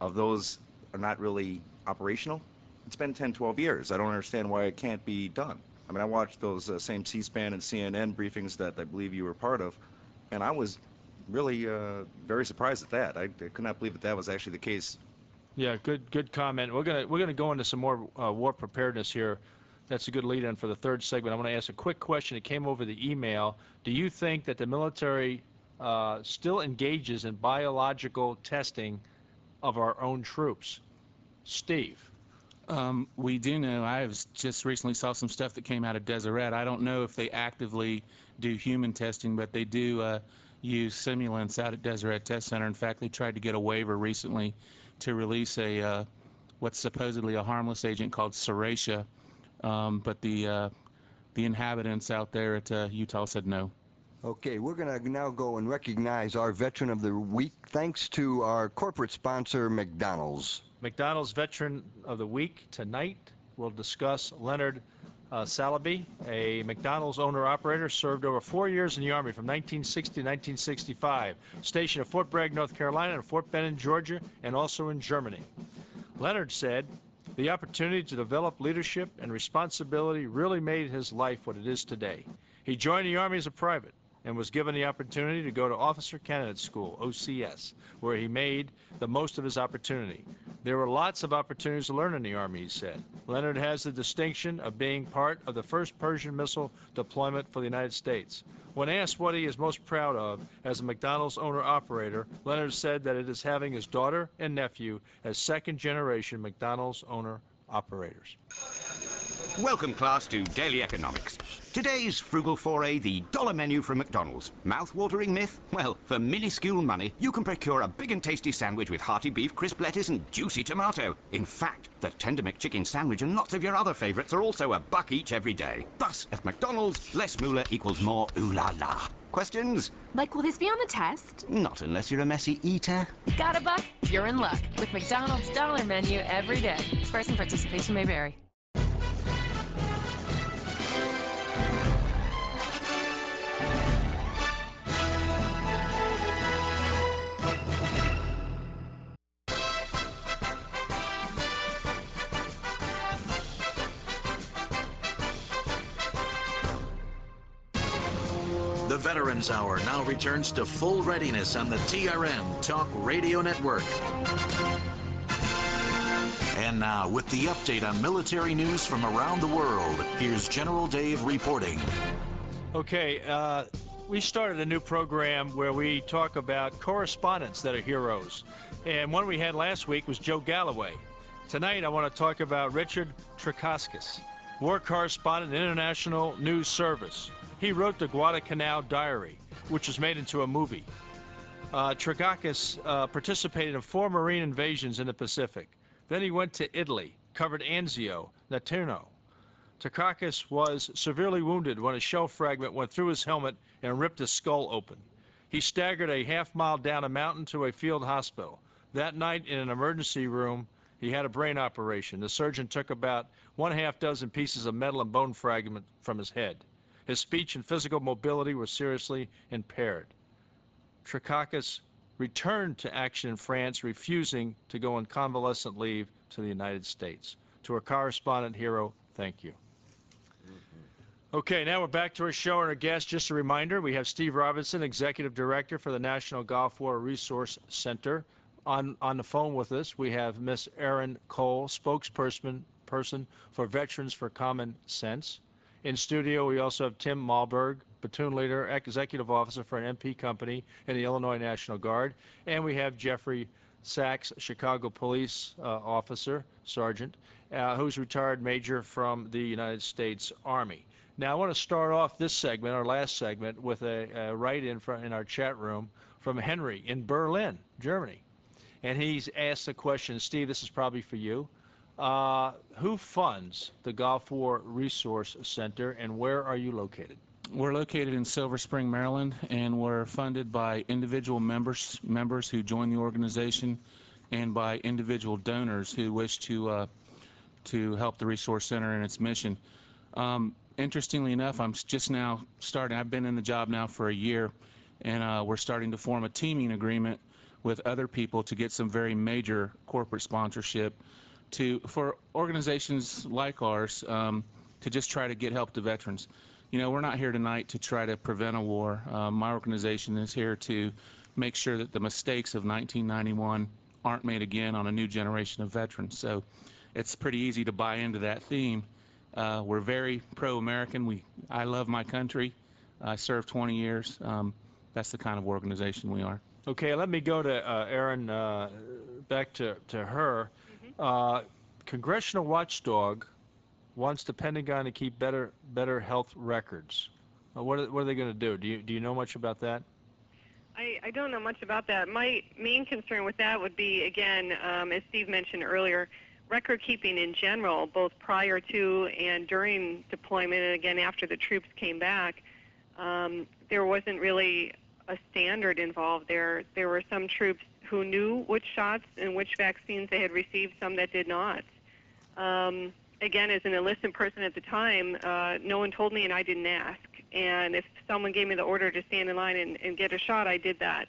of 0.00 0.14
those 0.14 0.58
are 0.92 0.98
not 0.98 1.20
really 1.20 1.60
operational, 1.86 2.40
it's 2.86 2.96
been 2.96 3.14
10, 3.14 3.34
12 3.34 3.58
years. 3.60 3.92
I 3.92 3.98
don't 3.98 4.08
understand 4.08 4.48
why 4.48 4.64
it 4.64 4.76
can't 4.76 5.04
be 5.04 5.28
done. 5.28 5.58
I 5.88 5.92
mean, 5.92 6.00
I 6.00 6.06
watched 6.06 6.40
those 6.40 6.68
uh, 6.68 6.78
same 6.78 7.04
C-SPAN 7.04 7.52
and 7.52 7.62
CNN 7.62 8.14
briefings 8.14 8.56
that 8.58 8.74
I 8.78 8.84
believe 8.84 9.14
you 9.14 9.24
were 9.24 9.34
part 9.34 9.60
of, 9.60 9.78
and 10.30 10.42
I 10.42 10.50
was 10.50 10.78
really 11.28 11.68
uh, 11.68 12.04
very 12.26 12.46
surprised 12.46 12.82
at 12.82 12.90
that. 12.90 13.16
I, 13.16 13.24
I 13.24 13.48
could 13.48 13.64
not 13.64 13.78
believe 13.78 13.92
that 13.92 14.02
that 14.02 14.16
was 14.16 14.28
actually 14.28 14.52
the 14.52 14.58
case. 14.58 14.98
Yeah, 15.56 15.76
good 15.82 16.10
good 16.10 16.32
comment. 16.32 16.72
We're 16.72 16.84
gonna 16.84 17.06
we're 17.06 17.18
gonna 17.18 17.32
go 17.32 17.52
into 17.52 17.64
some 17.64 17.80
more 17.80 18.08
uh, 18.20 18.32
war 18.32 18.52
preparedness 18.52 19.10
here. 19.10 19.38
That's 19.88 20.06
a 20.06 20.10
good 20.10 20.24
lead-in 20.24 20.54
for 20.56 20.66
the 20.66 20.76
third 20.76 21.02
segment. 21.02 21.32
I 21.32 21.36
want 21.36 21.48
to 21.48 21.54
ask 21.54 21.70
a 21.70 21.72
quick 21.72 21.98
question. 21.98 22.36
It 22.36 22.44
came 22.44 22.66
over 22.66 22.84
the 22.84 23.10
email. 23.10 23.56
Do 23.84 23.90
you 23.90 24.10
think 24.10 24.44
that 24.44 24.58
the 24.58 24.66
military 24.66 25.42
uh, 25.80 26.20
still 26.22 26.60
engages 26.60 27.24
in 27.24 27.34
biological 27.36 28.36
testing 28.44 29.00
of 29.62 29.78
our 29.78 30.00
own 30.00 30.22
troops? 30.22 30.80
Steve. 31.44 31.98
Um, 32.68 33.08
we 33.16 33.38
do 33.38 33.58
know. 33.58 33.82
I 33.82 34.06
was 34.06 34.26
just 34.34 34.66
recently 34.66 34.92
saw 34.92 35.14
some 35.14 35.30
stuff 35.30 35.54
that 35.54 35.64
came 35.64 35.84
out 35.84 35.96
of 35.96 36.04
Deseret. 36.04 36.52
I 36.52 36.64
don't 36.64 36.82
know 36.82 37.02
if 37.02 37.16
they 37.16 37.30
actively 37.30 38.02
do 38.40 38.54
human 38.54 38.92
testing, 38.92 39.36
but 39.36 39.52
they 39.52 39.64
do 39.64 40.02
uh, 40.02 40.18
use 40.60 40.94
simulants 40.94 41.58
out 41.58 41.72
at 41.72 41.82
Deseret 41.82 42.24
Test 42.24 42.48
Center. 42.48 42.66
In 42.66 42.74
fact, 42.74 43.00
they 43.00 43.08
tried 43.08 43.34
to 43.34 43.40
get 43.40 43.54
a 43.54 43.60
waiver 43.60 43.96
recently 43.96 44.54
to 45.00 45.14
release 45.14 45.58
a 45.58 45.80
uh, 45.80 46.04
what's 46.58 46.78
supposedly 46.78 47.34
a 47.34 47.42
harmless 47.42 47.84
agent 47.84 48.12
called 48.12 48.32
Serratia, 48.32 49.04
um, 49.62 50.00
but 50.00 50.20
the 50.20 50.48
uh, 50.48 50.68
the 51.34 51.44
inhabitants 51.44 52.10
out 52.10 52.32
there 52.32 52.56
at 52.56 52.70
uh, 52.72 52.88
Utah 52.90 53.24
said 53.24 53.46
no. 53.46 53.70
Okay, 54.24 54.58
we're 54.58 54.74
going 54.74 54.88
to 54.88 55.08
now 55.08 55.30
go 55.30 55.58
and 55.58 55.68
recognize 55.68 56.34
our 56.34 56.50
Veteran 56.50 56.90
of 56.90 57.00
the 57.00 57.14
Week 57.14 57.52
thanks 57.68 58.08
to 58.10 58.42
our 58.42 58.68
corporate 58.68 59.12
sponsor, 59.12 59.70
McDonald's. 59.70 60.62
McDonald's 60.80 61.30
Veteran 61.30 61.84
of 62.04 62.18
the 62.18 62.26
Week 62.26 62.66
tonight. 62.72 63.30
We'll 63.56 63.70
discuss 63.70 64.32
Leonard 64.40 64.82
uh, 65.30 65.44
Salaby, 65.44 66.06
a 66.26 66.62
McDonald's 66.62 67.18
owner-operator, 67.18 67.88
served 67.88 68.24
over 68.24 68.40
four 68.40 68.68
years 68.68 68.96
in 68.96 69.02
the 69.02 69.10
Army 69.10 69.32
from 69.32 69.46
1960 69.46 70.14
to 70.14 70.20
1965, 70.20 71.36
stationed 71.62 72.02
at 72.02 72.10
Fort 72.10 72.30
Bragg, 72.30 72.52
North 72.54 72.74
Carolina, 72.74 73.14
and 73.14 73.24
Fort 73.24 73.50
Benning, 73.50 73.76
Georgia, 73.76 74.20
and 74.42 74.56
also 74.56 74.88
in 74.88 75.00
Germany. 75.00 75.42
Leonard 76.18 76.50
said, 76.50 76.86
the 77.36 77.50
opportunity 77.50 78.02
to 78.02 78.16
develop 78.16 78.60
leadership 78.60 79.10
and 79.20 79.32
responsibility 79.32 80.26
really 80.26 80.58
made 80.58 80.90
his 80.90 81.12
life 81.12 81.38
what 81.44 81.56
it 81.56 81.66
is 81.66 81.84
today. 81.84 82.24
He 82.64 82.74
joined 82.74 83.06
the 83.06 83.16
Army 83.16 83.38
as 83.38 83.46
a 83.46 83.52
private 83.52 83.94
and 84.24 84.36
was 84.36 84.50
given 84.50 84.74
the 84.74 84.84
opportunity 84.86 85.42
to 85.44 85.52
go 85.52 85.68
to 85.68 85.76
Officer 85.76 86.18
Candidate 86.18 86.58
School, 86.58 86.98
OCS, 87.00 87.74
where 88.00 88.16
he 88.16 88.26
made 88.26 88.72
the 88.98 89.06
most 89.06 89.38
of 89.38 89.44
his 89.44 89.56
opportunity. 89.56 90.24
There 90.68 90.76
were 90.76 90.86
lots 90.90 91.22
of 91.22 91.32
opportunities 91.32 91.86
to 91.86 91.94
learn 91.94 92.12
in 92.12 92.20
the 92.22 92.34
Army, 92.34 92.64
he 92.64 92.68
said. 92.68 93.02
Leonard 93.26 93.56
has 93.56 93.82
the 93.84 93.90
distinction 93.90 94.60
of 94.60 94.76
being 94.76 95.06
part 95.06 95.40
of 95.46 95.54
the 95.54 95.62
first 95.62 95.96
Pershing 95.96 96.36
missile 96.36 96.74
deployment 96.94 97.48
for 97.50 97.60
the 97.60 97.66
United 97.66 97.94
States. 97.94 98.44
When 98.74 98.90
asked 98.90 99.18
what 99.18 99.34
he 99.34 99.46
is 99.46 99.56
most 99.56 99.82
proud 99.86 100.14
of 100.14 100.42
as 100.64 100.80
a 100.80 100.84
McDonald's 100.84 101.38
owner-operator, 101.38 102.28
Leonard 102.44 102.74
said 102.74 103.02
that 103.04 103.16
it 103.16 103.30
is 103.30 103.42
having 103.42 103.72
his 103.72 103.86
daughter 103.86 104.28
and 104.38 104.54
nephew 104.54 105.00
as 105.24 105.38
second-generation 105.38 106.42
McDonald's 106.42 107.02
owner-operators. 107.08 108.36
Welcome, 109.62 109.92
class, 109.92 110.28
to 110.28 110.44
Daily 110.44 110.84
Economics. 110.84 111.36
Today's 111.72 112.20
frugal 112.20 112.56
foray, 112.56 113.00
the 113.00 113.24
dollar 113.32 113.52
menu 113.52 113.82
from 113.82 113.98
McDonald's. 113.98 114.52
Mouth-watering 114.62 115.34
myth? 115.34 115.60
Well, 115.72 115.98
for 116.06 116.20
minuscule 116.20 116.80
money, 116.80 117.12
you 117.18 117.32
can 117.32 117.42
procure 117.42 117.80
a 117.80 117.88
big 117.88 118.12
and 118.12 118.22
tasty 118.22 118.52
sandwich 118.52 118.88
with 118.88 119.00
hearty 119.00 119.30
beef, 119.30 119.56
crisp 119.56 119.80
lettuce, 119.80 120.10
and 120.10 120.30
juicy 120.30 120.62
tomato. 120.62 121.16
In 121.32 121.44
fact, 121.44 121.88
the 122.00 122.10
Tender 122.10 122.44
McChicken 122.44 122.86
sandwich 122.86 123.22
and 123.22 123.34
lots 123.34 123.52
of 123.52 123.64
your 123.64 123.74
other 123.74 123.94
favorites 123.94 124.32
are 124.32 124.42
also 124.42 124.74
a 124.74 124.78
buck 124.78 125.10
each 125.10 125.32
every 125.32 125.54
day. 125.54 125.84
Thus, 125.98 126.28
at 126.30 126.44
McDonald's, 126.44 127.12
less 127.12 127.40
moolah 127.40 127.64
equals 127.70 128.00
more 128.00 128.28
ooh 128.38 128.52
la 128.52 128.72
la. 128.78 129.08
Questions? 129.32 129.90
Like, 130.14 130.36
will 130.36 130.42
this 130.42 130.58
be 130.58 130.66
on 130.66 130.78
the 130.78 130.86
test? 130.86 131.50
Not 131.50 131.82
unless 131.82 132.12
you're 132.12 132.20
a 132.20 132.26
messy 132.26 132.60
eater. 132.62 133.08
Got 133.36 133.56
a 133.56 133.60
buck? 133.60 133.84
You're 134.04 134.28
in 134.28 134.38
luck. 134.38 134.60
With 134.78 134.92
McDonald's 134.92 135.50
dollar 135.50 135.84
menu 135.84 136.20
every 136.20 136.60
day. 136.60 136.78
Price 137.10 137.26
and 137.26 137.36
participation 137.36 137.94
may 137.94 138.04
vary. 138.04 138.38
Hour 159.50 159.78
now 159.80 160.02
returns 160.04 160.52
to 160.52 160.66
full 160.66 161.02
readiness 161.02 161.56
on 161.56 161.70
the 161.70 161.76
TRN 161.76 162.60
Talk 162.60 162.88
Radio 162.94 163.40
Network. 163.40 163.84
And 166.56 166.78
now, 166.80 167.08
with 167.08 167.28
the 167.30 167.46
update 167.46 167.82
on 167.88 168.00
military 168.02 168.54
news 168.54 168.84
from 168.84 169.04
around 169.06 169.40
the 169.40 169.46
world, 169.46 170.02
here's 170.18 170.48
General 170.48 170.86
Dave 170.86 171.22
reporting. 171.22 171.80
Okay, 172.74 173.22
uh, 173.26 173.64
we 174.08 174.20
started 174.20 174.60
a 174.60 174.66
new 174.66 174.80
program 174.80 175.54
where 175.56 175.72
we 175.72 176.00
talk 176.02 176.36
about 176.36 176.78
correspondents 176.80 177.62
that 177.62 177.74
are 177.74 177.80
heroes. 177.80 178.44
And 178.84 179.12
one 179.12 179.26
we 179.26 179.38
had 179.38 179.54
last 179.54 179.88
week 179.88 180.06
was 180.08 180.18
Joe 180.18 180.40
Galloway. 180.40 180.92
Tonight, 181.48 181.84
I 181.84 181.88
want 181.88 182.12
to 182.12 182.18
talk 182.18 182.40
about 182.40 182.74
Richard 182.74 183.08
Tregaskis, 183.38 184.20
war 184.60 184.78
correspondent 184.78 185.54
International 185.54 186.36
News 186.38 186.68
Service. 186.68 187.30
He 187.60 187.72
wrote 187.72 187.98
the 187.98 188.06
Guadalcanal 188.06 188.82
Diary, 188.82 189.36
which 189.68 189.88
was 189.88 189.98
made 189.98 190.16
into 190.16 190.42
a 190.42 190.46
movie. 190.46 190.84
Uh, 191.72 191.92
Tregaskis 191.92 192.78
uh, 192.84 193.08
participated 193.08 193.74
in 193.74 193.80
four 193.80 194.08
Marine 194.08 194.44
invasions 194.44 195.00
in 195.00 195.08
the 195.08 195.12
Pacific. 195.12 195.68
Then 196.08 196.22
he 196.22 196.30
went 196.30 196.52
to 196.52 196.78
Italy, 196.78 197.16
covered 197.34 197.62
Anzio, 197.62 198.30
Salerno. 198.48 199.08
Tregaskis 199.80 200.48
was 200.52 200.90
severely 200.94 201.42
wounded 201.42 201.80
when 201.80 201.96
a 201.96 202.00
shell 202.00 202.28
fragment 202.28 202.74
went 202.74 202.92
through 202.92 203.08
his 203.08 203.24
helmet 203.24 203.56
and 203.82 203.98
ripped 203.98 204.20
his 204.20 204.30
skull 204.30 204.68
open. 204.70 204.98
He 205.48 205.60
staggered 205.60 206.10
a 206.10 206.22
half 206.22 206.54
mile 206.54 206.78
down 206.78 207.02
a 207.02 207.08
mountain 207.08 207.44
to 207.46 207.64
a 207.64 207.72
field 207.72 208.04
hospital. 208.04 208.60
That 208.94 209.16
night, 209.16 209.46
in 209.48 209.58
an 209.58 209.68
emergency 209.68 210.28
room, 210.28 210.68
he 211.00 211.10
had 211.10 211.24
a 211.24 211.28
brain 211.28 211.58
operation. 211.58 212.20
The 212.20 212.28
surgeon 212.28 212.68
took 212.68 212.90
about 212.90 213.26
one 213.56 213.72
half 213.72 213.98
dozen 213.98 214.30
pieces 214.30 214.66
of 214.66 214.76
metal 214.76 215.00
and 215.00 215.10
bone 215.10 215.32
fragment 215.32 215.84
from 216.02 216.18
his 216.18 216.30
head. 216.30 216.64
His 217.08 217.20
speech 217.20 217.54
and 217.54 217.64
physical 217.64 218.00
mobility 218.00 218.52
were 218.52 218.66
seriously 218.66 219.30
impaired. 219.50 220.08
Tregaskis 221.06 221.80
returned 222.18 222.76
to 222.78 222.94
action 222.94 223.30
in 223.30 223.36
France, 223.36 223.82
refusing 223.82 224.54
to 224.68 224.78
go 224.78 224.96
on 224.96 225.06
convalescent 225.06 225.78
leave 225.78 226.06
to 226.28 226.42
the 226.42 226.46
United 226.46 226.84
States. 226.84 227.36
To 227.62 227.72
our 227.72 227.80
correspondent 227.80 228.54
hero, 228.54 228.92
thank 229.16 229.42
you. 229.42 229.54
Okay, 231.32 231.64
now 231.64 231.80
we're 231.80 231.86
back 231.86 232.12
to 232.14 232.24
our 232.24 232.32
show 232.32 232.60
and 232.60 232.68
our 232.68 232.74
guest. 232.74 233.08
Just 233.08 233.30
a 233.30 233.34
reminder, 233.34 233.80
we 233.80 233.94
have 233.94 234.06
Steve 234.06 234.34
Robinson, 234.34 234.82
Executive 234.82 235.34
Director 235.34 235.78
for 235.78 235.92
the 235.92 235.98
National 235.98 236.42
Gulf 236.42 236.78
War 236.78 236.98
Resource 236.98 237.58
Center. 237.68 238.26
On, 238.66 238.98
on 239.00 239.16
the 239.16 239.24
phone 239.24 239.54
with 239.54 239.72
us, 239.72 239.96
we 239.96 240.10
have 240.10 240.40
Miss 240.40 240.68
Erin 240.76 241.18
Cole, 241.28 241.68
spokesperson 241.68 242.60
person 242.84 243.26
for 243.52 243.66
Veterans 243.66 244.12
for 244.12 244.28
Common 244.28 244.74
Sense. 244.84 245.40
In 245.84 245.96
studio, 245.96 246.48
we 246.48 246.58
also 246.58 246.84
have 246.84 246.98
Tim 246.98 247.24
Malberg, 247.24 247.78
platoon 248.00 248.34
leader, 248.34 248.66
executive 248.68 249.30
officer 249.30 249.62
for 249.62 249.78
an 249.78 249.96
MP 249.96 250.16
company 250.16 250.64
in 250.88 250.96
the 250.96 251.04
Illinois 251.04 251.38
National 251.38 251.78
Guard. 251.78 252.14
And 252.46 252.64
we 252.64 252.74
have 252.74 252.96
Jeffrey 252.96 253.48
Sachs, 253.82 254.32
Chicago 254.38 254.90
police 254.90 255.54
uh, 255.60 255.62
officer, 255.62 256.44
sergeant, 256.64 257.16
uh, 257.52 257.76
who's 257.76 257.96
retired 257.96 258.42
major 258.42 258.82
from 258.82 259.28
the 259.30 259.38
United 259.38 259.80
States 259.80 260.32
Army. 260.44 260.84
Now, 261.16 261.32
I 261.32 261.34
want 261.36 261.54
to 261.54 261.60
start 261.60 261.92
off 261.92 262.18
this 262.18 262.32
segment, 262.32 262.74
our 262.74 262.84
last 262.84 263.16
segment, 263.16 263.60
with 263.62 263.82
a, 263.82 264.08
a 264.30 264.36
write-in 264.36 264.80
front 264.80 265.04
in 265.04 265.12
our 265.12 265.24
chat 265.24 265.56
room 265.56 265.90
from 266.18 266.36
Henry 266.36 266.82
in 266.86 267.06
Berlin, 267.06 267.56
Germany. 267.78 268.22
And 268.82 269.00
he's 269.00 269.28
asked 269.36 269.68
a 269.68 269.74
question. 269.74 270.18
Steve, 270.18 270.48
this 270.48 270.62
is 270.62 270.70
probably 270.70 271.02
for 271.02 271.16
you. 271.16 271.48
Uh, 271.98 272.52
who 272.76 272.96
funds 272.96 273.72
the 273.82 273.92
Gulf 273.92 274.30
War 274.30 274.60
Resource 274.64 275.36
Center, 275.42 275.90
and 275.90 276.16
where 276.16 276.44
are 276.44 276.56
you 276.56 276.70
located? 276.70 277.16
We're 277.52 277.74
located 277.74 278.14
in 278.14 278.24
Silver 278.24 278.56
Spring, 278.56 278.88
Maryland, 278.88 279.34
and 279.50 279.80
we're 279.80 280.04
funded 280.04 280.52
by 280.52 280.84
individual 280.86 281.40
members 281.40 281.98
members 282.04 282.48
who 282.48 282.62
join 282.62 282.90
the 282.90 282.98
organization, 282.98 283.80
and 284.30 284.54
by 284.54 284.76
individual 284.76 285.38
donors 285.38 285.92
who 285.92 286.12
wish 286.12 286.38
to 286.40 286.70
uh, 286.70 286.86
to 287.64 287.96
help 287.96 288.18
the 288.18 288.26
Resource 288.26 288.66
Center 288.66 288.96
in 288.96 289.02
its 289.02 289.18
mission. 289.18 289.58
Um, 290.14 290.54
interestingly 290.76 291.32
enough, 291.32 291.58
I'm 291.58 291.72
just 291.72 292.12
now 292.12 292.44
starting. 292.60 292.96
I've 292.96 293.10
been 293.10 293.26
in 293.26 293.34
the 293.34 293.42
job 293.42 293.68
now 293.68 293.88
for 293.88 294.08
a 294.08 294.14
year, 294.14 294.52
and 295.02 295.20
uh, 295.20 295.42
we're 295.44 295.56
starting 295.56 295.90
to 295.90 295.98
form 295.98 296.22
a 296.22 296.28
teaming 296.28 296.70
agreement 296.70 297.18
with 297.64 297.80
other 297.84 298.06
people 298.06 298.44
to 298.44 298.54
get 298.54 298.70
some 298.70 298.88
very 298.88 299.16
major 299.16 299.72
corporate 299.86 300.22
sponsorship 300.22 300.94
to 301.52 301.80
for 301.80 302.16
organizations 302.34 303.26
like 303.26 303.62
ours 303.62 304.04
um, 304.08 304.44
to 304.80 304.90
just 304.90 305.10
try 305.10 305.28
to 305.28 305.34
get 305.34 305.52
help 305.52 305.72
to 305.74 305.80
veterans. 305.80 306.28
You 306.70 306.78
know, 306.78 306.90
we're 306.90 307.00
not 307.00 307.18
here 307.18 307.32
tonight 307.32 307.68
to 307.68 307.78
try 307.78 308.04
to 308.06 308.16
prevent 308.16 308.56
a 308.56 308.60
war. 308.60 309.02
Uh, 309.10 309.30
my 309.30 309.52
organization 309.52 310.18
is 310.18 310.32
here 310.34 310.56
to 310.56 310.92
make 311.34 311.54
sure 311.54 311.78
that 311.78 311.92
the 311.92 312.00
mistakes 312.00 312.54
of 312.54 312.64
1991 312.64 313.68
aren't 314.04 314.24
made 314.24 314.42
again 314.42 314.74
on 314.74 314.86
a 314.86 314.92
new 314.92 315.06
generation 315.06 315.62
of 315.62 315.70
veterans. 315.70 316.18
So 316.18 316.42
it's 316.94 317.14
pretty 317.14 317.38
easy 317.38 317.64
to 317.64 317.72
buy 317.72 317.96
into 317.96 318.20
that 318.20 318.42
theme. 318.42 318.84
Uh, 319.34 319.62
we're 319.64 319.80
very 319.80 320.22
pro-American. 320.34 321.06
We, 321.06 321.24
I 321.48 321.64
love 321.64 321.88
my 321.88 322.04
country. 322.04 322.54
I 323.00 323.16
served 323.16 323.48
20 323.48 323.76
years. 323.76 324.18
Um, 324.20 324.52
that's 324.94 325.10
the 325.10 325.18
kind 325.18 325.38
of 325.38 325.46
organization 325.46 326.10
we 326.10 326.22
are. 326.22 326.40
Okay, 326.66 326.94
let 326.94 327.08
me 327.08 327.20
go 327.20 327.42
to 327.42 327.70
uh, 327.70 327.86
Erin, 327.88 328.28
uh, 328.28 328.68
back 329.28 329.52
to, 329.54 329.76
to 329.88 330.04
her. 330.04 330.50
Uh, 330.98 331.42
Congressional 331.86 332.44
Watchdog 332.44 333.24
wants 333.96 334.24
the 334.24 334.32
Pentagon 334.32 334.84
to 334.84 334.90
keep 334.90 335.18
better 335.18 335.52
better 335.72 336.00
health 336.00 336.28
records. 336.36 337.08
Uh, 337.56 337.62
what, 337.62 337.78
are, 337.78 337.90
what 337.90 338.02
are 338.02 338.04
they 338.04 338.14
going 338.14 338.32
to 338.32 338.38
do? 338.38 338.56
Do 338.56 338.66
you, 338.66 338.82
do 338.82 338.92
you 338.92 339.00
know 339.00 339.14
much 339.14 339.34
about 339.34 339.60
that? 339.60 339.82
I, 340.76 341.00
I 341.02 341.10
don't 341.10 341.30
know 341.30 341.40
much 341.40 341.62
about 341.62 341.86
that. 341.88 342.08
My 342.08 342.42
main 342.56 342.84
concern 342.86 343.24
with 343.24 343.36
that 343.38 343.60
would 343.60 343.74
be, 343.74 344.04
again, 344.04 344.52
um, 344.62 344.92
as 344.92 345.02
Steve 345.08 345.28
mentioned 345.28 345.64
earlier, 345.64 346.08
record 346.48 346.80
keeping 346.86 347.18
in 347.18 347.34
general, 347.34 347.86
both 347.86 348.12
prior 348.20 348.60
to 348.60 349.06
and 349.06 349.48
during 349.48 350.04
deployment, 350.10 350.60
and 350.62 350.74
again 350.74 350.98
after 350.98 351.26
the 351.26 351.36
troops 351.36 351.68
came 351.76 351.98
back. 351.98 352.42
Um, 352.96 353.46
there 353.70 353.84
wasn't 353.84 354.20
really 354.20 354.72
a 355.08 355.16
standard 355.30 355.78
involved 355.78 356.28
there. 356.28 356.62
There 356.74 356.88
were 356.88 357.02
some 357.10 357.26
troops 357.28 357.64
who 357.88 358.04
knew 358.04 358.44
which 358.46 358.64
shots 358.74 359.04
and 359.16 359.34
which 359.34 359.54
vaccines 359.56 360.08
they 360.10 360.20
had 360.20 360.30
received, 360.30 360.74
some 360.80 360.96
that 360.96 361.12
did 361.12 361.26
not. 361.26 361.64
Um, 362.36 362.92
again, 363.20 363.50
as 363.50 363.62
an 363.64 363.74
enlisted 363.74 364.14
person 364.14 364.42
at 364.42 364.54
the 364.54 364.60
time, 364.60 365.16
uh, 365.22 365.58
no 365.62 365.78
one 365.78 365.90
told 365.90 366.12
me 366.12 366.24
and 366.24 366.32
I 366.32 366.42
didn't 366.42 366.66
ask. 366.66 367.00
And 367.32 367.74
if 367.74 367.84
someone 368.06 368.32
gave 368.32 368.48
me 368.48 368.54
the 368.54 368.62
order 368.62 368.90
to 368.90 369.02
stand 369.08 369.28
in 369.28 369.36
line 369.36 369.56
and, 369.56 369.78
and 369.82 369.96
get 369.96 370.12
a 370.12 370.18
shot, 370.18 370.46
I 370.46 370.56
did 370.56 370.78
that. 370.80 371.08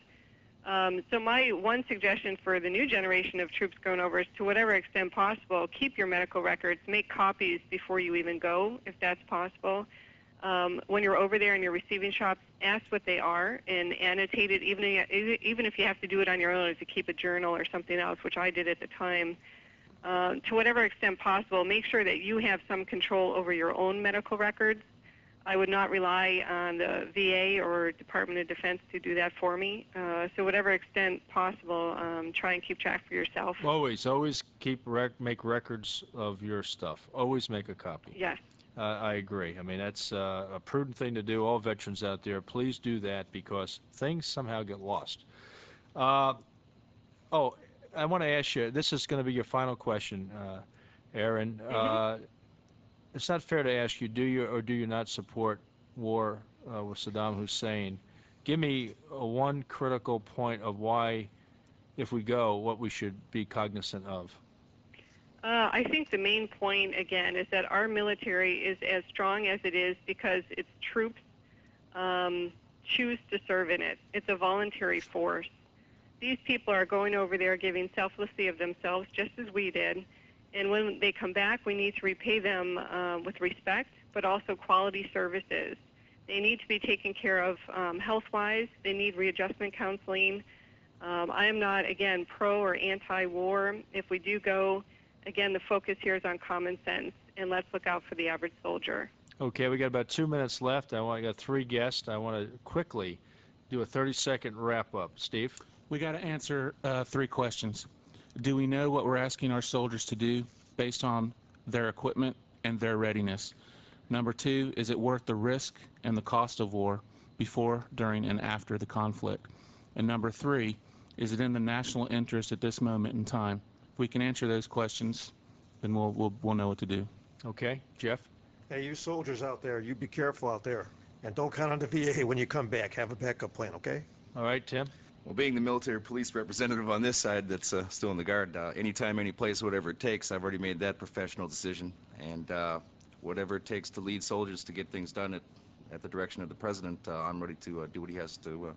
Um, 0.66 1.02
so 1.10 1.20
my 1.20 1.52
one 1.52 1.84
suggestion 1.88 2.38
for 2.44 2.60
the 2.60 2.70
new 2.70 2.86
generation 2.86 3.40
of 3.40 3.52
troops 3.52 3.78
going 3.84 4.00
over 4.00 4.20
is 4.20 4.28
to 4.38 4.44
whatever 4.44 4.76
extent 4.76 5.12
possible, 5.12 5.68
keep 5.68 5.98
your 5.98 6.08
medical 6.08 6.42
records, 6.42 6.82
make 6.86 7.10
copies 7.10 7.60
before 7.70 8.00
you 8.00 8.16
even 8.16 8.40
go, 8.40 8.80
if 8.86 8.94
that's 9.00 9.22
possible. 9.28 9.86
Um, 10.42 10.82
when 10.88 11.04
you're 11.04 11.18
over 11.18 11.38
there 11.38 11.54
and 11.54 11.64
you're 11.64 11.74
receiving 11.74 12.12
shots, 12.12 12.40
ask 12.62 12.84
what 12.90 13.06
they 13.06 13.20
are 13.20 13.60
and 13.68 13.94
annotate 13.94 14.52
it, 14.52 14.64
even 14.64 14.86
if, 14.86 15.42
even 15.42 15.66
if 15.66 15.78
you 15.78 15.86
have 15.86 16.00
to 16.02 16.08
do 16.08 16.22
it 16.22 16.30
on 16.30 16.40
your 16.40 16.52
own, 16.52 16.70
if 16.70 16.80
you 16.80 16.88
keep 16.88 17.10
a 17.10 17.14
journal 17.14 17.56
or 17.56 17.66
something 17.66 18.00
else, 18.00 18.20
which 18.24 18.38
I 18.38 18.50
did 18.50 18.68
at 18.68 18.80
the 18.80 18.88
time. 18.88 19.36
Uh, 20.02 20.36
to 20.48 20.56
whatever 20.56 20.86
extent 20.86 21.20
possible, 21.20 21.66
make 21.66 21.84
sure 21.86 22.06
that 22.06 22.20
you 22.20 22.38
have 22.38 22.62
some 22.70 22.86
control 22.86 23.34
over 23.34 23.52
your 23.52 23.78
own 23.78 24.02
medical 24.02 24.38
records. 24.38 24.82
I 25.46 25.56
would 25.58 25.68
not 25.68 25.90
rely 25.90 26.46
on 26.48 26.78
the 26.78 27.08
VA 27.14 27.62
or 27.62 27.92
Department 27.92 28.40
of 28.40 28.48
Defense 28.48 28.80
to 28.92 29.00
do 29.00 29.16
that 29.16 29.34
for 29.40 29.58
me. 29.58 29.88
Uh, 29.96 30.28
so 30.36 30.46
whatever 30.46 30.72
extent 30.72 31.28
possible, 31.28 31.96
um, 31.98 32.32
try 32.34 32.54
and 32.54 32.64
keep 32.64 32.80
track 32.80 33.04
for 33.08 33.14
yourself. 33.14 33.58
Always, 33.64 34.06
always 34.06 34.44
keep 34.60 34.80
rec- 34.86 35.20
make 35.20 35.44
records 35.44 36.04
of 36.14 36.42
your 36.44 36.64
stuff. 36.64 37.00
Always 37.14 37.50
make 37.50 37.68
a 37.68 37.76
copy. 37.76 38.14
Yes. 38.16 38.38
Uh, 38.80 38.98
I 39.02 39.16
agree. 39.16 39.58
I 39.60 39.62
mean, 39.62 39.78
that's 39.78 40.14
uh, 40.14 40.48
a 40.54 40.60
prudent 40.60 40.96
thing 40.96 41.14
to 41.16 41.22
do. 41.22 41.46
All 41.46 41.60
veterans 41.60 42.02
out 42.02 42.24
there, 42.24 42.40
please 42.40 42.80
do 42.80 43.02
that 43.02 43.30
because 43.34 43.82
things 43.96 44.26
somehow 44.26 44.64
get 44.64 44.80
lost. 44.80 45.26
Uh, 45.98 46.36
oh, 47.34 47.56
I 47.94 48.06
want 48.06 48.24
to 48.24 48.30
ask 48.30 48.56
you. 48.56 48.72
This 48.72 48.94
is 48.94 49.06
going 49.06 49.20
to 49.20 49.26
be 49.26 49.34
your 49.34 49.44
final 49.44 49.76
question, 49.76 50.32
uh, 50.32 50.60
Erin. 51.14 51.60
Uh, 51.70 52.20
it's 53.14 53.28
not 53.28 53.44
fair 53.44 53.64
to 53.64 53.72
ask 53.72 54.00
you, 54.00 54.08
do 54.08 54.24
you 54.24 54.46
or 54.46 54.62
do 54.62 54.74
you 54.74 54.88
not 54.88 55.10
support 55.10 55.60
war 55.98 56.40
uh, 56.74 56.82
with 56.82 57.00
Saddam 57.00 57.36
Hussein? 57.36 58.00
Give 58.46 58.60
me 58.60 58.94
uh, 59.12 59.26
one 59.26 59.64
critical 59.64 60.22
point 60.22 60.62
of 60.62 60.80
why, 60.80 61.28
if 61.98 62.14
we 62.14 62.22
go, 62.22 62.56
what 62.56 62.80
we 62.80 62.90
should 62.90 63.16
be 63.32 63.44
cognizant 63.44 64.08
of. 64.08 64.32
Uh, 65.42 65.70
I 65.72 65.86
think 65.90 66.10
the 66.10 66.18
main 66.18 66.48
point, 66.48 66.98
again, 66.98 67.36
is 67.36 67.48
that 67.52 67.72
our 67.72 67.88
military 67.88 68.58
is 68.58 68.78
as 68.88 69.04
strong 69.10 69.48
as 69.48 69.60
it 69.64 69.74
is 69.74 69.96
because 70.06 70.44
its 70.50 70.70
troops 70.82 71.22
um, 71.96 72.52
choose 72.84 73.20
to 73.32 73.40
serve 73.48 73.70
in 73.70 73.82
it. 73.82 74.00
It's 74.14 74.28
a 74.28 74.36
voluntary 74.36 75.00
force. 75.00 75.48
These 76.20 76.40
people 76.44 76.74
are 76.74 76.86
going 76.86 77.16
over 77.16 77.38
there 77.38 77.56
giving 77.56 77.90
selflessly 77.96 78.48
of 78.48 78.58
themselves, 78.58 79.08
just 79.14 79.32
as 79.38 79.54
we 79.54 79.72
did. 79.72 80.04
And 80.54 80.70
when 80.70 81.00
they 81.00 81.14
come 81.14 81.32
back, 81.32 81.62
we 81.66 81.74
need 81.74 81.96
to 81.96 82.06
repay 82.06 82.40
them 82.40 82.78
uh, 82.78 83.20
with 83.20 83.40
respect, 83.40 83.92
but 84.14 84.26
also 84.26 84.56
quality 84.56 85.10
services. 85.14 85.78
They 86.28 86.42
need 86.42 86.60
to 86.60 86.68
be 86.68 86.80
taken 86.80 87.14
care 87.14 87.40
of 87.40 87.58
um, 87.74 88.00
health-wise. 88.00 88.68
They 88.84 88.94
need 88.94 89.16
readjustment 89.16 89.74
counseling. 89.74 90.44
Um, 91.02 91.32
I 91.32 91.46
am 91.46 91.60
not, 91.60 91.86
again, 91.86 92.26
pro 92.26 92.60
or 92.60 92.76
anti-war. 92.76 93.78
If 93.94 94.10
we 94.10 94.20
do 94.20 94.40
go, 94.40 94.84
again, 95.26 95.54
the 95.54 95.60
focus 95.68 95.98
here 96.02 96.16
is 96.16 96.26
on 96.26 96.38
common 96.38 96.78
sense, 96.86 97.12
and 97.38 97.50
let's 97.50 97.68
look 97.74 97.88
out 97.88 98.04
for 98.08 98.16
the 98.16 98.28
average 98.28 98.54
soldier. 98.62 99.12
Okay, 99.42 99.70
we 99.70 99.78
got 99.78 99.86
about 99.86 100.10
two 100.10 100.28
minutes 100.28 100.62
left. 100.62 100.94
I 100.94 101.02
want 101.02 101.20
I 101.20 101.28
got 101.28 101.38
three 101.38 101.64
guests. 101.64 102.10
I 102.10 102.18
want 102.18 102.52
to 102.52 102.58
quickly 102.66 103.20
do 103.70 103.82
a 103.82 103.86
30-second 103.86 104.58
wrap-up. 104.58 105.12
Steve. 105.16 105.56
We 105.90 105.98
got 105.98 106.12
to 106.12 106.20
answer 106.20 106.76
uh, 106.84 107.04
three 107.04 107.28
questions. 107.28 107.88
Do 108.42 108.56
we 108.56 108.68
know 108.68 108.92
what 108.92 109.06
we're 109.06 109.18
asking 109.18 109.52
our 109.52 109.62
soldiers 109.62 110.06
to 110.06 110.16
do 110.16 110.46
based 110.78 111.04
on 111.04 111.34
their 111.66 111.90
equipment 111.90 112.36
and 112.64 112.80
their 112.80 112.98
readiness? 112.98 113.54
Number 114.10 114.34
two, 114.34 114.74
is 114.78 114.90
it 114.90 115.00
worth 115.00 115.26
the 115.26 115.36
risk 115.36 115.76
and 116.04 116.16
the 116.16 116.22
cost 116.22 116.60
of 116.60 116.74
war 116.74 117.02
before, 117.38 117.86
during, 117.96 118.26
and 118.26 118.40
after 118.42 118.78
the 118.78 118.86
conflict? 118.86 119.48
And 119.96 120.06
number 120.06 120.32
three, 120.32 120.78
is 121.18 121.32
it 121.32 121.40
in 121.40 121.54
the 121.54 121.60
national 121.60 122.08
interest 122.12 122.52
at 122.52 122.62
this 122.62 122.82
moment 122.82 123.16
in 123.16 123.26
time? 123.26 123.62
If 124.00 124.02
we 124.02 124.08
can 124.08 124.22
answer 124.22 124.48
those 124.48 124.66
questions, 124.66 125.34
then 125.82 125.94
we'll, 125.94 126.14
we'll, 126.14 126.34
we'll 126.42 126.56
know 126.56 126.70
what 126.70 126.78
to 126.78 126.86
do. 126.86 127.06
Okay, 127.46 127.82
Jeff? 127.98 128.22
Hey, 128.70 128.86
you 128.86 128.96
soldiers 128.96 129.44
out 129.44 129.62
there, 129.62 129.82
you 129.82 129.94
be 129.94 130.08
careful 130.08 130.50
out 130.50 130.64
there. 130.64 130.88
And 131.24 131.36
don't 131.36 131.54
count 131.54 131.74
on 131.74 131.80
the 131.80 131.88
VA 131.88 132.26
when 132.26 132.38
you 132.38 132.46
come 132.46 132.70
back. 132.70 132.94
Have 132.94 133.12
a 133.12 133.18
backup 133.18 133.52
plan, 133.52 133.74
okay? 133.74 134.06
All 134.38 134.44
right, 134.44 134.66
Tim? 134.66 134.88
Well, 135.26 135.36
being 135.36 135.54
the 135.54 135.60
military 135.60 136.00
police 136.00 136.34
representative 136.34 136.90
on 136.90 137.02
this 137.02 137.18
side 137.18 137.50
that's 137.50 137.74
uh, 137.74 137.90
still 137.90 138.10
in 138.12 138.16
the 138.16 138.24
guard, 138.24 138.56
uh, 138.56 138.72
anytime, 138.74 139.20
any 139.20 139.34
place, 139.34 139.62
whatever 139.62 139.90
it 139.90 140.00
takes, 140.00 140.32
I've 140.32 140.44
already 140.44 140.60
made 140.60 140.80
that 140.80 140.98
professional 140.98 141.50
decision. 141.50 141.92
And 142.22 142.50
uh, 142.52 142.80
whatever 143.20 143.58
it 143.58 143.66
takes 143.66 143.90
to 143.90 144.00
lead 144.00 144.24
soldiers 144.24 144.64
to 144.64 144.72
get 144.72 144.90
things 144.94 145.12
done 145.12 145.34
at, 145.34 145.42
at 145.92 146.02
the 146.02 146.08
direction 146.08 146.42
of 146.42 146.48
the 146.48 146.56
president, 146.56 147.06
uh, 147.06 147.18
I'm 147.18 147.42
ready 147.42 147.56
to 147.56 147.82
uh, 147.82 147.88
do 147.92 148.00
what 148.00 148.10
he 148.10 148.16
has 148.16 148.38
to 148.38 148.74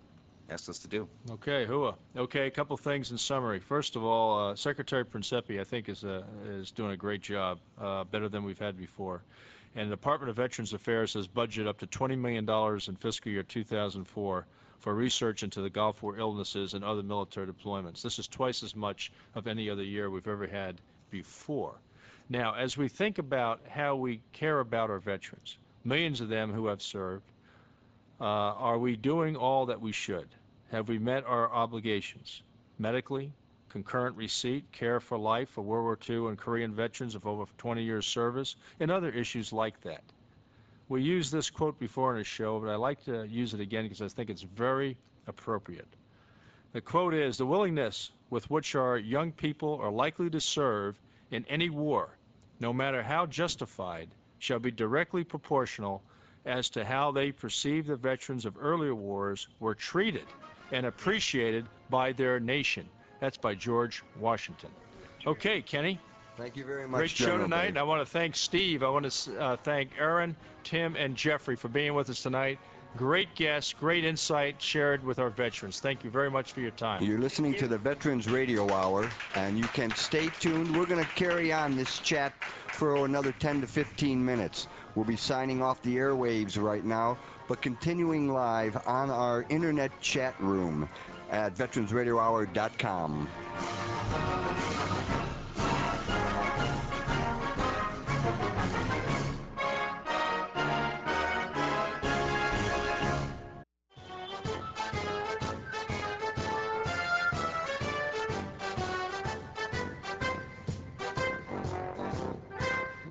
uh, 0.49 0.53
ask 0.53 0.69
us 0.69 0.79
to 0.79 0.87
do. 0.87 1.07
Okay, 1.31 1.65
Hua. 1.65 1.95
Okay, 2.15 2.47
a 2.47 2.51
couple 2.51 2.75
things 2.77 3.11
in 3.11 3.17
summary. 3.17 3.59
First 3.59 3.95
of 3.95 4.03
all, 4.03 4.49
uh, 4.49 4.55
Secretary 4.55 5.05
Principi, 5.05 5.59
I 5.59 5.63
think, 5.63 5.89
is 5.89 6.03
uh, 6.03 6.23
is 6.45 6.71
doing 6.71 6.91
a 6.91 6.97
great 6.97 7.21
job, 7.21 7.59
uh, 7.79 8.03
better 8.05 8.29
than 8.29 8.43
we've 8.43 8.59
had 8.59 8.77
before. 8.77 9.23
And 9.75 9.89
the 9.89 9.95
Department 9.95 10.29
of 10.29 10.35
Veterans 10.35 10.73
Affairs 10.73 11.13
has 11.13 11.27
budgeted 11.27 11.67
up 11.67 11.79
to 11.79 11.87
$20 11.87 12.17
million 12.17 12.47
in 12.87 12.95
fiscal 12.95 13.31
year 13.31 13.41
2004 13.41 14.45
for 14.79 14.93
research 14.93 15.43
into 15.43 15.61
the 15.61 15.69
Gulf 15.69 16.03
War 16.03 16.17
illnesses 16.17 16.73
and 16.73 16.83
other 16.83 17.01
military 17.01 17.47
deployments. 17.47 18.01
This 18.01 18.19
is 18.19 18.27
twice 18.27 18.61
as 18.61 18.75
much 18.75 19.11
of 19.33 19.47
any 19.47 19.69
other 19.69 19.83
year 19.83 20.09
we've 20.11 20.27
ever 20.27 20.45
had 20.45 20.79
before. 21.09 21.75
Now, 22.29 22.53
as 22.53 22.77
we 22.77 22.87
think 22.87 23.17
about 23.17 23.61
how 23.67 23.95
we 23.95 24.21
care 24.31 24.59
about 24.59 24.89
our 24.89 24.99
veterans, 24.99 25.57
millions 25.83 26.21
of 26.21 26.29
them 26.29 26.53
who 26.53 26.67
have 26.67 26.81
served, 26.81 27.23
Uh, 28.21 28.25
are 28.25 28.77
we 28.77 28.95
doing 28.95 29.35
all 29.35 29.65
that 29.65 29.81
we 29.81 29.91
should? 29.91 30.27
Have 30.71 30.87
we 30.87 30.97
met 30.97 31.25
our 31.25 31.51
obligations 31.51 32.41
medically, 32.79 33.31
concurrent 33.69 34.15
receipt, 34.15 34.71
care 34.71 34.99
for 34.99 35.17
life 35.17 35.49
for 35.49 35.61
World 35.61 35.83
War 35.83 35.99
II 36.09 36.29
and 36.29 36.37
Korean 36.37 36.73
veterans 36.73 37.15
of 37.15 37.25
over 37.25 37.45
20 37.57 37.83
years 37.83 38.05
service, 38.05 38.55
and 38.79 38.91
other 38.91 39.09
issues 39.09 39.51
like 39.51 39.81
that? 39.81 40.03
We 40.89 41.01
used 41.01 41.31
this 41.31 41.49
quote 41.49 41.79
before 41.79 42.13
in 42.15 42.21
a 42.21 42.23
show, 42.23 42.59
but 42.59 42.69
I 42.69 42.75
like 42.75 43.03
to 43.05 43.25
use 43.27 43.53
it 43.53 43.59
again 43.59 43.83
because 43.83 44.01
I 44.01 44.07
think 44.07 44.29
it's 44.29 44.43
very 44.43 44.95
appropriate. 45.27 45.87
The 46.73 46.81
quote 46.81 47.13
is 47.13 47.37
The 47.37 47.45
willingness 47.45 48.11
with 48.29 48.49
which 48.49 48.75
our 48.75 48.97
young 48.97 49.31
people 49.31 49.79
are 49.81 49.91
likely 49.91 50.29
to 50.31 50.41
serve 50.41 50.95
in 51.31 51.45
any 51.47 51.69
war, 51.69 52.17
no 52.59 52.73
matter 52.73 53.01
how 53.01 53.25
justified, 53.25 54.09
shall 54.39 54.59
be 54.59 54.71
directly 54.71 55.23
proportional 55.23 56.03
as 56.45 56.69
to 56.69 56.83
how 56.83 57.11
they 57.11 57.31
perceive 57.31 57.87
the 57.87 57.95
veterans 57.95 58.45
of 58.45 58.55
earlier 58.59 58.95
wars 58.95 59.47
were 59.59 59.75
treated 59.75 60.25
and 60.71 60.85
appreciated 60.85 61.65
by 61.89 62.11
their 62.11 62.39
nation. 62.39 62.87
That's 63.19 63.37
by 63.37 63.55
George 63.55 64.03
Washington. 64.19 64.69
Okay, 65.25 65.61
Kenny. 65.61 65.99
Thank 66.37 66.57
you 66.57 66.65
very 66.65 66.87
much. 66.87 66.97
Great 66.97 67.09
show 67.11 67.25
General 67.25 67.45
tonight. 67.45 67.67
Dave. 67.67 67.77
I 67.77 67.83
want 67.83 68.01
to 68.01 68.05
thank 68.05 68.35
Steve. 68.35 68.83
I 68.83 68.89
want 68.89 69.09
to 69.09 69.39
uh, 69.39 69.55
thank 69.57 69.91
Erin, 69.99 70.35
Tim, 70.63 70.95
and 70.95 71.15
Jeffrey 71.15 71.55
for 71.55 71.69
being 71.69 71.93
with 71.93 72.09
us 72.09 72.23
tonight. 72.23 72.59
Great 72.95 73.33
guests, 73.33 73.73
great 73.73 74.05
insight 74.05 74.61
shared 74.61 75.03
with 75.03 75.17
our 75.17 75.31
veterans. 75.31 75.79
Thank 75.79 76.03
you 76.03 76.11
very 76.11 76.29
much 76.29 76.51
for 76.51 76.59
your 76.61 76.71
time. 76.71 77.03
You're 77.03 77.19
listening 77.19 77.55
to 77.55 77.67
the 77.67 77.77
Veterans 77.77 78.29
Radio 78.29 78.71
Hour, 78.71 79.09
and 79.33 79.57
you 79.57 79.63
can 79.65 79.89
stay 79.95 80.29
tuned. 80.39 80.75
We're 80.77 80.85
going 80.85 81.03
to 81.03 81.11
carry 81.11 81.51
on 81.51 81.75
this 81.75 81.97
chat 81.99 82.33
for 82.71 83.05
another 83.05 83.31
10 83.39 83.61
to 83.61 83.67
15 83.67 84.23
minutes. 84.23 84.67
We'll 84.95 85.05
be 85.05 85.17
signing 85.17 85.61
off 85.61 85.81
the 85.81 85.95
airwaves 85.95 86.61
right 86.61 86.85
now, 86.85 87.17
but 87.47 87.61
continuing 87.61 88.31
live 88.31 88.77
on 88.85 89.09
our 89.09 89.45
internet 89.49 89.99
chat 90.01 90.39
room 90.39 90.87
at 91.31 91.55
veteransradiohour.com. 91.55 94.42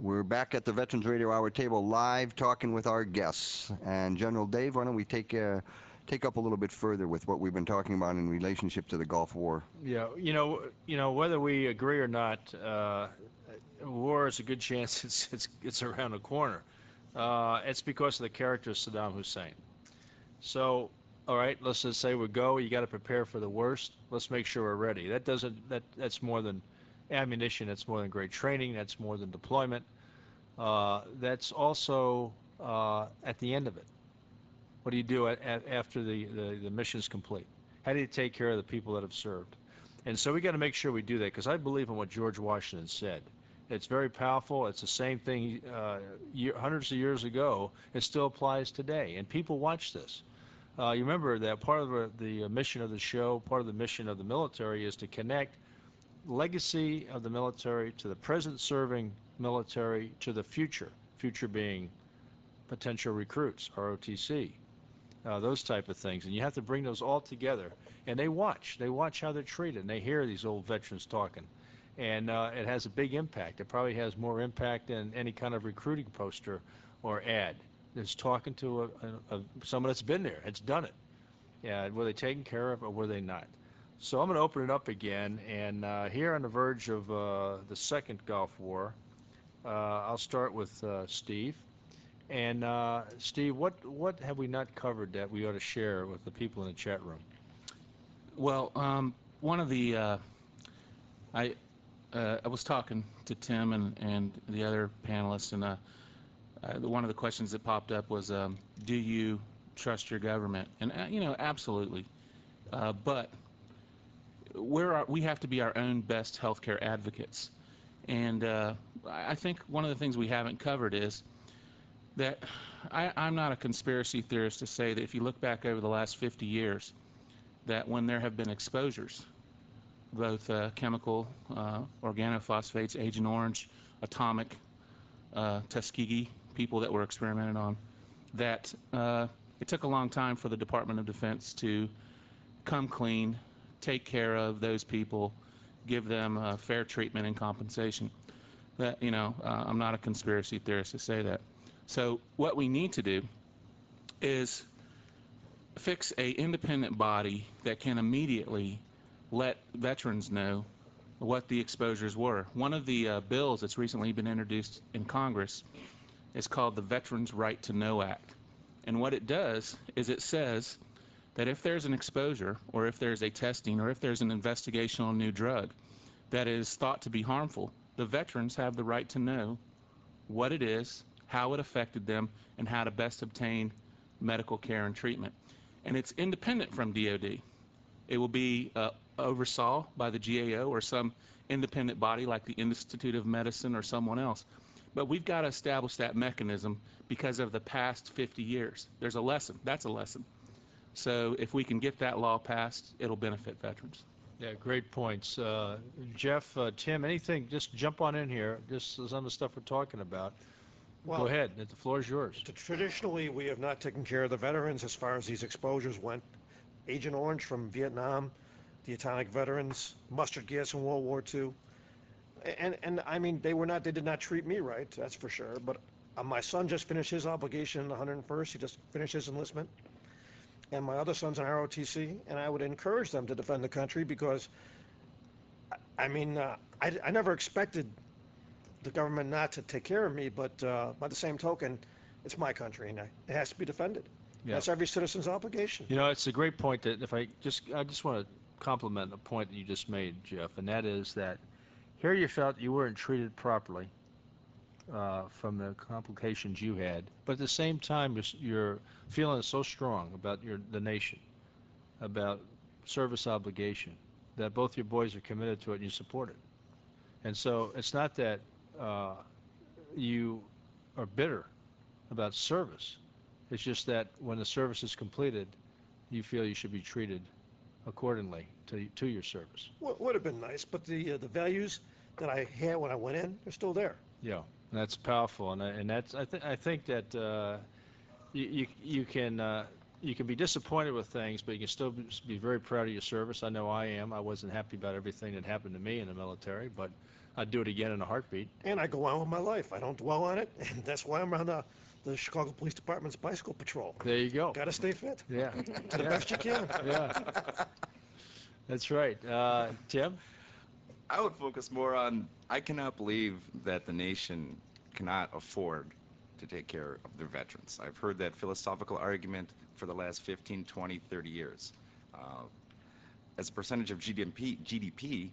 We're 0.02 0.24
back 0.24 0.56
at 0.56 0.64
the 0.64 0.72
Veterans 0.72 1.06
Radio 1.06 1.30
Hour 1.30 1.48
table 1.48 1.86
live 1.86 2.34
talking 2.34 2.72
with 2.72 2.88
our 2.88 3.04
guests. 3.04 3.70
And 3.86 4.18
General 4.18 4.46
Dave, 4.46 4.74
why 4.74 4.82
don't 4.82 4.96
we 4.96 5.04
take 5.04 5.32
uh, 5.32 5.60
take 6.08 6.24
up 6.24 6.38
a 6.38 6.40
little 6.40 6.56
bit 6.56 6.72
further 6.72 7.06
with 7.06 7.28
what 7.28 7.38
we've 7.38 7.54
been 7.54 7.64
talking 7.64 7.94
about 7.94 8.16
in 8.16 8.28
relationship 8.28 8.88
to 8.88 8.96
the 8.96 9.04
Gulf 9.04 9.36
War? 9.36 9.62
Yeah, 9.80 10.08
you 10.18 10.32
know, 10.32 10.62
you 10.86 10.96
know 10.96 11.12
whether 11.12 11.38
we 11.38 11.68
agree 11.68 12.00
or 12.00 12.08
not, 12.08 12.52
uh, 12.52 13.06
war 13.80 14.26
is 14.26 14.40
a 14.40 14.42
good 14.42 14.58
chance 14.58 15.04
it's 15.04 15.28
it's 15.30 15.46
it's 15.62 15.84
around 15.84 16.10
the 16.10 16.18
corner. 16.18 16.64
Uh, 17.14 17.60
it's 17.64 17.80
because 17.80 18.18
of 18.18 18.24
the 18.24 18.30
character 18.30 18.70
of 18.70 18.76
Saddam 18.76 19.14
Hussein. 19.14 19.54
So, 20.40 20.90
all 21.28 21.36
right, 21.36 21.56
let's 21.62 21.82
just 21.82 22.00
say 22.00 22.16
we 22.16 22.26
go. 22.26 22.58
You 22.58 22.70
got 22.70 22.80
to 22.80 22.88
prepare 22.88 23.24
for 23.24 23.38
the 23.38 23.48
worst. 23.48 23.92
Let's 24.10 24.32
make 24.32 24.46
sure 24.46 24.64
we're 24.64 24.74
ready. 24.74 25.06
That 25.06 25.24
doesn't 25.24 25.68
that 25.68 25.84
that's 25.96 26.24
more 26.24 26.42
than 26.42 26.60
ammunition. 27.12 27.68
That's 27.68 27.86
more 27.86 28.00
than 28.00 28.10
great 28.10 28.32
training. 28.32 28.74
That's 28.74 28.98
more 28.98 29.16
than 29.16 29.30
deployment. 29.30 29.84
Uh, 30.58 31.02
that's 31.20 31.52
also 31.52 32.32
uh, 32.60 33.06
at 33.24 33.38
the 33.38 33.54
end 33.54 33.66
of 33.66 33.76
it. 33.76 33.86
What 34.82 34.90
do 34.90 34.96
you 34.96 35.02
do 35.02 35.28
at, 35.28 35.42
at, 35.42 35.68
after 35.68 36.02
the, 36.02 36.24
the, 36.24 36.58
the 36.62 36.70
mission 36.70 36.98
is 36.98 37.08
complete? 37.08 37.46
How 37.82 37.92
do 37.92 38.00
you 38.00 38.06
take 38.06 38.34
care 38.34 38.50
of 38.50 38.56
the 38.56 38.62
people 38.62 38.94
that 38.94 39.02
have 39.02 39.14
served? 39.14 39.56
And 40.04 40.18
so 40.18 40.32
we 40.32 40.40
got 40.40 40.52
to 40.52 40.58
make 40.58 40.74
sure 40.74 40.90
we 40.90 41.02
do 41.02 41.18
that 41.18 41.26
because 41.26 41.46
I 41.46 41.56
believe 41.56 41.88
in 41.88 41.96
what 41.96 42.10
George 42.10 42.38
Washington 42.38 42.88
said. 42.88 43.22
It's 43.70 43.86
very 43.86 44.10
powerful. 44.10 44.66
It's 44.66 44.80
the 44.80 44.86
same 44.86 45.18
thing 45.18 45.62
uh, 45.72 45.98
year, 46.34 46.54
hundreds 46.56 46.90
of 46.92 46.98
years 46.98 47.24
ago. 47.24 47.70
It 47.94 48.02
still 48.02 48.26
applies 48.26 48.70
today, 48.70 49.16
and 49.16 49.28
people 49.28 49.58
watch 49.58 49.92
this. 49.92 50.22
Uh, 50.78 50.90
you 50.90 51.04
remember 51.04 51.38
that 51.38 51.60
part 51.60 51.80
of 51.80 51.90
the, 51.90 52.40
the 52.40 52.48
mission 52.48 52.82
of 52.82 52.90
the 52.90 52.98
show, 52.98 53.40
part 53.48 53.60
of 53.60 53.66
the 53.66 53.72
mission 53.72 54.08
of 54.08 54.18
the 54.18 54.24
military, 54.24 54.84
is 54.84 54.96
to 54.96 55.06
connect 55.06 55.56
legacy 56.26 57.06
of 57.12 57.22
the 57.22 57.30
military 57.30 57.92
to 57.92 58.08
the 58.08 58.14
present 58.14 58.60
serving 58.60 59.12
military 59.42 60.12
to 60.20 60.32
the 60.32 60.44
future. 60.44 60.92
Future 61.18 61.48
being 61.48 61.90
potential 62.68 63.12
recruits, 63.12 63.68
ROTC, 63.76 64.50
uh, 65.26 65.40
those 65.40 65.62
type 65.62 65.88
of 65.88 65.96
things. 65.96 66.24
And 66.24 66.32
you 66.32 66.40
have 66.42 66.54
to 66.54 66.62
bring 66.62 66.84
those 66.84 67.02
all 67.02 67.20
together. 67.20 67.70
And 68.06 68.18
they 68.18 68.28
watch. 68.28 68.76
They 68.78 68.88
watch 68.88 69.20
how 69.20 69.32
they're 69.32 69.42
treated. 69.42 69.80
And 69.80 69.90
they 69.90 70.00
hear 70.00 70.26
these 70.26 70.44
old 70.44 70.66
veterans 70.66 71.04
talking. 71.06 71.44
And 71.98 72.30
uh, 72.30 72.50
it 72.56 72.66
has 72.66 72.86
a 72.86 72.88
big 72.88 73.12
impact. 73.14 73.60
It 73.60 73.68
probably 73.68 73.94
has 73.94 74.16
more 74.16 74.40
impact 74.40 74.88
than 74.88 75.12
any 75.14 75.32
kind 75.32 75.54
of 75.54 75.64
recruiting 75.64 76.06
poster 76.06 76.62
or 77.02 77.22
ad. 77.22 77.56
It's 77.94 78.14
talking 78.14 78.54
to 78.54 78.90
a, 79.30 79.36
a, 79.36 79.42
someone 79.64 79.90
that's 79.90 80.02
been 80.02 80.22
there, 80.22 80.40
that's 80.44 80.60
done 80.60 80.84
it. 80.86 80.94
Yeah, 81.62 81.90
were 81.90 82.04
they 82.04 82.14
taken 82.14 82.42
care 82.42 82.72
of 82.72 82.82
or 82.82 82.90
were 82.90 83.06
they 83.06 83.20
not? 83.20 83.46
So 83.98 84.20
I'm 84.20 84.26
going 84.26 84.36
to 84.36 84.42
open 84.42 84.64
it 84.64 84.70
up 84.70 84.88
again. 84.88 85.38
And 85.46 85.84
uh, 85.84 86.08
here 86.08 86.34
on 86.34 86.42
the 86.42 86.48
verge 86.48 86.88
of 86.88 87.10
uh, 87.10 87.58
the 87.68 87.76
second 87.76 88.24
Gulf 88.24 88.50
War, 88.58 88.94
I'll 89.68 90.18
start 90.18 90.52
with 90.52 90.82
uh, 90.84 91.06
Steve. 91.06 91.54
And 92.30 92.64
uh, 92.64 93.02
Steve, 93.18 93.56
what 93.56 93.84
what 93.84 94.18
have 94.20 94.38
we 94.38 94.46
not 94.46 94.74
covered 94.74 95.12
that 95.12 95.30
we 95.30 95.46
ought 95.46 95.52
to 95.52 95.60
share 95.60 96.06
with 96.06 96.24
the 96.24 96.30
people 96.30 96.62
in 96.62 96.68
the 96.68 96.74
chat 96.74 97.02
room? 97.02 97.20
Well, 98.36 98.72
um, 98.74 99.14
one 99.40 99.60
of 99.60 99.68
the 99.68 99.96
uh, 99.96 100.16
I 101.34 101.54
uh, 102.12 102.38
I 102.44 102.48
was 102.48 102.64
talking 102.64 103.04
to 103.26 103.34
Tim 103.34 103.72
and 103.72 103.98
and 104.00 104.32
the 104.48 104.64
other 104.64 104.90
panelists, 105.06 105.52
and 105.52 105.64
uh, 105.64 105.76
uh, 106.64 106.78
one 106.78 107.04
of 107.04 107.08
the 107.08 107.14
questions 107.14 107.50
that 107.50 107.64
popped 107.64 107.92
up 107.92 108.08
was, 108.08 108.30
um, 108.30 108.58
do 108.84 108.94
you 108.94 109.40
trust 109.76 110.10
your 110.10 110.20
government? 110.20 110.68
And 110.80 110.92
uh, 110.92 111.06
you 111.10 111.20
know, 111.20 111.34
absolutely. 111.38 112.04
Uh, 112.72 112.92
but 112.92 113.28
we're 114.54 114.92
our, 114.92 115.04
we 115.06 115.22
have 115.22 115.40
to 115.40 115.48
be 115.48 115.60
our 115.60 115.76
own 115.76 116.00
best 116.00 116.40
healthcare 116.40 116.80
advocates, 116.80 117.50
and 118.08 118.44
uh, 118.44 118.74
I 119.08 119.34
think 119.34 119.60
one 119.68 119.84
of 119.84 119.90
the 119.90 119.96
things 119.96 120.16
we 120.16 120.28
haven't 120.28 120.58
covered 120.58 120.94
is 120.94 121.22
that 122.16 122.42
I, 122.90 123.12
I'm 123.16 123.34
not 123.34 123.52
a 123.52 123.56
conspiracy 123.56 124.22
theorist 124.22 124.58
to 124.60 124.66
say 124.66 124.94
that 124.94 125.02
if 125.02 125.14
you 125.14 125.22
look 125.22 125.40
back 125.40 125.64
over 125.64 125.80
the 125.80 125.88
last 125.88 126.16
50 126.16 126.46
years, 126.46 126.92
that 127.66 127.88
when 127.88 128.06
there 128.06 128.20
have 128.20 128.36
been 128.36 128.50
exposures, 128.50 129.24
both 130.12 130.48
uh, 130.50 130.70
chemical, 130.74 131.26
uh, 131.56 131.80
organophosphates, 132.02 133.00
Agent 133.00 133.26
Orange, 133.26 133.68
atomic, 134.02 134.56
uh, 135.34 135.60
Tuskegee, 135.68 136.28
people 136.54 136.80
that 136.80 136.92
were 136.92 137.02
experimented 137.02 137.56
on, 137.56 137.76
that 138.34 138.72
uh, 138.92 139.26
it 139.60 139.68
took 139.68 139.84
a 139.84 139.88
long 139.88 140.10
time 140.10 140.36
for 140.36 140.48
the 140.48 140.56
Department 140.56 140.98
of 140.98 141.06
Defense 141.06 141.54
to 141.54 141.88
come 142.64 142.88
clean, 142.88 143.38
take 143.80 144.04
care 144.04 144.36
of 144.36 144.60
those 144.60 144.84
people, 144.84 145.32
give 145.86 146.06
them 146.06 146.38
uh, 146.38 146.56
fair 146.56 146.84
treatment 146.84 147.26
and 147.26 147.36
compensation. 147.36 148.10
That 148.78 149.02
you 149.02 149.10
know, 149.10 149.34
uh, 149.42 149.64
I'm 149.66 149.78
not 149.78 149.94
a 149.94 149.98
conspiracy 149.98 150.58
theorist 150.58 150.92
to 150.92 150.98
say 150.98 151.22
that. 151.22 151.40
So 151.86 152.20
what 152.36 152.56
we 152.56 152.68
need 152.68 152.94
to 152.94 153.02
do 153.02 153.22
is 154.20 154.64
fix 155.78 156.12
a 156.16 156.30
independent 156.30 156.96
body 156.96 157.46
that 157.64 157.80
can 157.80 157.98
immediately 157.98 158.80
let 159.30 159.58
veterans 159.74 160.30
know 160.30 160.64
what 161.18 161.48
the 161.48 161.60
exposures 161.60 162.16
were. 162.16 162.46
One 162.54 162.72
of 162.72 162.86
the 162.86 163.08
uh, 163.08 163.20
bills 163.20 163.60
that's 163.60 163.78
recently 163.78 164.12
been 164.12 164.26
introduced 164.26 164.80
in 164.92 165.04
Congress 165.04 165.62
is 166.34 166.46
called 166.46 166.76
the 166.76 166.82
Veterans 166.82 167.32
Right 167.32 167.60
to 167.62 167.72
Know 167.72 168.02
Act. 168.02 168.34
And 168.84 169.00
what 169.00 169.14
it 169.14 169.26
does 169.26 169.76
is 169.94 170.08
it 170.08 170.22
says 170.22 170.76
that 171.34 171.48
if 171.48 171.62
there's 171.62 171.84
an 171.84 171.94
exposure 171.94 172.58
or 172.72 172.86
if 172.86 172.98
there's 172.98 173.22
a 173.22 173.30
testing 173.30 173.80
or 173.80 173.90
if 173.90 174.00
there's 174.00 174.20
an 174.20 174.30
investigation 174.30 175.04
on 175.04 175.14
a 175.14 175.18
new 175.18 175.32
drug 175.32 175.70
that 176.30 176.46
is 176.46 176.74
thought 176.76 177.02
to 177.02 177.10
be 177.10 177.22
harmful, 177.22 177.72
the 177.96 178.04
veterans 178.04 178.56
have 178.56 178.76
the 178.76 178.84
right 178.84 179.08
to 179.10 179.18
know 179.18 179.58
what 180.28 180.52
it 180.52 180.62
is, 180.62 181.04
how 181.26 181.54
it 181.54 181.60
affected 181.60 182.06
them, 182.06 182.28
and 182.58 182.68
how 182.68 182.84
to 182.84 182.90
best 182.90 183.22
obtain 183.22 183.72
medical 184.20 184.58
care 184.58 184.86
and 184.86 184.94
treatment. 184.94 185.32
And 185.84 185.96
it's 185.96 186.12
independent 186.16 186.74
from 186.74 186.92
DOD. 186.92 187.40
It 188.08 188.18
will 188.18 188.28
be 188.28 188.70
uh, 188.76 188.90
oversaw 189.18 189.86
by 189.96 190.10
the 190.10 190.18
GAO 190.18 190.64
or 190.64 190.80
some 190.80 191.12
independent 191.48 191.98
body 191.98 192.26
like 192.26 192.44
the 192.44 192.54
Institute 192.54 193.14
of 193.14 193.26
Medicine 193.26 193.74
or 193.74 193.82
someone 193.82 194.18
else. 194.18 194.44
But 194.94 195.06
we've 195.06 195.24
got 195.24 195.42
to 195.42 195.48
establish 195.48 195.96
that 195.96 196.14
mechanism 196.14 196.80
because 197.08 197.38
of 197.38 197.52
the 197.52 197.60
past 197.60 198.12
50 198.14 198.42
years. 198.42 198.86
There's 199.00 199.14
a 199.14 199.20
lesson. 199.20 199.58
That's 199.64 199.84
a 199.84 199.90
lesson. 199.90 200.24
So 200.94 201.36
if 201.38 201.54
we 201.54 201.64
can 201.64 201.78
get 201.78 201.98
that 201.98 202.18
law 202.18 202.38
passed, 202.38 202.94
it'll 202.98 203.16
benefit 203.16 203.60
veterans. 203.60 204.04
Yeah, 204.38 204.54
great 204.54 204.90
points. 204.90 205.38
Uh, 205.38 205.78
Jeff, 206.16 206.56
uh, 206.58 206.72
Tim, 206.76 207.04
anything, 207.04 207.48
just 207.48 207.74
jump 207.74 208.00
on 208.00 208.14
in 208.14 208.28
here. 208.28 208.58
This 208.68 208.98
is 208.98 209.12
on 209.12 209.24
the 209.24 209.30
stuff 209.30 209.52
we're 209.56 209.62
talking 209.62 210.00
about. 210.00 210.32
Well, 211.04 211.20
Go 211.20 211.26
ahead. 211.26 211.52
The 211.56 211.76
floor 211.76 212.00
is 212.00 212.08
yours. 212.08 212.42
Traditionally, 212.54 213.28
we 213.28 213.46
have 213.46 213.58
not 213.58 213.80
taken 213.80 214.04
care 214.04 214.24
of 214.24 214.30
the 214.30 214.36
veterans 214.36 214.84
as 214.84 214.94
far 214.94 215.16
as 215.16 215.26
these 215.26 215.42
exposures 215.42 215.98
went. 215.98 216.22
Agent 216.88 217.14
Orange 217.14 217.44
from 217.44 217.70
Vietnam, 217.70 218.30
the 218.86 218.92
atomic 218.94 219.28
veterans, 219.28 219.94
mustard 220.10 220.46
gas 220.46 220.74
in 220.74 220.82
World 220.82 221.04
War 221.04 221.22
II. 221.32 221.52
And, 222.58 222.76
and 222.82 223.00
I 223.06 223.18
mean, 223.18 223.40
they 223.40 223.54
were 223.54 223.66
not, 223.66 223.84
they 223.84 223.92
did 223.92 224.04
not 224.04 224.20
treat 224.20 224.46
me 224.46 224.58
right, 224.58 224.90
that's 224.90 225.14
for 225.14 225.28
sure. 225.28 225.56
But 225.64 225.76
uh, 226.16 226.22
my 226.22 226.40
son 226.40 226.68
just 226.68 226.88
finished 226.88 227.10
his 227.10 227.26
obligation, 227.26 227.82
in 227.82 227.88
the 227.88 227.94
101st, 227.94 228.52
he 228.52 228.58
just 228.58 228.78
finished 228.90 229.12
his 229.12 229.28
enlistment. 229.28 229.68
And 230.72 230.84
my 230.86 230.96
other 230.96 231.12
son's 231.14 231.38
an 231.38 231.44
ROTC, 231.44 232.16
and 232.26 232.38
I 232.38 232.48
would 232.48 232.62
encourage 232.62 233.10
them 233.10 233.26
to 233.26 233.34
defend 233.34 233.62
the 233.62 233.68
country 233.68 234.04
because, 234.04 234.48
I- 235.70 236.04
I 236.04 236.08
mean, 236.08 236.38
uh, 236.38 236.56
I, 236.80 236.98
I 237.04 237.10
never 237.10 237.32
expected 237.32 237.90
the 238.82 238.90
government 238.90 239.28
not 239.30 239.52
to 239.52 239.62
take 239.62 239.84
care 239.84 240.04
of 240.04 240.14
me, 240.14 240.30
but 240.30 240.62
uh, 240.64 240.92
by 240.98 241.08
the 241.08 241.14
same 241.14 241.36
token, 241.38 241.78
it's 242.24 242.38
my 242.38 242.52
country 242.54 242.88
and 242.90 243.00
I- 243.00 243.10
it 243.28 243.34
has 243.34 243.50
to 243.50 243.54
be 243.56 243.66
defended. 243.66 244.08
Yeah. 244.44 244.54
That's 244.54 244.68
every 244.68 244.86
citizen's 244.86 245.28
obligation. 245.28 245.86
You 245.88 245.96
know, 245.96 246.08
it's 246.10 246.26
a 246.26 246.32
great 246.32 246.56
point 246.58 246.82
that 246.82 247.02
if 247.02 247.12
I 247.12 247.28
just, 247.42 247.62
I 247.74 247.84
just 247.84 248.02
want 248.04 248.26
to 248.26 248.32
compliment 248.58 249.12
a 249.12 249.18
point 249.18 249.50
that 249.50 249.56
you 249.56 249.64
just 249.64 249.88
made, 249.90 250.24
Jeff, 250.24 250.56
and 250.56 250.66
that 250.68 250.84
is 250.86 251.12
that 251.14 251.38
here 251.98 252.14
you 252.14 252.26
felt 252.28 252.58
you 252.58 252.72
weren't 252.72 252.96
treated 252.96 253.36
properly 253.36 253.88
uh, 254.92 255.22
from 255.40 255.58
the 255.58 255.74
complications 255.74 256.60
you 256.60 256.74
had, 256.74 257.04
but 257.24 257.34
at 257.34 257.38
the 257.38 257.48
same 257.48 257.78
time, 257.78 258.14
you're, 258.14 258.24
you're 258.40 258.78
feeling 259.08 259.42
so 259.42 259.62
strong 259.62 260.10
about 260.14 260.42
your 260.42 260.60
the 260.70 260.80
nation, 260.80 261.18
about 262.00 262.40
service 262.84 263.26
obligation, 263.26 263.96
that 264.36 264.54
both 264.54 264.76
your 264.76 264.84
boys 264.84 265.14
are 265.14 265.20
committed 265.20 265.60
to 265.60 265.72
it 265.72 265.76
and 265.76 265.84
you 265.84 265.90
support 265.90 266.30
it. 266.30 266.36
And 267.24 267.36
so 267.36 267.72
it's 267.76 267.94
not 267.94 268.14
that 268.16 268.40
uh, 268.80 269.12
you 269.96 270.42
are 270.96 271.06
bitter 271.06 271.46
about 272.10 272.34
service. 272.34 272.96
It's 273.50 273.62
just 273.62 273.86
that 273.86 274.08
when 274.18 274.38
the 274.38 274.44
service 274.44 274.82
is 274.82 274.96
completed, 274.96 275.46
you 276.10 276.22
feel 276.22 276.44
you 276.44 276.54
should 276.54 276.72
be 276.72 276.80
treated 276.80 277.20
accordingly 277.86 278.46
to 278.66 278.86
to 278.96 279.06
your 279.06 279.22
service. 279.22 279.70
Would 279.80 279.98
would 279.98 280.14
have 280.14 280.24
been 280.24 280.40
nice, 280.40 280.64
but 280.64 280.84
the, 280.84 281.12
uh, 281.12 281.16
the 281.18 281.28
values 281.28 281.80
that 282.18 282.28
I 282.28 282.46
had 282.58 282.76
when 282.76 282.90
I 282.90 282.94
went 282.94 283.16
in, 283.16 283.38
they're 283.44 283.52
still 283.52 283.72
there. 283.72 283.96
Yeah, 284.22 284.42
that's 284.72 284.96
powerful, 284.96 285.52
and 285.52 285.62
I- 285.62 285.68
and 285.70 285.90
that's 285.90 286.14
I 286.14 286.24
think 286.24 286.44
I 286.44 286.56
think 286.56 286.84
that 286.86 287.14
uh, 287.14 287.58
you, 288.32 288.44
you 288.46 288.66
you 288.82 289.04
can 289.04 289.40
uh, 289.40 289.64
you 290.00 290.14
can 290.14 290.26
be 290.26 290.34
disappointed 290.34 290.92
with 290.92 291.06
things, 291.06 291.42
but 291.42 291.52
you 291.52 291.58
can 291.60 291.68
still 291.68 291.90
be 292.26 292.38
very 292.38 292.58
proud 292.60 292.86
of 292.88 292.92
your 292.92 293.02
service. 293.02 293.42
I 293.42 293.48
know 293.50 293.68
I 293.68 293.86
am. 293.86 294.12
I 294.12 294.20
wasn't 294.20 294.52
happy 294.52 294.76
about 294.76 294.94
everything 294.94 295.34
that 295.34 295.44
happened 295.44 295.74
to 295.74 295.80
me 295.80 296.00
in 296.00 296.08
the 296.08 296.14
military, 296.14 296.68
but 296.74 296.90
I'd 297.36 297.50
do 297.50 297.60
it 297.60 297.68
again 297.68 297.92
in 297.92 298.00
a 298.02 298.04
heartbeat. 298.04 298.48
And 298.64 298.80
I 298.80 298.86
go 298.86 299.04
on 299.04 299.20
with 299.20 299.28
my 299.28 299.38
life. 299.38 299.72
I 299.72 299.78
don't 299.78 299.96
dwell 299.96 300.24
on 300.24 300.38
it, 300.38 300.50
and 300.70 300.84
that's 300.84 301.04
why 301.06 301.20
I'm 301.20 301.32
on 301.34 301.46
the, 301.46 301.64
the 302.04 302.16
Chicago 302.16 302.52
Police 302.52 302.74
Department's 302.74 303.16
bicycle 303.16 303.54
patrol. 303.54 303.94
There 304.04 304.16
you 304.18 304.30
go. 304.30 304.52
Gotta 304.52 304.72
stay 304.72 304.92
fit. 304.92 305.22
Yeah. 305.30 305.50
To 305.50 305.96
the 305.98 306.02
Yeah. 306.04 306.08
best 306.08 306.30
you 306.30 306.36
can. 306.38 306.68
Yeah. 306.84 307.12
That's 308.68 308.90
right. 308.90 309.18
Uh, 309.26 309.68
Tim? 309.88 310.16
I 311.12 311.20
would 311.20 311.34
focus 311.34 311.70
more 311.70 311.94
on 311.94 312.26
I 312.48 312.60
cannot 312.60 312.96
believe 312.96 313.38
that 313.66 313.84
the 313.84 313.92
nation 313.92 314.56
cannot 314.94 315.28
afford 315.34 315.90
to 316.40 316.46
take 316.46 316.66
care 316.66 316.96
of 317.04 317.18
their 317.18 317.26
veterans. 317.26 317.78
I've 317.84 317.98
heard 317.98 318.16
that 318.18 318.34
philosophical 318.34 318.96
argument 318.96 319.50
for 319.76 319.84
the 319.84 319.92
last 319.92 320.22
15, 320.22 320.64
20, 320.64 321.00
30 321.10 321.28
years. 321.28 321.74
Uh, 322.14 322.44
as 323.36 323.50
a 323.50 323.52
percentage 323.52 323.90
of 323.90 323.98
GDP, 323.98 324.56
GDP 324.64 325.28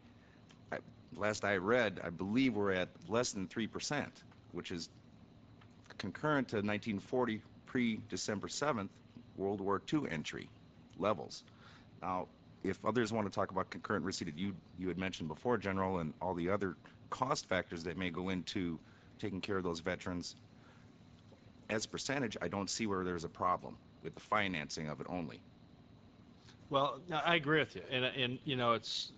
I, 0.74 0.80
last 1.16 1.46
I 1.46 1.56
read, 1.56 2.02
I 2.04 2.10
believe 2.10 2.56
we're 2.56 2.74
at 2.74 2.90
less 3.08 3.32
than 3.32 3.48
3%, 3.48 4.06
which 4.52 4.72
is 4.72 4.90
concurrent 5.98 6.50
to 6.50 6.58
1940 6.58 7.42
pre-December 7.68 8.50
7th 8.50 8.90
World 9.38 9.62
War 9.62 9.82
II 9.94 10.02
entry 10.12 10.50
levels. 10.98 11.44
Now, 12.02 12.28
if 12.64 12.84
others 12.86 13.12
want 13.12 13.28
to 13.28 13.34
talk 13.34 13.52
about 13.52 13.70
concurrent 13.70 14.06
receipt 14.06 14.34
you 14.36 14.56
you 14.78 14.88
had 14.88 14.98
mentioned 14.98 15.30
before, 15.30 15.58
General, 15.58 16.00
and 16.00 16.14
all 16.22 16.34
the 16.34 16.50
other 16.50 16.76
cost 17.10 17.48
factors 17.48 17.84
that 17.84 17.98
may 17.98 18.10
go 18.10 18.30
into 18.30 18.80
taking 19.20 19.42
care 19.42 19.58
of 19.58 19.64
those 19.64 19.80
veterans, 19.80 20.36
as 21.70 21.86
percentage, 21.86 22.38
I 22.42 22.48
don't 22.48 22.70
see 22.70 22.88
where 22.88 23.04
there's 23.04 23.24
a 23.24 23.30
problem 23.30 23.78
with 24.04 24.14
the 24.16 24.22
financing 24.22 24.88
of 24.88 25.00
it 25.02 25.08
only. 25.10 25.40
Well, 26.70 27.00
I 27.12 27.36
agree 27.36 27.60
with 27.60 27.76
you, 27.76 27.82
and 27.92 28.06
and 28.06 28.40
you 28.46 28.56
know 28.56 28.74
it's 28.74 29.12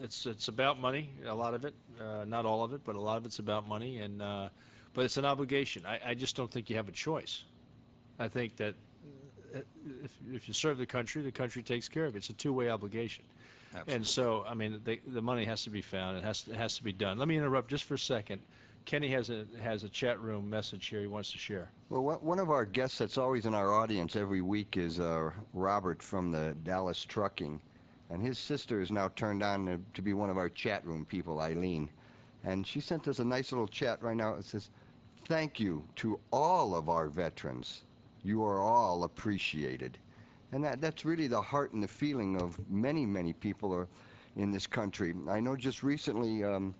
it's 0.00 0.26
it's 0.26 0.48
about 0.48 0.80
money, 0.80 1.10
a 1.26 1.34
lot 1.34 1.54
of 1.54 1.64
it, 1.64 1.74
uh, 2.00 2.24
not 2.24 2.46
all 2.46 2.64
of 2.64 2.72
it, 2.72 2.80
but 2.84 2.96
a 2.96 3.00
lot 3.00 3.18
of 3.18 3.26
it's 3.26 3.38
about 3.38 3.68
money, 3.68 3.98
and 3.98 4.22
uh, 4.22 4.48
but 4.94 5.04
it's 5.04 5.16
an 5.16 5.24
obligation. 5.24 5.84
I, 5.86 6.00
I 6.10 6.14
just 6.14 6.36
don't 6.36 6.50
think 6.50 6.70
you 6.70 6.76
have 6.76 6.88
a 6.88 6.92
choice. 6.92 7.44
I 8.18 8.28
think 8.28 8.56
that 8.56 8.74
if 9.54 10.10
if 10.32 10.48
you 10.48 10.54
serve 10.54 10.78
the 10.78 10.86
country, 10.86 11.22
the 11.22 11.32
country 11.32 11.62
takes 11.62 11.88
care 11.88 12.06
of 12.06 12.14
it. 12.14 12.18
It's 12.18 12.30
a 12.30 12.34
two-way 12.34 12.70
obligation. 12.70 13.24
And 13.86 14.06
so, 14.06 14.44
I 14.48 14.54
mean, 14.54 14.80
the, 14.84 15.00
the 15.06 15.22
money 15.22 15.44
has 15.44 15.62
to 15.64 15.70
be 15.70 15.80
found. 15.80 16.16
It 16.18 16.24
has 16.24 16.42
to, 16.42 16.50
it 16.50 16.56
has 16.56 16.76
to 16.76 16.82
be 16.84 16.92
done. 16.92 17.18
Let 17.18 17.28
me 17.28 17.36
interrupt 17.36 17.70
just 17.70 17.84
for 17.84 17.94
a 17.94 17.98
second. 17.98 18.40
Kenny 18.84 19.08
has 19.08 19.30
a 19.30 19.46
has 19.62 19.84
a 19.84 19.88
chat 19.88 20.20
room 20.20 20.48
message 20.50 20.86
here 20.86 21.00
he 21.00 21.06
wants 21.06 21.30
to 21.32 21.38
share. 21.38 21.70
Well, 21.88 22.02
one- 22.02 22.18
one 22.18 22.38
of 22.38 22.50
our 22.50 22.64
guests 22.64 22.98
that's 22.98 23.18
always 23.18 23.46
in 23.46 23.54
our 23.54 23.72
audience 23.72 24.16
every 24.16 24.40
week 24.42 24.76
is 24.76 24.98
uh, 24.98 25.30
Robert 25.52 26.02
from 26.02 26.32
the 26.32 26.56
Dallas 26.64 27.04
Trucking, 27.04 27.60
and 28.10 28.22
his 28.22 28.38
sister 28.38 28.80
is 28.80 28.90
now 28.90 29.08
turned 29.14 29.42
on 29.42 29.66
to, 29.66 29.80
to 29.94 30.02
be 30.02 30.14
one 30.14 30.30
of 30.30 30.38
our 30.38 30.48
chat 30.48 30.84
room 30.84 31.04
people, 31.04 31.40
Eileen, 31.40 31.88
and 32.42 32.66
she 32.66 32.80
sent 32.80 33.06
us 33.06 33.18
a 33.18 33.24
nice 33.24 33.52
little 33.52 33.68
chat 33.68 34.02
right 34.02 34.16
now. 34.16 34.34
It 34.34 34.46
says, 34.46 34.70
"Thank 35.28 35.60
you 35.60 35.84
to 35.96 36.18
all 36.32 36.74
of 36.74 36.88
our 36.88 37.08
veterans. 37.08 37.82
You 38.22 38.44
are 38.44 38.60
all 38.60 39.04
appreciated," 39.04 39.98
and 40.52 40.64
that 40.64 40.80
that's 40.80 41.04
really 41.04 41.26
the 41.26 41.40
heart 41.40 41.72
and 41.72 41.82
the 41.82 41.88
feeling 41.88 42.40
of 42.40 42.58
many 42.70 43.06
many 43.06 43.32
people 43.32 43.72
are 43.74 43.88
in 44.36 44.50
this 44.50 44.66
country. 44.66 45.14
I 45.28 45.40
know 45.40 45.56
just 45.56 45.82
recently. 45.82 46.44
Um, 46.44 46.74